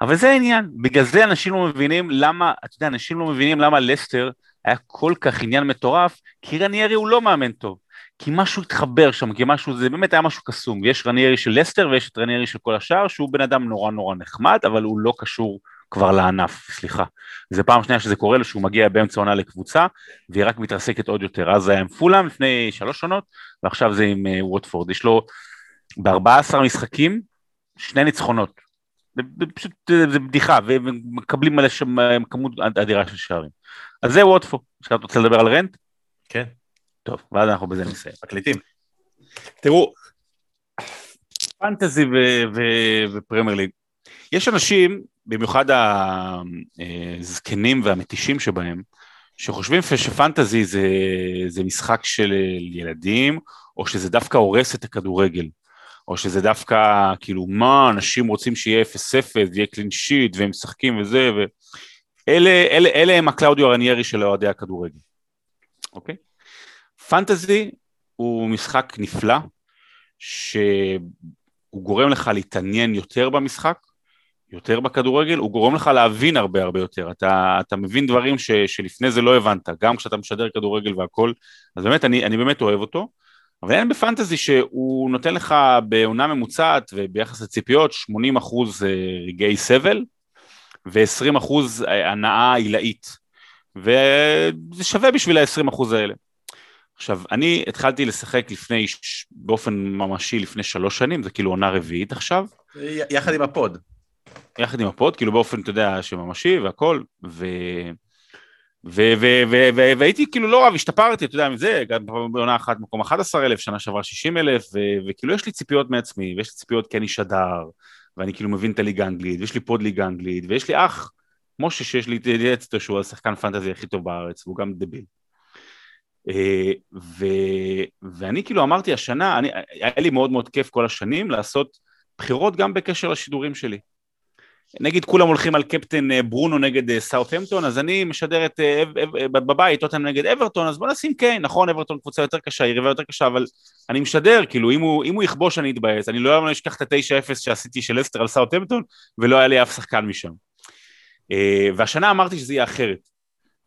אבל 0.00 0.14
זה 0.14 0.30
העניין, 0.30 0.70
בגלל 0.82 1.04
זה 1.04 1.24
אנשים 1.24 1.52
לא 1.52 1.66
מבינים 1.66 2.10
למה, 2.10 2.52
אתה 2.64 2.76
יודע, 2.76 2.86
אנשים 2.86 3.18
לא 3.18 3.26
מבינים 3.26 3.60
למה 3.60 3.80
לסטר 3.80 4.30
היה 4.64 4.76
כל 4.86 5.14
כך 5.20 5.42
עניין 5.42 5.64
מטורף, 5.64 6.20
כי 6.42 6.58
רניירי 6.58 6.94
הוא 6.94 7.08
לא 7.08 7.22
מאמן 7.22 7.52
טוב. 7.52 7.78
כי 8.18 8.30
משהו 8.34 8.62
התחבר 8.62 9.10
שם, 9.10 9.32
כי 9.32 9.42
משהו, 9.46 9.76
זה 9.76 9.90
באמת 9.90 10.12
היה 10.12 10.22
משהו 10.22 10.42
קסום. 10.44 10.84
יש 10.84 11.06
רניירי 11.06 11.36
של 11.36 11.50
לסטר 11.50 11.88
ויש 11.88 12.10
את 12.10 12.18
רניירי 12.18 12.46
של 12.46 12.58
כל 12.62 12.76
השאר, 12.76 13.08
שהוא 13.08 13.32
בן 13.32 13.40
אדם 13.40 13.68
נורא 13.68 13.90
נורא 13.90 14.14
נחמד, 14.14 14.58
אבל 14.64 14.82
הוא 14.82 15.00
לא 15.00 15.12
קשור 15.18 15.60
כבר 15.90 16.10
לענף, 16.10 16.70
סליחה. 16.70 17.04
זה 17.50 17.62
פעם 17.62 17.84
שנייה 17.84 18.00
שזה 18.00 18.16
קורה 18.16 18.38
לו, 18.38 18.44
שהוא 18.44 18.62
מגיע 18.62 18.88
באמצע 18.88 19.20
עונה 19.20 19.34
לקבוצה, 19.34 19.86
והיא 20.28 20.44
רק 20.44 20.58
מתרסקת 20.58 21.08
עוד 21.08 21.22
יותר. 21.22 21.50
אז 21.50 21.62
זה 21.62 21.72
היה 21.72 21.80
עם 21.80 21.88
פולאם 21.88 22.26
לפני 22.26 22.68
שלוש 22.72 23.02
עונות, 23.02 23.24
ועכשיו 23.62 23.94
זה 23.94 24.04
עם 24.04 24.26
uh, 24.26 24.44
ווטפורד. 24.44 24.90
יש 24.90 25.04
לו 25.04 25.26
ב-14 25.96 26.56
משחקים, 26.56 27.20
שני 27.78 28.04
ניצחונות. 28.04 28.60
זה 29.16 29.22
פשוט, 29.54 29.72
זה 30.10 30.18
בדיחה, 30.18 30.58
ומקבלים 30.66 31.56
מלא 31.56 31.68
שם 31.68 31.96
כמות 32.30 32.52
אדירה 32.76 33.06
של 33.06 33.16
שערים. 33.16 33.50
אז 34.02 34.12
זה 34.12 34.26
ווטפורד. 34.26 34.62
עכשיו 34.80 34.98
אתה 34.98 35.06
רוצה 35.06 35.20
לדבר 35.20 35.40
על 35.40 35.48
רנט? 35.48 35.76
כן. 36.28 36.44
טוב, 37.02 37.22
ואז 37.32 37.48
אנחנו 37.48 37.66
בזה 37.66 37.84
נסיים. 37.84 38.14
מקליטים. 38.24 38.56
תראו, 39.62 39.92
פנטזי 41.58 42.04
ופרמייר 43.14 43.56
ליג. 43.56 43.70
יש 44.32 44.48
אנשים, 44.48 45.02
במיוחד 45.26 45.64
הזקנים 47.20 47.80
והמתישים 47.84 48.40
שבהם, 48.40 48.82
שחושבים 49.36 49.82
שפנטזי 49.82 50.64
זה, 50.64 50.88
זה 51.48 51.64
משחק 51.64 52.04
של 52.04 52.32
ילדים, 52.72 53.38
או 53.76 53.86
שזה 53.86 54.10
דווקא 54.10 54.38
הורס 54.38 54.74
את 54.74 54.84
הכדורגל, 54.84 55.48
או 56.08 56.16
שזה 56.16 56.40
דווקא, 56.40 56.76
כאילו, 57.20 57.46
מה, 57.46 57.90
אנשים 57.90 58.26
רוצים 58.26 58.56
שיהיה 58.56 58.84
0-0 58.84 58.86
ויהיה 59.52 59.66
קלין 59.66 59.90
שיט, 59.90 60.36
והם 60.36 60.50
משחקים 60.50 60.98
וזה, 60.98 61.30
ו... 61.36 61.44
אלה, 62.28 62.50
אלה, 62.50 62.88
אלה 62.88 63.12
הם 63.12 63.28
הקלאודיו 63.28 63.66
הרניירי 63.66 64.04
של 64.04 64.24
אוהדי 64.24 64.46
הכדורגל, 64.46 64.98
אוקיי? 65.92 66.16
פנטזי 67.08 67.70
הוא 68.16 68.48
משחק 68.48 68.96
נפלא, 68.98 69.36
שהוא 70.18 71.00
גורם 71.74 72.08
לך 72.08 72.30
להתעניין 72.34 72.94
יותר 72.94 73.30
במשחק, 73.30 73.78
יותר 74.52 74.80
בכדורגל, 74.80 75.38
הוא 75.38 75.50
גורם 75.50 75.74
לך 75.74 75.86
להבין 75.86 76.36
הרבה 76.36 76.62
הרבה 76.62 76.80
יותר, 76.80 77.10
אתה, 77.10 77.58
אתה 77.60 77.76
מבין 77.76 78.06
דברים 78.06 78.38
ש, 78.38 78.50
שלפני 78.50 79.10
זה 79.10 79.22
לא 79.22 79.36
הבנת, 79.36 79.68
גם 79.80 79.96
כשאתה 79.96 80.16
משדר 80.16 80.48
כדורגל 80.54 80.98
והכל, 80.98 81.32
אז 81.76 81.84
באמת, 81.84 82.04
אני, 82.04 82.24
אני 82.24 82.36
באמת 82.36 82.60
אוהב 82.60 82.80
אותו, 82.80 83.08
אבל 83.62 83.74
אין 83.74 83.88
בפנטזי 83.88 84.36
שהוא 84.36 85.10
נותן 85.10 85.34
לך 85.34 85.54
בעונה 85.88 86.26
ממוצעת 86.26 86.90
וביחס 86.94 87.40
לציפיות 87.40 87.92
80 87.92 88.36
אחוז 88.36 88.82
אה, 88.82 88.88
רגעי 89.26 89.56
סבל 89.56 90.04
ו-20 90.86 91.38
אחוז 91.38 91.84
אה, 91.88 92.10
הנאה 92.10 92.54
עילאית, 92.54 93.06
וזה 93.76 94.84
שווה 94.84 95.10
בשביל 95.10 95.38
ה-20 95.38 95.68
אחוז 95.68 95.92
האלה. 95.92 96.14
עכשיו, 96.96 97.20
אני 97.32 97.64
התחלתי 97.66 98.04
לשחק 98.04 98.50
לפני, 98.50 98.86
באופן 99.30 99.74
ממשי 99.74 100.38
לפני 100.38 100.62
שלוש 100.62 100.98
שנים, 100.98 101.22
זה 101.22 101.30
כאילו 101.30 101.50
עונה 101.50 101.70
רביעית 101.70 102.12
עכשיו. 102.12 102.46
יחד 103.10 103.34
עם 103.34 103.42
הפוד. 103.42 103.78
יחד 104.58 104.80
עם 104.80 104.86
הפוד, 104.86 105.16
כאילו 105.16 105.32
באופן, 105.32 105.60
אתה 105.60 105.70
יודע, 105.70 106.02
שממשי 106.02 106.58
והכל, 106.58 107.02
ו... 107.26 107.46
והייתי 108.84 110.30
כאילו 110.30 110.48
לא 110.48 110.66
רב, 110.66 110.74
השתפרתי, 110.74 111.24
אתה 111.24 111.34
יודע, 111.34 111.48
מזה, 111.48 111.84
גם 111.88 112.06
בעונה 112.06 112.56
אחת 112.56 112.76
מקום 112.80 113.00
11 113.00 113.46
אלף, 113.46 113.60
שנה 113.60 113.78
שעברה 113.78 114.02
60 114.02 114.36
אלף, 114.36 114.64
וכאילו 115.08 115.34
יש 115.34 115.46
לי 115.46 115.52
ציפיות 115.52 115.90
מעצמי, 115.90 116.34
ויש 116.36 116.48
לי 116.48 116.54
ציפיות 116.54 116.86
כי 116.86 116.96
אני 116.96 117.08
שדר, 117.08 117.64
ואני 118.16 118.34
כאילו 118.34 118.50
מבין 118.50 118.72
את 118.72 118.78
הליגה 118.78 119.04
האנגלית, 119.04 119.40
ויש 119.40 119.54
לי 119.54 119.60
פוד 119.60 119.82
ליגה 119.82 120.06
אנגלית, 120.06 120.44
ויש 120.48 120.68
לי 120.68 120.84
אח, 120.84 121.10
משה 121.58 121.84
שיש 121.84 122.08
לי 122.08 122.16
את 122.16 122.26
אצלו 122.52 122.80
שהוא 122.80 123.00
השחקן 123.00 123.34
פנטזי 123.34 123.70
הכי 123.70 123.86
טוב 123.86 124.04
בארץ, 124.04 124.46
והוא 124.46 124.56
גם 124.56 124.72
דביל. 124.74 125.04
אה, 126.28 126.72
ו, 126.94 127.26
ואני 128.02 128.44
כאילו 128.44 128.62
אמרתי 128.62 128.92
השנה, 128.92 129.38
אני, 129.38 129.50
היה 129.70 129.92
לי 129.98 130.10
מאוד 130.10 130.30
מאוד 130.30 130.48
כיף 130.48 130.70
כל 130.70 130.84
השנים 130.84 131.30
לעשות 131.30 131.78
בחירות 132.18 132.56
גם 132.56 132.74
בקשר 132.74 133.08
לשידורים 133.08 133.54
שלי. 133.54 133.78
נגיד 134.80 135.04
כולם 135.04 135.28
הולכים 135.28 135.54
על 135.54 135.62
קפטן 135.62 136.10
אה, 136.10 136.22
ברונו 136.22 136.58
נגד 136.58 136.98
סאות'המפטון, 136.98 137.64
אז 137.64 137.78
אני 137.78 138.04
משדר 138.04 138.46
את, 138.46 138.60
אה, 138.60 138.84
בבית 139.28 139.82
אותם 139.82 140.06
נגד 140.06 140.26
אברטון, 140.26 140.66
אז 140.66 140.78
בוא 140.78 140.88
נשים 140.88 141.14
קיין, 141.14 141.42
נכון, 141.42 141.68
אברטון 141.68 141.98
קבוצה 141.98 142.22
יותר 142.22 142.38
קשה, 142.38 142.66
יריבה 142.66 142.88
יותר 142.88 143.02
קשה, 143.02 143.26
אבל 143.26 143.44
אני 143.90 144.00
משדר, 144.00 144.42
כאילו, 144.48 144.70
אם 144.70 144.80
הוא, 144.80 145.04
אם 145.04 145.14
הוא 145.14 145.22
יכבוש 145.22 145.58
אני 145.58 145.70
אתבאס, 145.70 146.08
אני 146.08 146.18
לא 146.18 146.52
אשכח 146.52 146.76
את 146.76 146.92
ה-9-0 146.92 147.34
שעשיתי 147.34 147.82
של 147.82 148.00
אסטר 148.00 148.20
על 148.20 148.26
סאות'המפטון, 148.26 148.82
ולא 149.18 149.36
היה 149.36 149.48
לי 149.48 149.62
אף 149.62 149.76
שחקן 149.76 150.00
משם. 150.00 150.30
אה, 151.32 151.68
והשנה 151.76 152.10
אמרתי 152.10 152.38
שזה 152.38 152.52
יהיה 152.52 152.64
אחרת. 152.64 152.98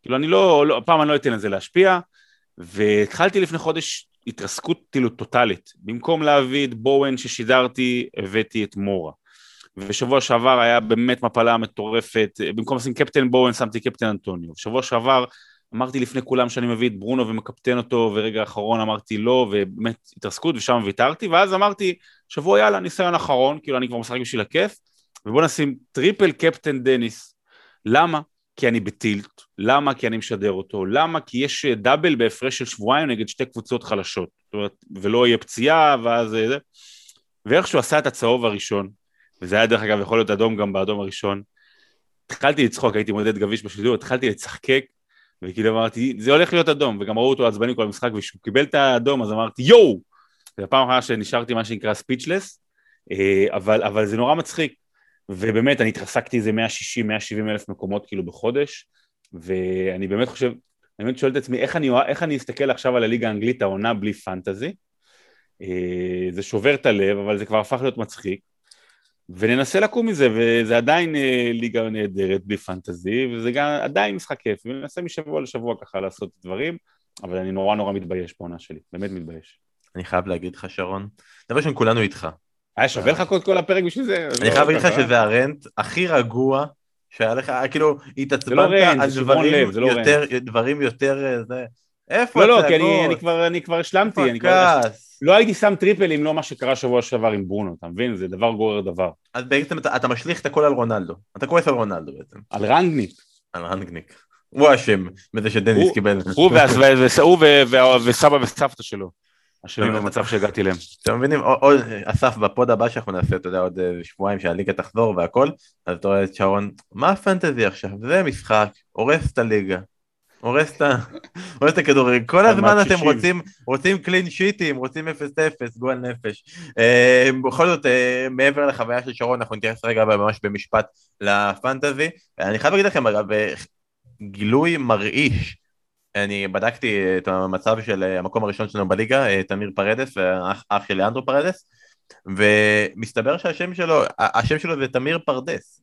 כאילו 0.01 0.15
אני 0.15 0.27
לא, 0.27 0.67
לא 0.67 0.77
הפעם 0.77 1.01
אני 1.01 1.09
לא 1.09 1.15
אתן 1.15 1.33
לזה 1.33 1.49
להשפיע, 1.49 1.99
והתחלתי 2.57 3.39
לפני 3.39 3.57
חודש 3.57 4.07
התרסקות 4.27 4.81
כאילו 4.91 5.09
טוטאלית. 5.09 5.69
במקום 5.83 6.23
להביא 6.23 6.67
את 6.67 6.73
בואן 6.73 7.17
ששידרתי, 7.17 8.09
הבאתי 8.17 8.63
את 8.63 8.75
מורה. 8.75 9.11
ושבוע 9.77 10.21
שעבר 10.21 10.59
היה 10.59 10.79
באמת 10.79 11.23
מפלה 11.23 11.57
מטורפת, 11.57 12.39
במקום 12.55 12.77
לשים 12.77 12.93
קפטן 12.93 13.31
בואן 13.31 13.53
שמתי 13.53 13.79
קפטן 13.79 14.05
אנטוניו. 14.05 14.49
שבוע 14.55 14.83
שעבר 14.83 15.25
אמרתי 15.75 15.99
לפני 15.99 16.21
כולם 16.21 16.49
שאני 16.49 16.67
מביא 16.67 16.89
את 16.89 16.99
ברונו 16.99 17.27
ומקפטן 17.27 17.77
אותו, 17.77 18.11
ורגע 18.15 18.39
האחרון 18.39 18.79
אמרתי 18.79 19.17
לא, 19.17 19.47
ובאמת 19.51 19.95
התרסקות 20.17 20.55
ושם 20.55 20.81
ויתרתי, 20.85 21.27
ואז 21.27 21.53
אמרתי, 21.53 21.95
שבוע 22.29 22.59
יאללה, 22.59 22.79
ניסיון 22.79 23.15
אחרון, 23.15 23.59
כאילו 23.63 23.77
אני 23.77 23.87
כבר 23.87 23.97
משחק 23.97 24.19
בשביל 24.21 24.41
הכיף, 24.41 24.75
ובוא 25.25 25.41
נשים 25.41 25.75
triple 25.91 26.31
captain 26.31 26.83
דניס. 26.83 27.35
למה? 27.85 28.21
כי 28.55 28.67
אני 28.67 28.79
ב 28.79 28.89
tilt, 28.89 29.41
למה? 29.57 29.93
כי 29.93 30.07
אני 30.07 30.17
משדר 30.17 30.51
אותו, 30.51 30.85
למה? 30.85 31.19
כי 31.19 31.37
יש 31.37 31.65
double 31.65 32.15
בהפרש 32.15 32.57
של 32.57 32.65
שבועיים 32.65 33.09
נגד 33.09 33.27
שתי 33.27 33.45
קבוצות 33.45 33.83
חלשות, 33.83 34.29
זאת 34.45 34.53
אומרת, 34.53 34.71
ולא 34.95 35.27
יהיה 35.27 35.37
פציעה, 35.37 35.95
ואז 36.03 36.29
זה, 36.29 36.57
ואיכשהו 37.45 37.79
עשה 37.79 37.99
את 37.99 38.07
הצהוב 38.07 38.45
הראשון, 38.45 38.89
וזה 39.43 39.55
היה 39.55 39.67
דרך 39.67 39.81
אגב 39.81 39.99
יכול 39.99 40.17
להיות 40.17 40.29
אדום 40.29 40.55
גם 40.55 40.73
באדום 40.73 40.99
הראשון, 40.99 41.41
התחלתי 42.25 42.65
לצחוק, 42.65 42.95
הייתי 42.95 43.11
מודד 43.11 43.37
גביש 43.37 43.63
בשידור, 43.63 43.95
התחלתי 43.95 44.29
לצחקק, 44.29 44.85
וכאילו 45.41 45.69
אמרתי, 45.69 46.15
זה 46.19 46.31
הולך 46.31 46.53
להיות 46.53 46.69
אדום, 46.69 46.97
וגם 47.01 47.17
ראו 47.17 47.29
אותו 47.29 47.47
עצבני 47.47 47.75
כל 47.75 47.83
המשחק, 47.83 48.11
וכשהוא 48.15 48.41
קיבל 48.41 48.63
את 48.63 48.73
האדום 48.73 49.21
אז 49.21 49.31
אמרתי 49.31 49.61
יואו! 49.61 50.01
זו 50.57 50.63
הפעם 50.63 50.79
האחרונה 50.79 51.01
שנשארתי 51.01 51.53
מה 51.53 51.65
שנקרא 51.65 51.93
ספיצ'לס, 51.93 52.59
אה, 53.11 53.45
אבל, 53.49 53.83
אבל 53.83 54.05
זה 54.05 54.17
נורא 54.17 54.35
מצחיק, 54.35 54.73
ובאמת 55.29 55.81
אני 55.81 55.89
התרסקתי 55.89 56.37
איזה 56.37 56.51
160-170 56.51 57.49
אלף 57.49 57.69
מקומות 57.69 58.05
כאילו 58.05 58.25
בחודש, 58.25 58.87
ואני 59.33 60.07
באמת 60.07 60.27
חושב, 60.27 60.51
אני 60.99 61.05
באמת 61.05 61.17
שואל 61.17 61.31
את 61.31 61.37
עצמי 61.37 61.57
איך 61.57 61.75
אני, 61.75 61.89
איך 62.07 62.23
אני 62.23 62.37
אסתכל 62.37 62.71
עכשיו 62.71 62.97
על 62.97 63.03
הליגה 63.03 63.27
האנגלית 63.27 63.61
העונה 63.61 63.93
בלי 63.93 64.13
פנטזי, 64.13 64.73
אה, 65.61 66.27
זה 66.31 66.43
שובר 66.43 66.75
את 66.75 66.85
הלב, 66.85 67.17
אבל 67.17 67.37
זה 67.37 67.45
כבר 67.45 67.59
הפך 67.59 67.81
להיות 67.81 67.97
מצחיק, 67.97 68.39
וננסה 69.29 69.79
לקום 69.79 70.07
מזה, 70.07 70.29
וזה 70.35 70.77
עדיין 70.77 71.15
אה, 71.15 71.51
ליגה 71.53 71.89
נהדרת 71.89 72.41
בלי 72.45 72.57
פנטזי, 72.57 73.27
וזה 73.33 73.51
גם 73.51 73.67
עדיין 73.81 74.15
משחק 74.15 74.39
כיף, 74.39 74.61
וננסה 74.65 75.01
משבוע 75.01 75.41
לשבוע 75.41 75.75
ככה 75.81 75.99
לעשות 75.99 76.29
דברים, 76.43 76.77
אבל 77.23 77.37
אני 77.37 77.51
נורא 77.51 77.75
נורא 77.75 77.93
מתבייש 77.93 78.35
בעונה 78.39 78.59
שלי, 78.59 78.79
באמת 78.93 79.11
מתבייש. 79.11 79.59
אני 79.95 80.03
חייב 80.03 80.27
להגיד 80.27 80.55
לך 80.55 80.69
שרון, 80.69 81.07
דבר 81.49 81.57
ראשון 81.57 81.73
כולנו 81.75 82.01
איתך. 82.01 82.27
היה 82.77 82.89
שווה 82.89 83.11
לחכות 83.11 83.43
כל 83.43 83.57
הפרק 83.57 83.83
בשביל 83.83 84.05
זה? 84.05 84.29
אני 84.41 84.51
חייב 84.51 84.69
להגיד 84.69 84.85
לך 84.85 84.95
שזה 84.95 85.19
הרנט 85.19 85.65
הכי 85.77 86.07
רגוע 86.07 86.65
שהיה 87.09 87.33
לך, 87.33 87.51
כאילו 87.71 87.97
התעצבנת 88.17 88.99
על 88.99 89.09
דברים 90.39 90.81
יותר, 90.81 91.25
אה, 91.25 91.43
זה, 91.43 91.65
איפה 92.09 92.45
לא, 92.45 92.61
לא, 92.61 92.67
כי 92.67 92.75
אני 93.47 93.61
כבר 93.61 93.79
השלמתי, 93.79 94.29
אני 94.29 94.39
כבר... 94.39 94.81
לא 95.23 95.33
הייתי 95.33 95.53
שם 95.53 95.73
triple 95.79 96.11
אם 96.11 96.23
לא 96.23 96.33
מה 96.33 96.43
שקרה 96.43 96.75
שבוע 96.75 97.01
שעבר 97.01 97.31
עם 97.31 97.47
ברונו, 97.47 97.75
אתה 97.79 97.87
מבין? 97.87 98.15
זה 98.15 98.27
דבר 98.27 98.51
גורר 98.51 98.81
דבר. 98.81 99.09
אז 99.33 99.43
בעצם 99.43 99.77
אתה, 99.77 99.95
אתה 99.95 100.07
משליך 100.07 100.41
את 100.41 100.45
הכל 100.45 100.63
על 100.63 100.73
רונלדו. 100.73 101.15
אתה 101.37 101.47
כועס 101.47 101.67
על 101.67 101.73
רונלדו 101.73 102.11
בעצם. 102.17 102.39
על 102.49 102.65
רנגניק. 102.65 103.11
על 103.53 103.65
רנגניק. 103.65 104.15
הוא 104.49 104.73
אשם 104.75 105.07
בזה 105.33 105.49
שדניס 105.49 105.83
הוא, 105.83 105.93
קיבל. 105.93 106.19
הוא, 106.35 106.51
הוא 107.21 107.37
וסבא 108.05 108.37
וסבתא 108.41 108.83
שלו. 108.83 109.11
אשמים 109.65 109.93
במצב 109.93 110.25
שהגעתי 110.25 110.61
אליהם. 110.61 110.75
אתם 111.03 111.17
מבינים, 111.17 111.39
אסף, 112.05 112.37
בפוד 112.37 112.69
הבא 112.69 112.89
שאנחנו 112.89 113.11
נעשה, 113.11 113.35
אתה 113.35 113.47
יודע, 113.47 113.59
עוד 113.59 113.79
שבועיים 114.03 114.39
שהליגה 114.39 114.73
תחזור 114.73 115.17
והכל, 115.17 115.49
אז 115.85 115.97
אתה 115.97 116.07
רואה 116.07 116.23
את 116.23 116.35
שרון, 116.35 116.71
מה 116.91 117.09
הפנטזי 117.09 117.65
עכשיו? 117.65 117.89
זה 118.01 118.23
משחק, 118.23 118.69
הורס 118.91 119.31
את 119.31 119.37
הליגה. 119.37 119.79
הורס 120.43 120.81
את 121.69 121.77
הכדורגל, 121.77 122.25
כל 122.25 122.45
הזמן 122.45 122.77
אתם 122.81 122.99
רוצים, 122.99 123.41
רוצים 123.67 123.97
clean 123.97 124.29
sheet 124.29 124.58
ים, 124.58 124.75
רוצים 124.75 125.07
0-0, 125.07 125.11
גועל 125.77 125.97
נפש. 125.97 126.43
אה, 126.77 127.29
בכל 127.43 127.65
זאת, 127.65 127.85
אה, 127.85 128.27
מעבר 128.31 128.67
לחוויה 128.67 129.03
של 129.03 129.13
שרון, 129.13 129.41
אנחנו 129.41 129.55
נתייחס 129.55 129.85
רגע 129.85 130.05
ממש 130.05 130.39
במשפט 130.43 130.85
לפנטזי. 131.21 132.09
אני 132.39 132.59
חייב 132.59 132.73
להגיד 132.73 132.85
לכם, 132.85 133.07
אגב, 133.07 133.31
אה, 133.31 133.53
גילוי 134.21 134.77
מרעיש, 134.77 135.57
אני 136.15 136.47
בדקתי 136.47 137.17
את 137.17 137.27
המצב 137.27 137.81
של 137.81 138.03
המקום 138.03 138.43
הראשון 138.43 138.69
שלנו 138.69 138.87
בליגה, 138.87 139.43
תמיר 139.43 139.71
פרדס 139.75 140.17
ואח 140.17 140.87
של 140.87 140.93
לאנדרו 140.93 141.25
פרדס, 141.25 141.65
ומסתבר 142.25 143.37
שהשם 143.37 143.73
שלו, 143.73 144.03
השם 144.19 144.59
שלו 144.59 144.79
זה 144.79 144.87
תמיר 144.87 145.19
פרדס. 145.25 145.81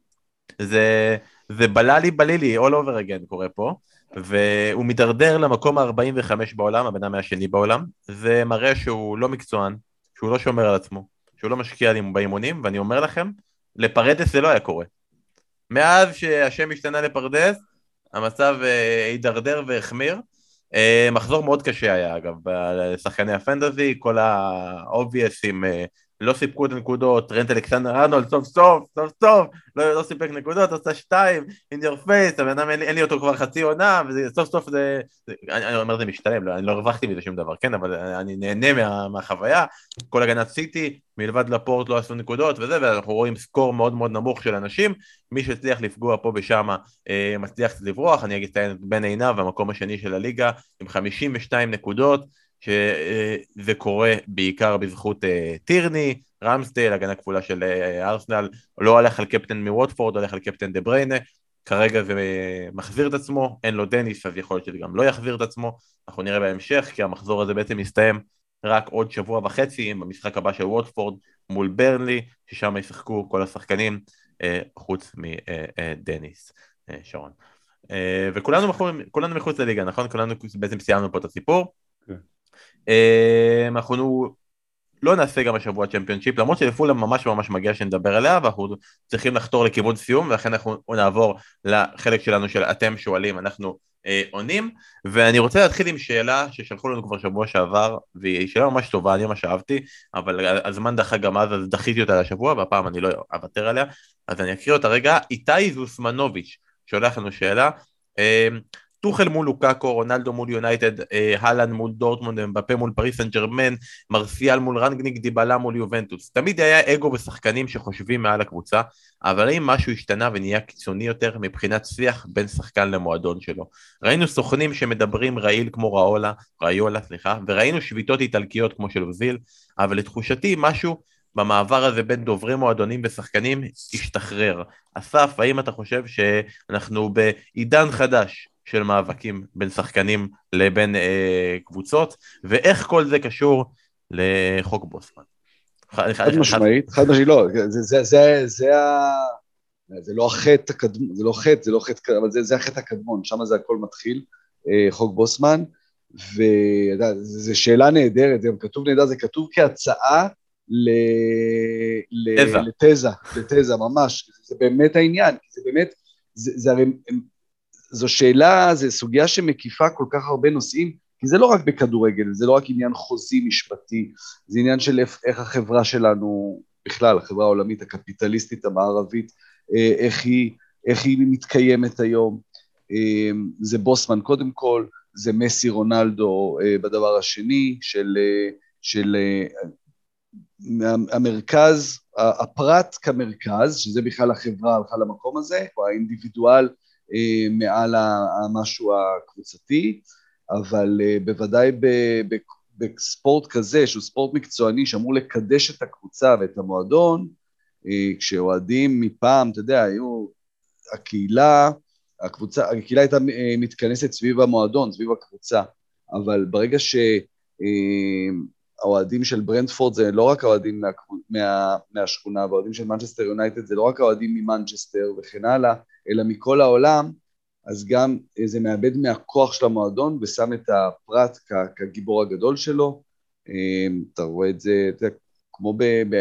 זה, 0.63 1.17
זה 1.49 1.69
בללי 1.69 2.11
בלילי, 2.11 2.59
all 2.59 2.73
over 2.73 3.07
again 3.07 3.27
קורה 3.27 3.49
פה. 3.49 3.75
והוא 4.17 4.85
מידרדר 4.85 5.39
למקום 5.39 5.79
ה-45 5.79 6.33
בעולם, 6.57 6.87
הבן 6.87 7.05
אדם 7.05 7.15
השני 7.15 7.49
בעולם, 7.49 7.85
זה 8.03 8.45
מראה 8.45 8.75
שהוא 8.75 9.19
לא 9.19 9.29
מקצוען, 9.29 9.77
שהוא 10.19 10.31
לא 10.31 10.39
שומר 10.39 10.69
על 10.69 10.75
עצמו, 10.75 11.09
שהוא 11.37 11.51
לא 11.51 11.57
משקיע 11.57 11.93
באימונים, 12.13 12.61
ואני 12.65 12.79
אומר 12.79 13.01
לכם, 13.01 13.31
לפרדס 13.77 14.33
זה 14.33 14.41
לא 14.41 14.49
היה 14.49 14.61
קורה. 14.61 14.85
מאז 15.71 16.17
שהשם 16.17 16.71
השתנה 16.71 17.01
לפרדס, 17.01 17.57
המצב 18.15 18.57
אה, 18.63 19.07
הידרדר 19.07 19.63
והחמיר. 19.67 20.19
אה, 20.75 21.09
מחזור 21.13 21.45
מאוד 21.45 21.63
קשה 21.63 21.93
היה 21.93 22.17
אגב, 22.17 22.35
לשחקני 22.95 23.33
הפנטזי, 23.33 23.95
כל 23.99 24.19
האובייסים 24.19 25.65
לא 26.21 26.33
סיפקו 26.33 26.67
את 26.67 26.73
הנקודות, 26.73 27.29
טרנט 27.29 27.51
אלכסנדר 27.51 27.91
ארנולד 27.91 28.29
סוף 28.29 28.45
סוף, 28.45 28.85
סוף 28.95 29.13
סוף, 29.25 29.47
לא, 29.77 29.95
לא 29.95 30.03
סיפק 30.03 30.31
נקודות, 30.31 30.73
עושה 30.73 30.95
שתיים, 30.95 31.45
in 31.75 31.79
your 31.79 32.07
face, 32.07 32.43
הבן 32.43 32.49
אדם 32.49 32.71
אין, 32.71 32.83
אין 32.83 32.95
לי 32.95 33.03
אותו 33.03 33.19
כבר 33.19 33.37
חצי 33.37 33.63
עונה, 33.63 34.03
וסוף 34.09 34.49
סוף 34.49 34.71
זה, 34.71 35.01
זה 35.27 35.35
אני, 35.51 35.67
אני 35.67 35.77
אומר 35.77 35.99
זה 35.99 36.05
משתלם, 36.05 36.45
לא, 36.45 36.55
אני 36.55 36.67
לא 36.67 36.73
הרווחתי 36.73 37.07
מזה 37.07 37.21
שום 37.21 37.37
דבר, 37.37 37.55
כן, 37.61 37.75
אבל 37.75 37.95
אני 37.95 38.37
נהנה 38.37 38.73
מה, 38.73 39.09
מהחוויה, 39.09 39.65
כל 40.09 40.23
הגנת 40.23 40.49
סיטי, 40.49 40.99
מלבד 41.19 41.49
לפורט 41.49 41.89
לא 41.89 41.99
עשו 41.99 42.15
נקודות 42.15 42.59
וזה, 42.59 42.79
ואנחנו 42.83 43.13
רואים 43.13 43.37
סקור 43.37 43.73
מאוד 43.73 43.95
מאוד 43.95 44.11
נמוך 44.11 44.43
של 44.43 44.55
אנשים, 44.55 44.95
מי 45.33 45.45
שהצליח 45.45 45.81
לפגוע 45.81 46.17
פה 46.23 46.33
ושם 46.35 46.69
אה, 47.11 47.37
מצליח 47.39 47.73
לברוח, 47.83 48.25
אני 48.25 48.37
אגיד 48.37 48.59
את 48.59 48.81
בן 48.81 49.05
עיניו, 49.05 49.35
המקום 49.39 49.71
השני 49.71 49.99
של 49.99 50.15
הליגה, 50.15 50.51
עם 50.81 50.89
52 50.89 51.71
נקודות, 51.71 52.25
שזה 52.61 53.75
קורה 53.79 54.15
בעיקר 54.27 54.77
בזכות 54.77 55.25
אה, 55.25 55.57
טירני, 55.65 56.21
רמסדייל, 56.45 56.93
הגנה 56.93 57.15
כפולה 57.15 57.43
של 57.43 57.63
אה, 57.63 58.11
ארסנל, 58.11 58.49
לא 58.79 58.99
הולך 58.99 59.21
על 59.21 59.25
קפטן 59.25 59.65
מווטפורד, 59.65 60.17
הולך 60.17 60.33
על 60.33 60.39
קפטן 60.39 60.73
דה 60.73 60.81
בריינה, 60.81 61.17
כרגע 61.65 62.03
זה 62.03 62.13
אה, 62.19 62.69
מחזיר 62.73 63.09
את 63.09 63.15
עצמו, 63.15 63.61
אין 63.65 63.75
לו 63.75 63.85
דניס, 63.85 64.27
אז 64.27 64.37
יכול 64.37 64.57
להיות 64.57 64.65
שזה 64.65 64.79
גם 64.79 64.97
לא 64.97 65.03
יחזיר 65.03 65.37
את 65.37 65.41
עצמו, 65.41 65.77
אנחנו 66.09 66.23
נראה 66.23 66.41
בהמשך, 66.41 66.91
כי 66.95 67.03
המחזור 67.03 67.43
הזה 67.43 67.55
בעצם 67.55 67.77
מסתיים 67.77 68.21
רק 68.65 68.89
עוד 68.89 69.11
שבוע 69.11 69.39
וחצי 69.39 69.95
במשחק 69.95 70.37
הבא 70.37 70.53
של 70.53 70.65
ווטפורד 70.65 71.19
מול 71.51 71.69
ברנלי, 71.69 72.27
ששם 72.47 72.77
ישחקו 72.77 73.29
כל 73.29 73.43
השחקנים 73.43 74.01
חוץ 74.79 75.13
מדניס, 75.17 76.53
שרון. 77.03 77.31
וכולנו 78.35 79.35
מחוץ 79.35 79.59
לליגה, 79.59 79.85
נכון? 79.85 80.09
כולנו 80.09 80.35
בעצם 80.55 80.81
סיימנו 80.81 81.13
פה 81.13 81.19
את 81.19 81.25
הסיפור. 81.25 81.73
אמ, 82.89 83.77
אנחנו 83.77 84.35
לא 85.03 85.17
נעשה 85.17 85.43
גם 85.43 85.55
השבוע 85.55 85.87
צ'מפיונשיפ, 85.87 86.39
למרות 86.39 86.59
שלפולה 86.59 86.93
ממש 86.93 87.27
ממש 87.27 87.51
מגיע 87.51 87.75
שנדבר 87.75 88.17
עליה, 88.17 88.39
ואנחנו 88.43 88.69
צריכים 89.07 89.35
לחתור 89.35 89.65
לכיוון 89.65 89.97
סיום, 89.97 90.29
ולכן 90.29 90.53
אנחנו 90.53 90.77
נעבור 90.91 91.39
לחלק 91.65 92.23
שלנו 92.23 92.49
של 92.49 92.63
אתם 92.63 92.97
שואלים, 92.97 93.39
אנחנו 93.39 93.79
אה, 94.07 94.23
עונים, 94.31 94.71
ואני 95.05 95.39
רוצה 95.39 95.61
להתחיל 95.61 95.87
עם 95.87 95.99
שאלה 95.99 96.47
ששלחו 96.53 96.89
לנו 96.89 97.03
כבר 97.07 97.19
שבוע 97.19 97.47
שעבר, 97.47 97.99
והיא 98.15 98.49
שאלה 98.49 98.69
ממש 98.69 98.89
טובה, 98.91 99.15
אני 99.15 99.27
ממש 99.27 99.45
אהבתי, 99.45 99.81
אבל 100.15 100.47
הזמן 100.65 100.97
דחה 100.97 101.17
גם 101.17 101.39
אז, 101.39 101.53
אז 101.53 101.69
דחיתי 101.69 102.01
אותה 102.01 102.21
לשבוע, 102.21 102.53
והפעם 102.53 102.87
אני 102.87 103.01
לא 103.01 103.09
אוותר 103.33 103.69
עליה, 103.69 103.85
אז 104.29 104.41
אני 104.41 104.53
אקריא 104.53 104.77
אותה 104.77 104.89
רגע, 104.89 105.19
איתי 105.31 105.73
זוסמנוביץ' 105.73 106.57
שולח 106.87 107.19
לנו 107.19 107.33
שאלה, 107.33 107.71
אה, 108.19 108.49
טוחל 109.01 109.29
מול 109.29 109.47
לוקאקו, 109.47 109.93
רונלדו 109.93 110.33
מול 110.33 110.51
יונייטד, 110.51 111.01
אה, 111.01 111.35
הולאנד 111.41 111.73
מול 111.73 111.93
דורטמונד, 111.93 112.39
אמבפה 112.39 112.77
מול 112.77 112.93
פריס 112.97 113.17
סן 113.17 113.29
ג'רמן, 113.29 113.75
מרסיאל 114.11 114.59
מול 114.59 114.79
רנגניק, 114.79 115.19
דיבאלה 115.19 115.59
מול 115.59 115.77
יובנטוס. 115.77 116.31
תמיד 116.31 116.61
היה 116.61 116.95
אגו 116.95 117.13
ושחקנים 117.13 117.69
שחושבים 117.69 118.23
מעל 118.23 118.41
הקבוצה, 118.41 118.83
אבל 119.25 119.49
האם 119.49 119.67
משהו 119.67 119.93
השתנה 119.93 120.31
ונהיה 120.35 120.61
קיצוני 120.61 121.07
יותר 121.07 121.39
מבחינת 121.41 121.87
שיח 121.87 122.27
בין 122.29 122.49
שחקן 122.49 122.91
למועדון 122.91 123.41
שלו? 123.41 123.71
ראינו 124.05 124.29
סוכנים 124.29 124.75
שמדברים 124.75 125.39
רעיל 125.39 125.69
כמו 125.73 125.95
ראולה, 125.95 126.33
ראיולה, 126.63 127.03
סליחה, 127.03 127.39
וראינו 127.49 127.81
שביתות 127.81 128.21
איטלקיות 128.21 128.73
כמו 128.73 128.91
של 128.91 129.03
אוזיל, 129.03 129.39
אבל 129.79 129.97
לתחושתי 129.97 130.55
משהו 130.59 131.03
במעבר 131.35 131.85
הזה 131.85 132.03
בין 132.03 132.25
דוברי 132.25 132.57
מועדונים 132.57 133.03
ושחקנים 133.05 133.63
השתחרר. 133.95 134.63
אסף, 134.95 135.35
האם 135.39 135.59
אתה 135.59 135.73
חושב 135.73 136.03
שאנחנו 136.07 137.11
בעידן 137.15 137.91
חדש 137.91 138.50
של 138.65 138.83
מאבקים 138.83 139.47
בין 139.55 139.71
שחקנים 139.71 140.29
לבין 140.53 140.97
אה, 140.97 141.59
קבוצות, 141.65 142.17
ואיך 142.45 142.87
כל 142.87 143.05
זה 143.05 143.19
קשור 143.19 143.65
לחוק 144.11 144.85
בוסמן. 144.85 145.23
חד 145.93 146.35
משמעית, 146.39 146.91
חד 146.91 147.09
משמעית, 147.09 147.29
לא, 147.29 147.47
זה, 147.53 147.83
זה, 147.83 148.03
זה, 148.03 148.43
זה, 148.47 148.71
זה 150.01 150.15
לא 150.15 150.27
החטא 150.27 150.73
הקדמון, 150.73 151.15
זה 151.15 151.25
לא 151.25 151.33
חטא, 151.33 151.63
זה 151.63 151.71
לא 151.71 151.81
חטא, 151.81 152.13
אבל 152.21 152.31
זה, 152.31 152.43
זה 152.43 152.57
החטא 152.57 152.81
הקדמון, 152.81 153.25
שם 153.25 153.45
זה 153.45 153.55
הכל 153.55 153.77
מתחיל, 153.77 154.23
אה, 154.69 154.87
חוק 154.91 155.15
בוסמן, 155.15 155.65
וזו 156.15 157.59
שאלה 157.59 157.91
נהדרת, 157.91 158.43
זה 158.43 158.49
גם 158.49 158.59
כתוב 158.59 158.89
נהדר, 158.89 159.07
זה 159.07 159.17
כתוב 159.17 159.49
כהצעה 159.53 160.29
ל... 160.69 160.91
תזה. 162.45 162.59
לתזה, 162.59 163.09
לתזה 163.37 163.77
ממש, 163.77 164.31
זה 164.45 164.55
באמת 164.61 164.97
העניין, 164.97 165.35
זה 165.51 165.63
באמת, 165.65 165.95
זה, 166.35 166.53
זה 166.57 166.71
הרי, 166.71 166.85
זו 167.91 168.09
שאלה, 168.09 168.75
זו 168.75 168.91
סוגיה 168.91 169.29
שמקיפה 169.29 169.91
כל 169.91 170.05
כך 170.11 170.27
הרבה 170.29 170.51
נושאים, 170.51 170.93
כי 171.19 171.27
זה 171.27 171.39
לא 171.39 171.47
רק 171.47 171.65
בכדורגל, 171.65 172.25
זה 172.33 172.47
לא 172.47 172.53
רק 172.53 172.65
עניין 172.67 172.95
חוזי 172.95 173.41
משפטי, 173.41 174.13
זה 174.47 174.61
עניין 174.61 174.81
של 174.81 174.99
איך, 174.99 175.39
החברה 175.39 175.85
שלנו, 175.85 176.61
בכלל, 176.89 177.19
החברה 177.19 177.45
העולמית, 177.45 177.83
הקפיטליסטית 177.83 178.65
המערבית, 178.65 179.33
אה, 179.75 179.95
איך 179.99 180.25
היא, 180.25 180.51
איך 180.87 181.05
היא 181.05 181.19
מתקיימת 181.21 182.01
היום. 182.01 182.41
אה, 182.93 183.31
זה 183.61 183.79
בוסמן 183.79 184.21
קודם 184.21 184.51
כל, 184.55 184.87
זה 185.15 185.33
מסי 185.33 185.69
רונלדו 185.69 186.59
אה, 186.63 186.79
בדבר 186.79 187.17
השני, 187.17 187.79
של, 187.81 188.19
של 188.83 189.17
המרכז, 191.13 191.99
הפרט 192.17 192.97
כמרכז, 193.03 193.77
שזה 193.77 194.03
בכלל 194.03 194.31
החברה 194.31 194.77
הלכה 194.77 194.97
למקום 194.97 195.37
הזה, 195.37 195.67
או 195.77 195.87
האינדיבידואל 195.87 196.69
מעל 197.51 197.95
המשהו 197.95 198.93
הקבוצתי, 198.95 200.01
אבל 200.51 201.01
בוודאי 201.25 201.73
בספורט 202.79 203.47
כזה, 203.47 203.87
שהוא 203.87 204.03
ספורט 204.03 204.35
מקצועני 204.35 204.87
שאמור 204.87 205.15
לקדש 205.15 205.71
את 205.71 205.83
הקבוצה 205.83 206.35
ואת 206.41 206.59
המועדון, 206.59 207.29
אה, 207.87 208.11
כשאוהדים 208.19 209.01
מפעם, 209.01 209.51
אתה 209.51 209.61
יודע, 209.61 209.83
היו, 209.83 210.27
הקהילה, 210.93 211.71
הקבוצה, 212.21 212.71
הקהילה 212.71 213.01
הייתה 213.01 213.17
אה, 213.17 213.55
מתכנסת 213.59 214.13
סביב 214.13 214.41
המועדון, 214.41 214.93
סביב 214.93 215.13
הקבוצה, 215.13 215.63
אבל 216.13 216.45
ברגע 216.45 216.79
שהאוהדים 216.79 217.21
אה, 219.21 219.25
של 219.25 219.41
ברנדפורד 219.41 219.95
זה 219.95 220.13
לא 220.13 220.23
רק 220.23 220.45
האוהדים 220.45 220.81
מה, 220.81 220.89
מה, 221.31 221.77
מהשכונה, 221.93 222.47
והאוהדים 222.47 222.73
של 222.73 222.85
מנצ'סטר 222.85 223.23
יונייטד 223.23 223.67
זה 223.67 223.75
לא 223.75 223.83
רק 223.83 224.01
האוהדים 224.01 224.35
ממנצ'סטר 224.35 225.13
וכן 225.19 225.45
הלאה, 225.45 225.75
אלא 226.09 226.23
מכל 226.25 226.61
העולם, 226.61 227.11
אז 227.67 227.85
גם 227.89 228.19
זה 228.45 228.61
מאבד 228.61 228.97
מהכוח 228.97 229.53
של 229.53 229.67
המועדון 229.67 230.19
ושם 230.23 230.53
את 230.53 230.69
הפרט 230.69 231.39
כגיבור 231.77 232.23
הגדול 232.23 232.57
שלו. 232.57 233.03
אתה 234.15 234.23
רואה 234.23 234.51
את 234.51 234.61
זה, 234.61 234.91
אתה 234.97 235.07
יודע, 235.07 235.17
כמו 235.53 235.73
ב, 235.73 235.85
ב, 236.11 236.17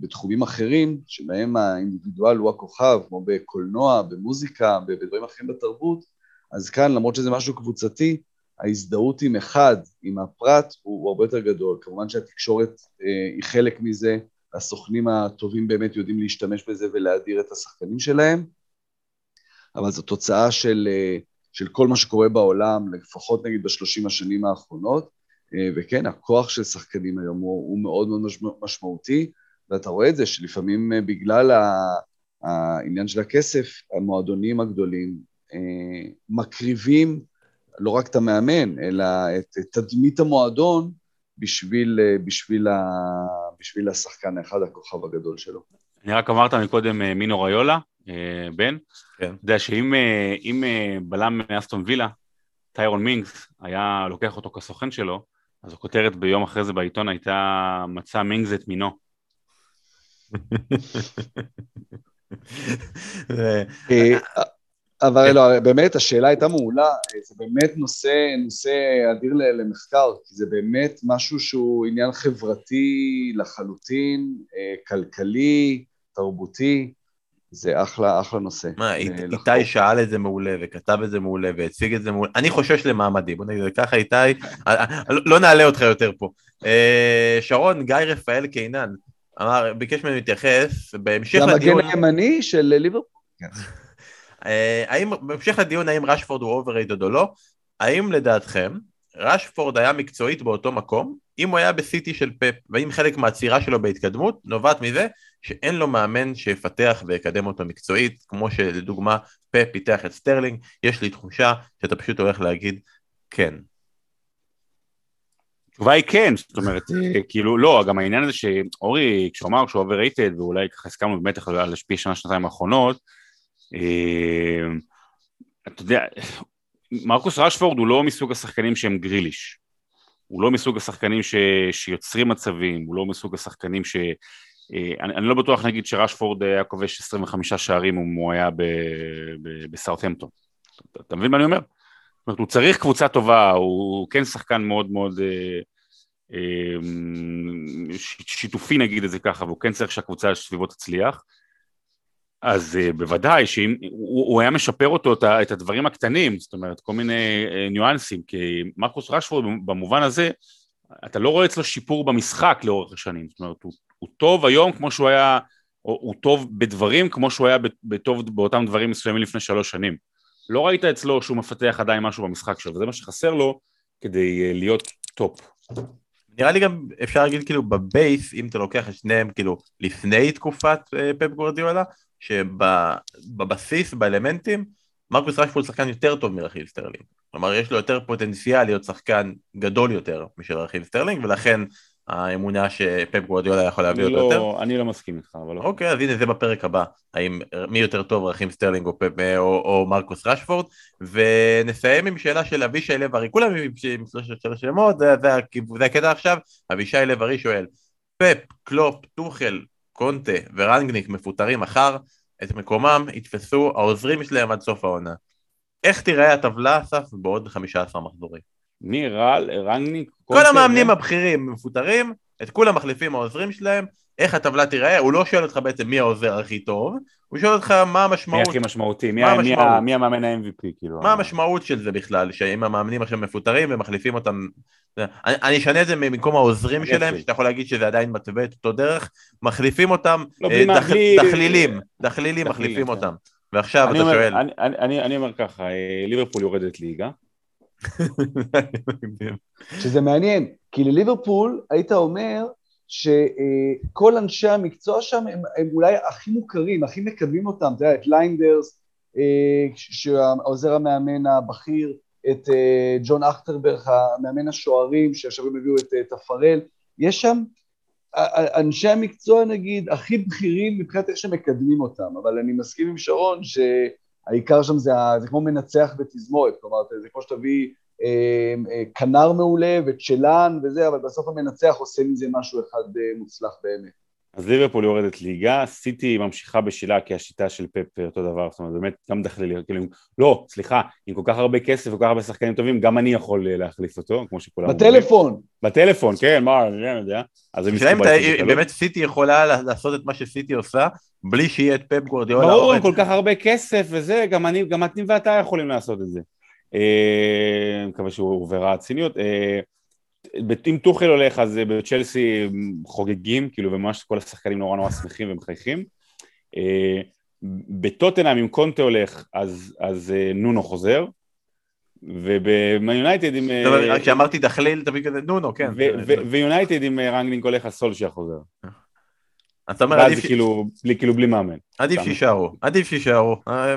בתחומים 0.00 0.42
אחרים, 0.42 1.00
שבהם 1.06 1.56
האינדיבידואל 1.56 2.36
הוא 2.36 2.50
הכוכב, 2.50 3.00
כמו 3.08 3.24
בקולנוע, 3.24 4.02
במוזיקה, 4.02 4.80
בדברים 4.86 5.24
אחרים 5.24 5.48
בתרבות, 5.48 6.04
אז 6.52 6.70
כאן, 6.70 6.92
למרות 6.92 7.14
שזה 7.14 7.30
משהו 7.30 7.54
קבוצתי, 7.54 8.22
ההזדהות 8.60 9.22
עם 9.22 9.36
אחד, 9.36 9.76
עם 10.02 10.18
הפרט, 10.18 10.74
הוא, 10.82 11.02
הוא 11.02 11.08
הרבה 11.08 11.24
יותר 11.24 11.38
גדול. 11.38 11.78
כמובן 11.80 12.08
שהתקשורת 12.08 12.80
אה, 13.02 13.34
היא 13.34 13.42
חלק 13.42 13.80
מזה, 13.80 14.18
הסוכנים 14.54 15.08
הטובים 15.08 15.68
באמת 15.68 15.96
יודעים 15.96 16.18
להשתמש 16.18 16.68
בזה 16.68 16.86
ולהדיר 16.92 17.40
את 17.40 17.52
השחקנים 17.52 17.98
שלהם, 17.98 18.44
אבל 19.76 19.90
זו 19.90 20.02
תוצאה 20.02 20.50
של, 20.50 20.88
אה, 20.90 21.18
של 21.52 21.68
כל 21.68 21.88
מה 21.88 21.96
שקורה 21.96 22.28
בעולם, 22.28 22.94
לפחות 22.94 23.46
נגיד 23.46 23.62
בשלושים 23.62 24.06
השנים 24.06 24.44
האחרונות, 24.44 25.10
אה, 25.54 25.68
וכן, 25.76 26.06
הכוח 26.06 26.48
של 26.48 26.64
שחקנים 26.64 27.18
היום 27.18 27.40
הוא, 27.40 27.70
הוא 27.70 27.82
מאוד 27.82 28.08
מאוד 28.08 28.22
משמעותי, 28.62 29.30
ואתה 29.70 29.90
רואה 29.90 30.08
את 30.08 30.16
זה 30.16 30.26
שלפעמים 30.26 30.92
אה, 30.92 31.00
בגלל 31.00 31.50
העניין 32.42 33.08
של 33.08 33.20
הכסף, 33.20 33.66
המועדונים 33.96 34.60
הגדולים 34.60 35.32
מקריבים 36.28 37.20
לא 37.78 37.90
רק 37.90 38.06
את 38.06 38.16
המאמן, 38.16 38.78
אלא 38.78 39.04
את 39.38 39.66
תדמית 39.72 40.20
המועדון 40.20 40.90
בשביל, 41.38 42.00
בשביל, 42.24 42.68
ה, 42.68 42.84
בשביל 43.60 43.88
השחקן 43.88 44.38
האחד, 44.38 44.62
הכוכב 44.62 45.04
הגדול 45.04 45.38
שלו. 45.38 45.62
אני 46.04 46.12
רק 46.12 46.30
אמרת 46.30 46.54
מקודם 46.54 47.18
מינו 47.18 47.42
ריולה, 47.42 47.78
בן, 48.56 48.76
כן. 49.18 49.24
אתה 49.24 49.34
יודע 49.42 49.58
שאם 49.58 50.64
בלם 51.02 51.40
מאסטון 51.50 51.82
וילה, 51.86 52.08
טיירון 52.72 53.04
מינגס, 53.04 53.46
היה 53.60 54.06
לוקח 54.10 54.36
אותו 54.36 54.50
כסוכן 54.50 54.90
שלו, 54.90 55.24
אז 55.62 55.72
הכותרת 55.72 56.16
ביום 56.16 56.42
אחרי 56.42 56.64
זה 56.64 56.72
בעיתון 56.72 57.08
הייתה 57.08 57.84
מצא 57.88 58.22
מינגס 58.22 58.52
את 58.52 58.68
מינו. 58.68 58.90
אה, 63.30 63.62
אבל 65.02 65.32
לא, 65.32 65.60
באמת 65.60 65.96
השאלה 65.96 66.28
הייתה 66.28 66.48
מעולה, 66.48 66.88
זה 67.28 67.34
באמת 67.38 67.72
נושא, 67.76 68.34
נושא 68.44 68.72
אדיר 69.12 69.32
למחקר, 69.34 70.12
כי 70.24 70.34
זה 70.34 70.46
באמת 70.46 71.00
משהו 71.04 71.40
שהוא 71.40 71.86
עניין 71.86 72.12
חברתי 72.12 73.32
לחלוטין, 73.36 74.34
אה, 74.56 74.74
כלכלי, 74.86 75.84
תרבותי, 76.12 76.92
זה 77.52 77.82
אחלה, 77.82 78.20
אחלה 78.20 78.40
נושא. 78.40 78.68
מה, 78.76 78.90
אה, 78.90 78.96
איתי 78.96 79.64
שאל 79.64 80.02
את 80.02 80.10
זה 80.10 80.18
מעולה, 80.18 80.56
וכתב 80.60 80.98
את 81.04 81.10
זה 81.10 81.20
מעולה, 81.20 81.50
והציג 81.56 81.94
את 81.94 82.02
זה 82.02 82.12
מעולה. 82.12 82.30
אני 82.36 82.50
חושש 82.50 82.86
למעמדי, 82.86 83.34
בוא 83.34 83.44
נגיד 83.44 83.76
ככה, 83.76 83.96
איתי, 83.96 84.16
אה, 84.16 84.34
אה, 84.66 84.84
לא 85.08 85.40
נעלה 85.40 85.64
אותך 85.64 85.80
יותר 85.80 86.10
פה. 86.18 86.30
שרון, 87.40 87.86
גיא 87.86 87.96
רפאל 87.96 88.46
קינן, 88.46 88.90
אמר, 89.42 89.72
ביקש 89.78 90.04
ממנו 90.04 90.14
להתייחס, 90.14 90.94
בהמשך 90.94 91.38
לדיון... 91.38 91.78
זה 91.78 91.84
המגן 91.84 91.88
הימני 91.88 92.42
של 92.42 92.60
ליברפול? 92.62 93.20
כן. 93.38 93.46
האם, 94.88 95.10
בהמשך 95.20 95.58
לדיון 95.58 95.88
האם 95.88 96.06
רשפורד 96.06 96.42
הוא 96.42 96.50
overrated 96.50 97.02
או 97.02 97.10
לא, 97.10 97.32
האם 97.80 98.12
לדעתכם 98.12 98.72
רשפורד 99.16 99.78
היה 99.78 99.92
מקצועית 99.92 100.42
באותו 100.42 100.72
מקום, 100.72 101.16
אם 101.38 101.48
הוא 101.48 101.58
היה 101.58 101.72
בסיטי 101.72 102.14
של 102.14 102.30
פפ, 102.38 102.54
והאם 102.70 102.90
חלק 102.90 103.16
מהעצירה 103.16 103.60
שלו 103.60 103.82
בהתקדמות 103.82 104.40
נובעת 104.44 104.80
מזה 104.80 105.06
שאין 105.42 105.74
לו 105.74 105.86
מאמן 105.86 106.34
שיפתח 106.34 107.02
ויקדם 107.06 107.46
אותו 107.46 107.64
מקצועית, 107.64 108.24
כמו 108.28 108.50
שלדוגמה 108.50 109.18
פפ 109.50 109.68
פיתח 109.72 110.06
את 110.06 110.12
סטרלינג, 110.12 110.60
יש 110.82 111.02
לי 111.02 111.10
תחושה 111.10 111.52
שאתה 111.82 111.96
פשוט 111.96 112.20
הולך 112.20 112.40
להגיד 112.40 112.80
כן. 113.30 113.54
התשובה 115.68 115.92
היא 115.92 116.04
כן, 116.06 116.36
זאת 116.36 116.56
אומרת, 116.56 116.82
אה, 116.90 117.20
כאילו, 117.28 117.58
לא, 117.58 117.84
גם 117.86 117.98
העניין 117.98 118.22
הזה 118.22 118.32
שאורי, 118.32 119.30
כשהוא 119.34 119.48
אמר 119.48 119.66
שהוא 119.66 119.82
overrated, 119.82 120.30
ואולי 120.36 120.68
ככה 120.68 120.88
הסכמנו 120.88 121.22
באמת 121.22 121.38
על 121.48 121.72
השפיע 121.72 121.96
שנה, 121.96 122.14
שנתיים 122.14 122.44
האחרונות, 122.44 123.00
אה, 123.74 124.66
אתה 125.68 125.82
יודע, 125.82 126.00
מרקוס 126.92 127.38
רשפורד 127.38 127.78
הוא 127.78 127.86
לא 127.86 128.02
מסוג 128.02 128.32
השחקנים 128.32 128.76
שהם 128.76 128.98
גריליש. 128.98 129.58
הוא 130.26 130.42
לא 130.42 130.50
מסוג 130.50 130.76
השחקנים 130.76 131.22
ש... 131.22 131.34
שיוצרים 131.70 132.28
מצבים, 132.28 132.84
הוא 132.86 132.96
לא 132.96 133.06
מסוג 133.06 133.34
השחקנים 133.34 133.84
ש... 133.84 133.96
אה, 134.74 135.04
אני, 135.04 135.14
אני 135.14 135.26
לא 135.26 135.34
בטוח 135.34 135.66
נגיד 135.66 135.86
שרשפורד 135.86 136.42
היה 136.42 136.64
כובש 136.64 137.00
25 137.00 137.54
שערים 137.54 137.98
אם 137.98 138.14
הוא 138.14 138.32
היה 138.32 138.48
בסאוטהמפטון. 139.70 140.28
אתה, 140.92 141.00
אתה 141.06 141.16
מבין 141.16 141.30
מה 141.30 141.36
אני 141.36 141.44
אומר? 141.44 141.58
זאת 141.58 142.26
אומרת, 142.26 142.38
הוא 142.38 142.46
צריך 142.46 142.78
קבוצה 142.78 143.08
טובה, 143.08 143.50
הוא 143.50 144.08
כן 144.10 144.24
שחקן 144.24 144.62
מאוד 144.62 144.90
מאוד 144.90 145.20
אה, 145.20 145.60
אה, 146.32 146.76
שיתופי 148.26 148.78
נגיד 148.78 149.04
את 149.04 149.10
זה 149.10 149.18
ככה, 149.18 149.44
והוא 149.44 149.60
כן 149.60 149.72
צריך 149.72 149.92
שהקבוצה 149.92 150.34
סביבו 150.34 150.66
תצליח. 150.66 151.24
אז 152.42 152.78
uh, 152.80 152.92
בוודאי 152.92 153.46
שאם 153.46 153.76
הוא, 153.90 154.26
הוא 154.32 154.40
היה 154.40 154.50
משפר 154.50 154.88
אותו 154.88 155.12
את, 155.12 155.24
את 155.24 155.50
הדברים 155.50 155.86
הקטנים, 155.86 156.38
זאת 156.38 156.52
אומרת 156.52 156.80
כל 156.80 156.92
מיני 156.92 157.46
uh, 157.46 157.72
ניואנסים, 157.72 158.22
כי 158.26 158.62
מרקוס 158.76 159.10
רשפורד 159.10 159.44
במובן 159.64 160.02
הזה, 160.02 160.30
אתה 161.06 161.18
לא 161.18 161.28
רואה 161.28 161.46
אצלו 161.46 161.64
שיפור 161.64 162.04
במשחק 162.04 162.60
לאורך 162.64 162.92
השנים, 162.92 163.28
זאת 163.30 163.40
אומרת 163.40 163.62
הוא, 163.62 163.72
הוא 164.02 164.08
טוב 164.16 164.46
היום 164.46 164.72
כמו 164.72 164.90
שהוא 164.90 165.08
היה, 165.08 165.38
או, 165.84 165.98
הוא 166.02 166.14
טוב 166.20 166.58
בדברים 166.58 167.08
כמו 167.08 167.30
שהוא 167.30 167.46
היה 167.46 167.58
בטוב 167.84 168.36
באותם 168.36 168.64
דברים 168.66 168.90
מסוימים 168.90 169.22
לפני 169.22 169.40
שלוש 169.40 169.70
שנים. 169.70 169.96
לא 170.48 170.66
ראית 170.66 170.84
אצלו 170.84 171.22
שהוא 171.22 171.36
מפתח 171.36 171.76
עדיין 171.78 172.02
משהו 172.02 172.24
במשחק 172.24 172.60
שלו, 172.60 172.74
וזה 172.74 172.86
מה 172.86 172.92
שחסר 172.92 173.34
לו 173.34 173.60
כדי 174.00 174.50
אה, 174.50 174.54
להיות 174.54 174.82
top. 175.14 175.40
נראה 176.38 176.52
לי 176.52 176.60
גם 176.60 176.88
אפשר 177.02 177.22
להגיד 177.22 177.44
כאילו 177.44 177.62
ב 177.62 177.74
base, 177.74 178.34
אם 178.34 178.46
אתה 178.46 178.58
לוקח 178.58 178.88
את 178.88 178.94
שניהם 178.94 179.30
כאילו 179.30 179.58
לפני 179.80 180.32
תקופת 180.32 180.80
פפ 181.18 181.30
גווארדיולה, 181.30 181.84
שבבסיס, 182.20 183.94
באלמנטים, 183.94 184.64
מרקוס 185.10 185.38
רשפורד 185.38 185.64
שחקן 185.64 185.88
יותר 185.88 186.16
טוב 186.16 186.32
מרחים 186.32 186.66
סטרלינג. 186.66 187.04
כלומר, 187.30 187.54
יש 187.54 187.70
לו 187.70 187.76
יותר 187.76 188.00
פוטנציאל 188.06 188.64
להיות 188.64 188.84
שחקן 188.84 189.32
גדול 189.56 189.92
יותר 189.92 190.26
משל 190.38 190.58
רחים 190.58 190.84
סטרלינג, 190.84 191.24
ולכן 191.24 191.60
האמונה 192.12 192.70
שפפ 192.70 193.26
גווארדיולה 193.26 193.62
יכול 193.62 193.84
להביא 193.84 194.04
אותו 194.04 194.16
לא, 194.16 194.22
יותר. 194.22 194.62
אני 194.62 194.78
לא 194.78 194.84
מסכים 194.84 195.16
איתך, 195.16 195.30
אבל... 195.46 195.54
לא. 195.54 195.60
אוקיי, 195.60 195.90
אז 195.90 196.00
הנה 196.00 196.16
זה 196.16 196.26
בפרק 196.26 196.64
הבא, 196.64 196.84
האם 197.14 197.40
מי 197.68 197.78
יותר 197.78 198.02
טוב, 198.02 198.24
רחים 198.24 198.50
סטרלינג 198.50 198.86
או, 198.86 198.98
פפ, 198.98 199.36
או, 199.36 199.62
או 199.64 199.86
מרקוס 199.86 200.26
רשפורד, 200.26 200.66
ונסיים 201.00 202.06
עם 202.06 202.18
שאלה 202.18 202.44
של 202.44 202.62
אבישי 202.62 202.98
לב-ארי, 202.98 203.28
כולם 203.30 203.54
עם 203.54 203.72
שלוש 204.36 204.60
שמות, 204.60 204.98
זה, 204.98 205.14
זה, 205.22 205.28
זה 205.78 205.84
הקטע 205.84 206.10
עכשיו, 206.10 206.38
אבישי 206.72 207.06
לב-ארי 207.06 207.38
שואל, 207.38 207.66
פפ, 208.16 208.38
קלופ, 208.64 209.06
טוחל, 209.14 209.60
קונטה 209.92 210.32
ורנגניק 210.56 211.08
מפוטרים 211.08 211.60
מחר, 211.60 211.96
את 212.42 212.52
מקומם 212.52 213.06
יתפסו 213.14 213.72
העוזרים 213.76 214.24
שלהם 214.24 214.50
עד 214.50 214.60
סוף 214.60 214.84
העונה. 214.84 215.14
איך 215.84 216.00
תיראה 216.00 216.32
הטבלה, 216.32 216.80
אסף, 216.82 217.04
בעוד 217.12 217.48
15 217.48 218.02
מחזורים? 218.02 218.51
ניר, 218.82 219.18
רל, 219.20 219.50
רנגניק, 219.50 220.10
כל 220.24 220.46
המאמנים 220.46 220.90
הבכירים 220.90 221.52
מפוטרים, 221.52 222.12
את 222.42 222.50
כולם 222.50 222.74
מחליפים 222.74 223.14
העוזרים 223.14 223.52
שלהם, 223.52 223.86
איך 224.18 224.34
הטבלה 224.34 224.66
תיראה, 224.66 224.98
הוא 224.98 225.12
לא 225.12 225.24
שואל 225.24 225.42
אותך 225.42 225.60
בעצם 225.62 225.86
מי 225.88 225.98
העוזר 225.98 226.38
הכי 226.38 226.58
טוב, 226.58 226.96
הוא 227.28 227.38
שואל 227.38 227.52
אותך 227.52 227.70
מה 227.70 228.04
המשמעות. 228.04 228.42
מי 228.46 228.50
הכי 228.50 228.58
משמעותי, 228.58 229.12
מי, 229.12 229.22
מי? 229.42 229.54
מי 229.82 229.94
המאמן 229.94 230.24
ה-MVP, 230.24 230.68
כאילו. 230.78 231.00
מה 231.02 231.12
המשמעות 231.12 231.62
של 231.62 231.78
זה 231.82 231.92
בכלל, 231.92 232.32
שאם 232.32 232.64
המאמנים 232.64 233.02
עכשיו 233.02 233.18
מפוטרים 233.18 233.68
ומחליפים 233.72 234.14
אותם, 234.14 234.46
אני, 234.98 235.06
אני 235.42 235.58
אשנה 235.58 235.82
את 235.82 235.86
זה 235.86 235.96
ממקום 235.96 236.36
העוזרים. 236.36 236.86
שלהם, 236.86 237.18
שאתה 237.18 237.32
יכול 237.32 237.44
להגיד 237.44 237.66
שזה 237.66 237.86
עדיין 237.86 238.10
מתווה 238.10 238.44
את 238.44 238.52
אותו 238.52 238.72
דרך, 238.72 239.10
מחליפים 239.42 239.90
אותם, 239.90 240.24
לא, 240.40 240.50
אה, 240.50 240.64
דח, 240.68 240.90
בלי- 240.90 241.16
דחלילים, 241.16 241.80
דחלילים 242.02 242.46
מחליפים 242.46 242.72
דחלילים, 242.72 242.88
אותם. 242.88 243.14
ועכשיו 243.52 243.90
אתה 243.90 244.00
אומר, 244.00 244.12
שואל, 244.12 244.34
אני, 244.34 244.52
אני, 244.58 244.76
אני, 244.78 245.02
אני 245.02 245.16
אומר 245.16 245.32
ככה, 245.32 245.62
אה, 245.64 246.04
ליברפול 246.08 246.42
יורדת 246.42 246.80
ליגה, 246.80 247.10
שזה 249.80 250.00
מעניין, 250.00 250.48
כי 250.72 250.84
לליברפול 250.84 251.62
היית 251.70 251.92
אומר 251.92 252.46
שכל 252.88 254.16
אנשי 254.16 254.48
המקצוע 254.48 255.02
שם 255.02 255.26
הם, 255.26 255.42
הם 255.56 255.68
אולי 255.72 255.94
הכי 256.08 256.30
מוכרים, 256.30 256.84
הכי 256.84 257.00
מקדמים 257.00 257.46
אותם, 257.46 257.72
אתה 257.76 257.84
יודע, 257.84 257.94
את 257.94 258.06
ליינדרס, 258.06 258.80
אה, 259.18 259.66
שעוזר 259.74 260.74
המאמן 260.74 261.26
הבכיר, 261.26 261.96
את 262.30 262.48
אה, 262.48 262.98
ג'ון 263.02 263.22
אכטרברג, 263.22 263.80
המאמן 263.86 264.48
השוערים, 264.48 265.14
שעכשיו 265.14 265.46
הם 265.46 265.56
הביאו 265.56 265.76
את 265.76 265.94
אה, 265.94 266.16
טפארל, 266.16 266.60
יש 266.98 267.20
שם 267.20 267.42
אנשי 268.56 268.88
המקצוע 268.88 269.44
נגיד 269.44 269.88
הכי 269.88 270.18
בכירים 270.18 270.78
מבחינת 270.78 271.08
איך 271.08 271.16
שמקדמים 271.16 271.80
אותם, 271.80 272.16
אבל 272.22 272.38
אני 272.38 272.52
מסכים 272.52 272.88
עם 272.88 272.98
שרון 272.98 273.40
שהעיקר 274.24 274.62
שם 274.62 274.78
זה, 274.78 274.92
זה 275.20 275.28
כמו 275.28 275.40
מנצח 275.40 275.94
בתזמורת, 275.98 276.54
כלומר 276.60 276.76
זה 277.02 277.08
כמו 277.08 277.22
שתביא 277.22 277.68
אה, 278.02 278.54
אה, 278.70 278.82
כנר 278.94 279.32
מעולה 279.32 279.80
וצ'לן 279.86 280.60
וזה, 280.62 280.88
אבל 280.88 280.98
בסוף 280.98 281.28
המנצח 281.28 281.74
עושה 281.78 282.02
מזה 282.04 282.26
משהו 282.30 282.60
אחד 282.60 282.96
אה, 282.96 283.18
מוצלח 283.18 283.56
באמת. 283.62 284.01
אז 284.36 284.48
ליברפול 284.48 284.84
יורדת 284.84 285.22
ליגה, 285.22 285.64
סיטי 285.66 286.18
ממשיכה 286.18 286.60
בשילה 286.60 287.00
כי 287.00 287.14
השיטה 287.14 287.48
של 287.48 287.66
פפ 287.66 287.98
אותו 287.98 288.22
דבר, 288.22 288.48
זאת 288.50 288.60
אומרת 288.60 288.72
באמת 288.72 288.94
גם 289.10 289.22
דחלילי, 289.22 289.54
כאילו, 289.66 289.84
לא, 290.18 290.44
סליחה, 290.48 290.80
עם 291.06 291.14
כל 291.14 291.22
כך 291.24 291.38
הרבה 291.38 291.60
כסף 291.60 291.86
וכל 291.94 292.04
כך 292.04 292.08
הרבה 292.08 292.22
שחקנים 292.22 292.54
טובים, 292.54 292.80
גם 292.80 292.98
אני 292.98 293.12
יכול 293.12 293.48
אה, 293.48 293.56
להחליף 293.56 293.96
אותו, 293.96 294.24
כמו 294.28 294.40
שכולם 294.40 294.70
אומרים. 294.70 294.92
בטלפון, 294.92 295.40
בטלפון, 295.62 296.14
כן, 296.20 296.44
מה, 296.44 296.66
אני 296.66 296.80
לא 296.80 296.88
יודע. 296.88 297.22
אז 297.54 297.66
הם 297.66 297.74
אם 297.74 298.02
הקלות. 298.02 298.46
באמת 298.46 298.68
סיטי 298.68 299.00
יכולה 299.00 299.62
לעשות 299.62 300.00
את 300.00 300.04
מה 300.04 300.14
שסיטי 300.14 300.52
עושה, 300.52 300.88
בלי 301.24 301.48
שיהיה 301.48 301.74
את 301.74 301.82
פפ 301.88 302.04
גורדיאולה. 302.08 302.46
ברור, 302.46 302.72
עם 302.72 302.82
כל 302.82 302.94
כך 302.96 303.08
הרבה 303.08 303.34
כסף 303.34 303.86
וזה, 303.90 304.26
גם 304.30 304.46
אני, 304.46 304.64
גם 304.64 304.82
אני 304.82 305.02
ואתה 305.06 305.30
יכולים 305.30 305.68
לעשות 305.68 306.00
את 306.00 306.08
זה. 306.08 306.20
אה, 306.74 307.86
מקווה 307.88 308.10
שהוא 308.10 308.30
הובהרה 308.30 308.72
הציניות. 308.72 309.16
אה, 310.34 310.40
אם 310.66 310.78
טוחל 310.82 311.08
הולך 311.08 311.38
אז 311.38 311.58
אה, 311.58 311.64
בצ'לסי 311.64 312.48
חוגגים, 312.86 313.50
כאילו 313.50 313.72
וממש 313.72 314.02
כל 314.02 314.18
השחקנים 314.18 314.58
נורא 314.58 314.76
נורא 314.76 314.90
שמחים 314.90 315.30
ומחייכים. 315.30 315.84
אה, 316.56 317.00
בטוטנאם 317.68 318.38
אם 318.38 318.48
קונטה 318.48 318.82
הולך 318.82 319.24
אז, 319.34 319.76
אז 319.80 320.12
אה, 320.16 320.32
נונו 320.34 320.62
חוזר. 320.62 321.06
ובמן 322.02 322.96
יונייטד 322.96 323.34
עם... 323.34 323.50
אה, 323.50 324.00
כשאמרתי 324.00 324.38
דחליל, 324.38 324.82
תביא 324.84 325.04
כזה 325.04 325.20
נונו, 325.20 325.54
כן. 325.54 325.70
ויונייטד 326.30 326.82
עם 326.82 326.98
אה, 326.98 327.10
רנגניק 327.10 327.44
הולך 327.44 327.66
אז 327.66 327.74
סולשיה 327.74 328.10
חוזר. 328.10 328.38
אתה 329.76 329.84
אומר, 329.84 330.00
עדיף 330.00 330.20
כאילו, 330.26 330.64
בלי, 330.84 330.96
כאילו 330.98 331.14
בלי 331.14 331.26
מאמן. 331.26 331.56
עדיף. 331.78 332.02
שיישארו, 332.02 332.52
עדיף 332.60 332.88
שיישארו. 332.88 333.36
אה, 333.48 333.74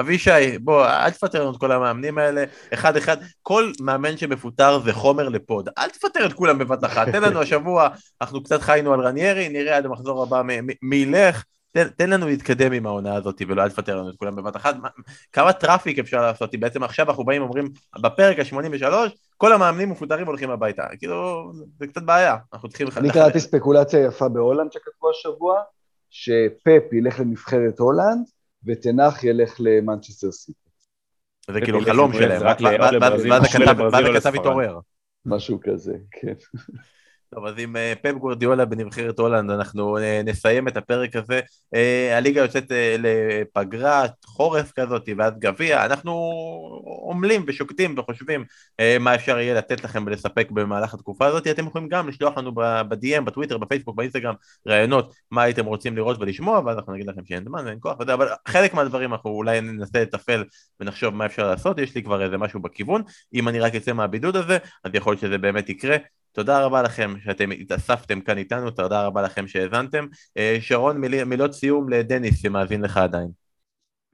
אבישי, 0.00 0.58
בוא, 0.58 0.86
אל 0.86 1.10
תפטר 1.10 1.40
לנו 1.42 1.50
את 1.50 1.56
כל 1.56 1.72
המאמנים 1.72 2.18
האלה, 2.18 2.44
אחד 2.74 2.96
אחד, 2.96 3.16
כל 3.42 3.72
מאמן 3.80 4.16
שמפוטר 4.16 4.78
זה 4.80 4.92
חומר 4.92 5.28
ל 5.28 5.36
pod, 5.36 5.68
אל 5.78 5.88
תפטר 5.88 6.26
את 6.26 6.32
כולם 6.32 6.58
בבת 6.58 6.84
אחת, 6.84 7.08
תן 7.08 7.22
לנו 7.22 7.40
השבוע, 7.42 7.88
אנחנו 8.20 8.42
קצת 8.42 8.62
חיינו 8.62 8.92
על 8.92 9.00
רניירי, 9.00 9.48
נראה 9.48 9.76
עד 9.76 9.86
המחזור 9.86 10.22
הבא 10.22 10.42
מי 10.82 10.96
ילך, 10.96 11.44
תן, 11.72 11.88
תן 11.88 12.10
לנו 12.10 12.26
להתקדם 12.26 12.72
עם 12.72 12.86
העונה 12.86 13.14
הזאת 13.14 13.42
ולא 13.48 13.62
אל 13.62 13.68
תפטר 13.70 13.96
לנו 13.96 14.10
את 14.10 14.14
כולם 14.16 14.36
בבת 14.36 14.56
אחת. 14.56 14.76
מה- 14.76 14.88
כמה 15.32 15.52
traffic 15.52 15.98
אפשר 15.98 16.20
לעשות? 16.22 16.54
בעצם 16.60 16.82
עכשיו 16.82 17.10
אנחנו 17.10 17.24
באים 17.24 17.42
ואומרים, 17.42 17.68
בפרק 18.00 18.38
ה-83, 18.38 18.92
כל 19.36 19.52
המאמנים 19.52 19.90
מפוטרים 19.90 20.26
הולכים 20.26 20.50
הביתה. 20.50 20.82
כאילו, 20.98 21.52
זה 21.78 21.86
קצת 21.86 22.02
בעיה, 22.02 22.36
אנחנו 22.52 22.68
צריכים... 22.68 22.88
אני 22.96 23.10
קראתי 23.12 23.40
ספקולציה 23.40 24.00
יפה 24.00 24.28
בהולנד 24.28 24.72
שכתבו 24.72 25.10
השבוע, 25.10 25.62
שפפ 26.10 26.92
ילך 26.92 27.20
לנבחרת 27.20 27.78
הולנד 27.78 28.26
וטן 28.66 28.95
האח 28.95 29.24
ילך 29.24 29.56
למנצ'סטר 29.58 30.32
סיטי, 30.32 30.58
זה 31.50 31.60
כאילו 31.60 31.80
חלום 31.80 32.12
שלהם, 32.12 32.42
רק 32.42 32.58
ואז- 32.60 32.92
לברזיל, 32.92 33.32
הכתב- 33.32 33.60
לברזיל 33.60 34.08
ואז 34.10 34.26
הכתב. 34.26 34.40
התעורר. 34.40 34.78
משהו 35.26 35.58
כזה, 35.62 35.94
כן. 36.10 36.32
טוב, 37.34 37.46
אז 37.46 37.54
עם 37.58 37.76
אה, 37.76 37.92
פפ 38.02 38.12
גורדיולה 38.12 38.64
בנבחרת 38.64 39.18
הולנד 39.18 39.50
אנחנו 39.50 39.98
אה, 39.98 40.20
נסיים 40.24 40.68
את 40.68 40.76
הפרק 40.76 41.16
הזה. 41.16 41.40
אה, 41.74 42.16
הליגה 42.16 42.40
יוצאת 42.40 42.64
לפגרת 42.98 44.10
חורף 44.24 44.72
כזאת 44.72 45.08
ואז 45.18 45.32
גביע, 45.38 45.84
אנחנו 45.84 46.12
עמלים 47.10 47.44
ושוקדים 47.46 47.98
וחושבים 47.98 48.44
מה 49.00 49.14
אפשר 49.14 49.38
יהיה 49.38 49.54
לתת 49.54 49.84
לכם 49.84 50.04
ולספק 50.06 50.50
במהלך 50.50 50.94
התקופה 50.94 51.26
הזאת. 51.26 51.46
אתם 51.46 51.66
יכולים 51.66 51.88
גם 51.88 52.08
לשלוח 52.08 52.38
לנו 52.38 52.52
ב-DM, 52.54 53.20
בטוויטר, 53.20 53.58
בפייסבוק, 53.58 53.96
באינסטגרם, 53.96 54.34
רעיונות, 54.68 55.14
מה 55.30 55.42
הייתם 55.42 55.66
רוצים 55.66 55.96
לראות 55.96 56.16
ולשמוע, 56.20 56.60
ואז 56.66 56.76
אנחנו 56.76 56.92
נגיד 56.92 57.06
לכם 57.06 57.20
שאין 57.24 57.44
זמן 57.44 57.66
ואין 57.66 57.78
כוח 57.80 58.00
וזה, 58.00 58.14
אבל 58.14 58.28
חלק 58.48 58.74
מהדברים 58.74 59.12
אנחנו 59.12 59.30
אולי 59.30 59.60
ננסה 59.60 60.02
לתפעל 60.02 60.44
ונחשוב 60.80 61.14
מה 61.14 61.26
אפשר 61.26 61.50
לעשות, 61.50 61.78
יש 61.78 61.94
לי 61.94 62.02
כבר 62.02 62.22
איזה 62.22 62.38
משהו 62.38 62.60
בכיוון, 62.60 63.02
אם 63.34 63.48
אני 63.48 63.60
רק 63.60 63.74
אצא 63.74 63.92
מהבידוד 63.92 64.36
הזה, 64.36 64.58
אז 64.84 64.90
יכול 64.94 65.12
להיות 65.12 65.20
שזה 65.20 65.38
באמת 65.38 65.68
יקרה. 65.68 65.96
תודה 66.36 66.64
רבה 66.64 66.82
לכם 66.82 67.14
שאתם 67.24 67.50
התאספתם 67.50 68.20
כאן 68.20 68.38
איתנו, 68.38 68.70
תודה 68.70 69.06
רבה 69.06 69.22
לכם 69.22 69.48
שהאזנתם. 69.48 70.06
אה, 70.36 70.56
שרון, 70.60 71.00
מילי, 71.00 71.24
מילות 71.24 71.52
סיום 71.52 71.88
לדניס 71.88 72.42
שמאזין 72.42 72.82
לך 72.82 72.96
עדיין. 72.96 73.28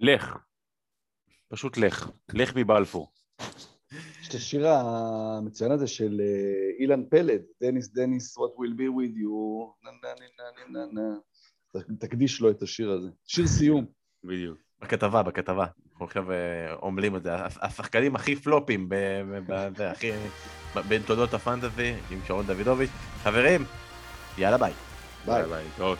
לך. 0.01 0.37
פשוט 1.49 1.77
לך. 1.77 2.11
לך 2.35 2.57
מבלפור. 2.57 3.12
יש 4.20 4.29
את 4.29 4.35
השיר 4.35 4.68
המצוין 4.68 5.73
הזה 5.73 5.87
של 5.87 6.20
אה, 6.20 6.83
אילן 6.83 7.03
פלד, 7.11 7.41
דניס 7.62 7.89
דניס, 7.93 8.39
what 8.39 8.51
will 8.51 8.75
be 8.79 8.89
with 8.99 9.16
you, 9.18 9.31
נה 9.85 9.91
נה 10.03 10.09
נה 10.39 10.45
נה 10.68 10.87
נה 10.93 11.03
נה. 11.73 11.85
תקדיש 11.99 12.40
לו 12.40 12.51
את 12.51 12.62
השיר 12.62 12.90
הזה. 12.90 13.09
שיר 13.27 13.47
סיום. 13.47 13.86
בדיוק. 14.24 14.59
בכתבה, 14.81 15.23
בכתבה. 15.23 15.66
אנחנו 15.93 16.05
עכשיו 16.05 16.32
אה, 16.32 16.74
עמלים 16.82 17.16
את 17.16 17.23
זה. 17.23 17.35
הש- 17.35 17.59
השחקנים 17.62 18.15
הכי 18.15 18.36
פלופים 18.36 18.89
ב- 18.89 18.94
ב- 18.94 19.53
בזה, 19.53 19.90
הכי... 19.90 20.11
בתולדות 20.77 21.35
ה 21.35 21.42
fantasy 21.42 21.94
עם 22.11 22.19
שרון 22.27 22.47
דוידוביץ'. 22.47 22.90
חברים, 23.24 23.65
יאללה 24.39 24.59
ביי. 24.59 24.73
ביי. 25.27 25.43
ביי. 25.78 25.94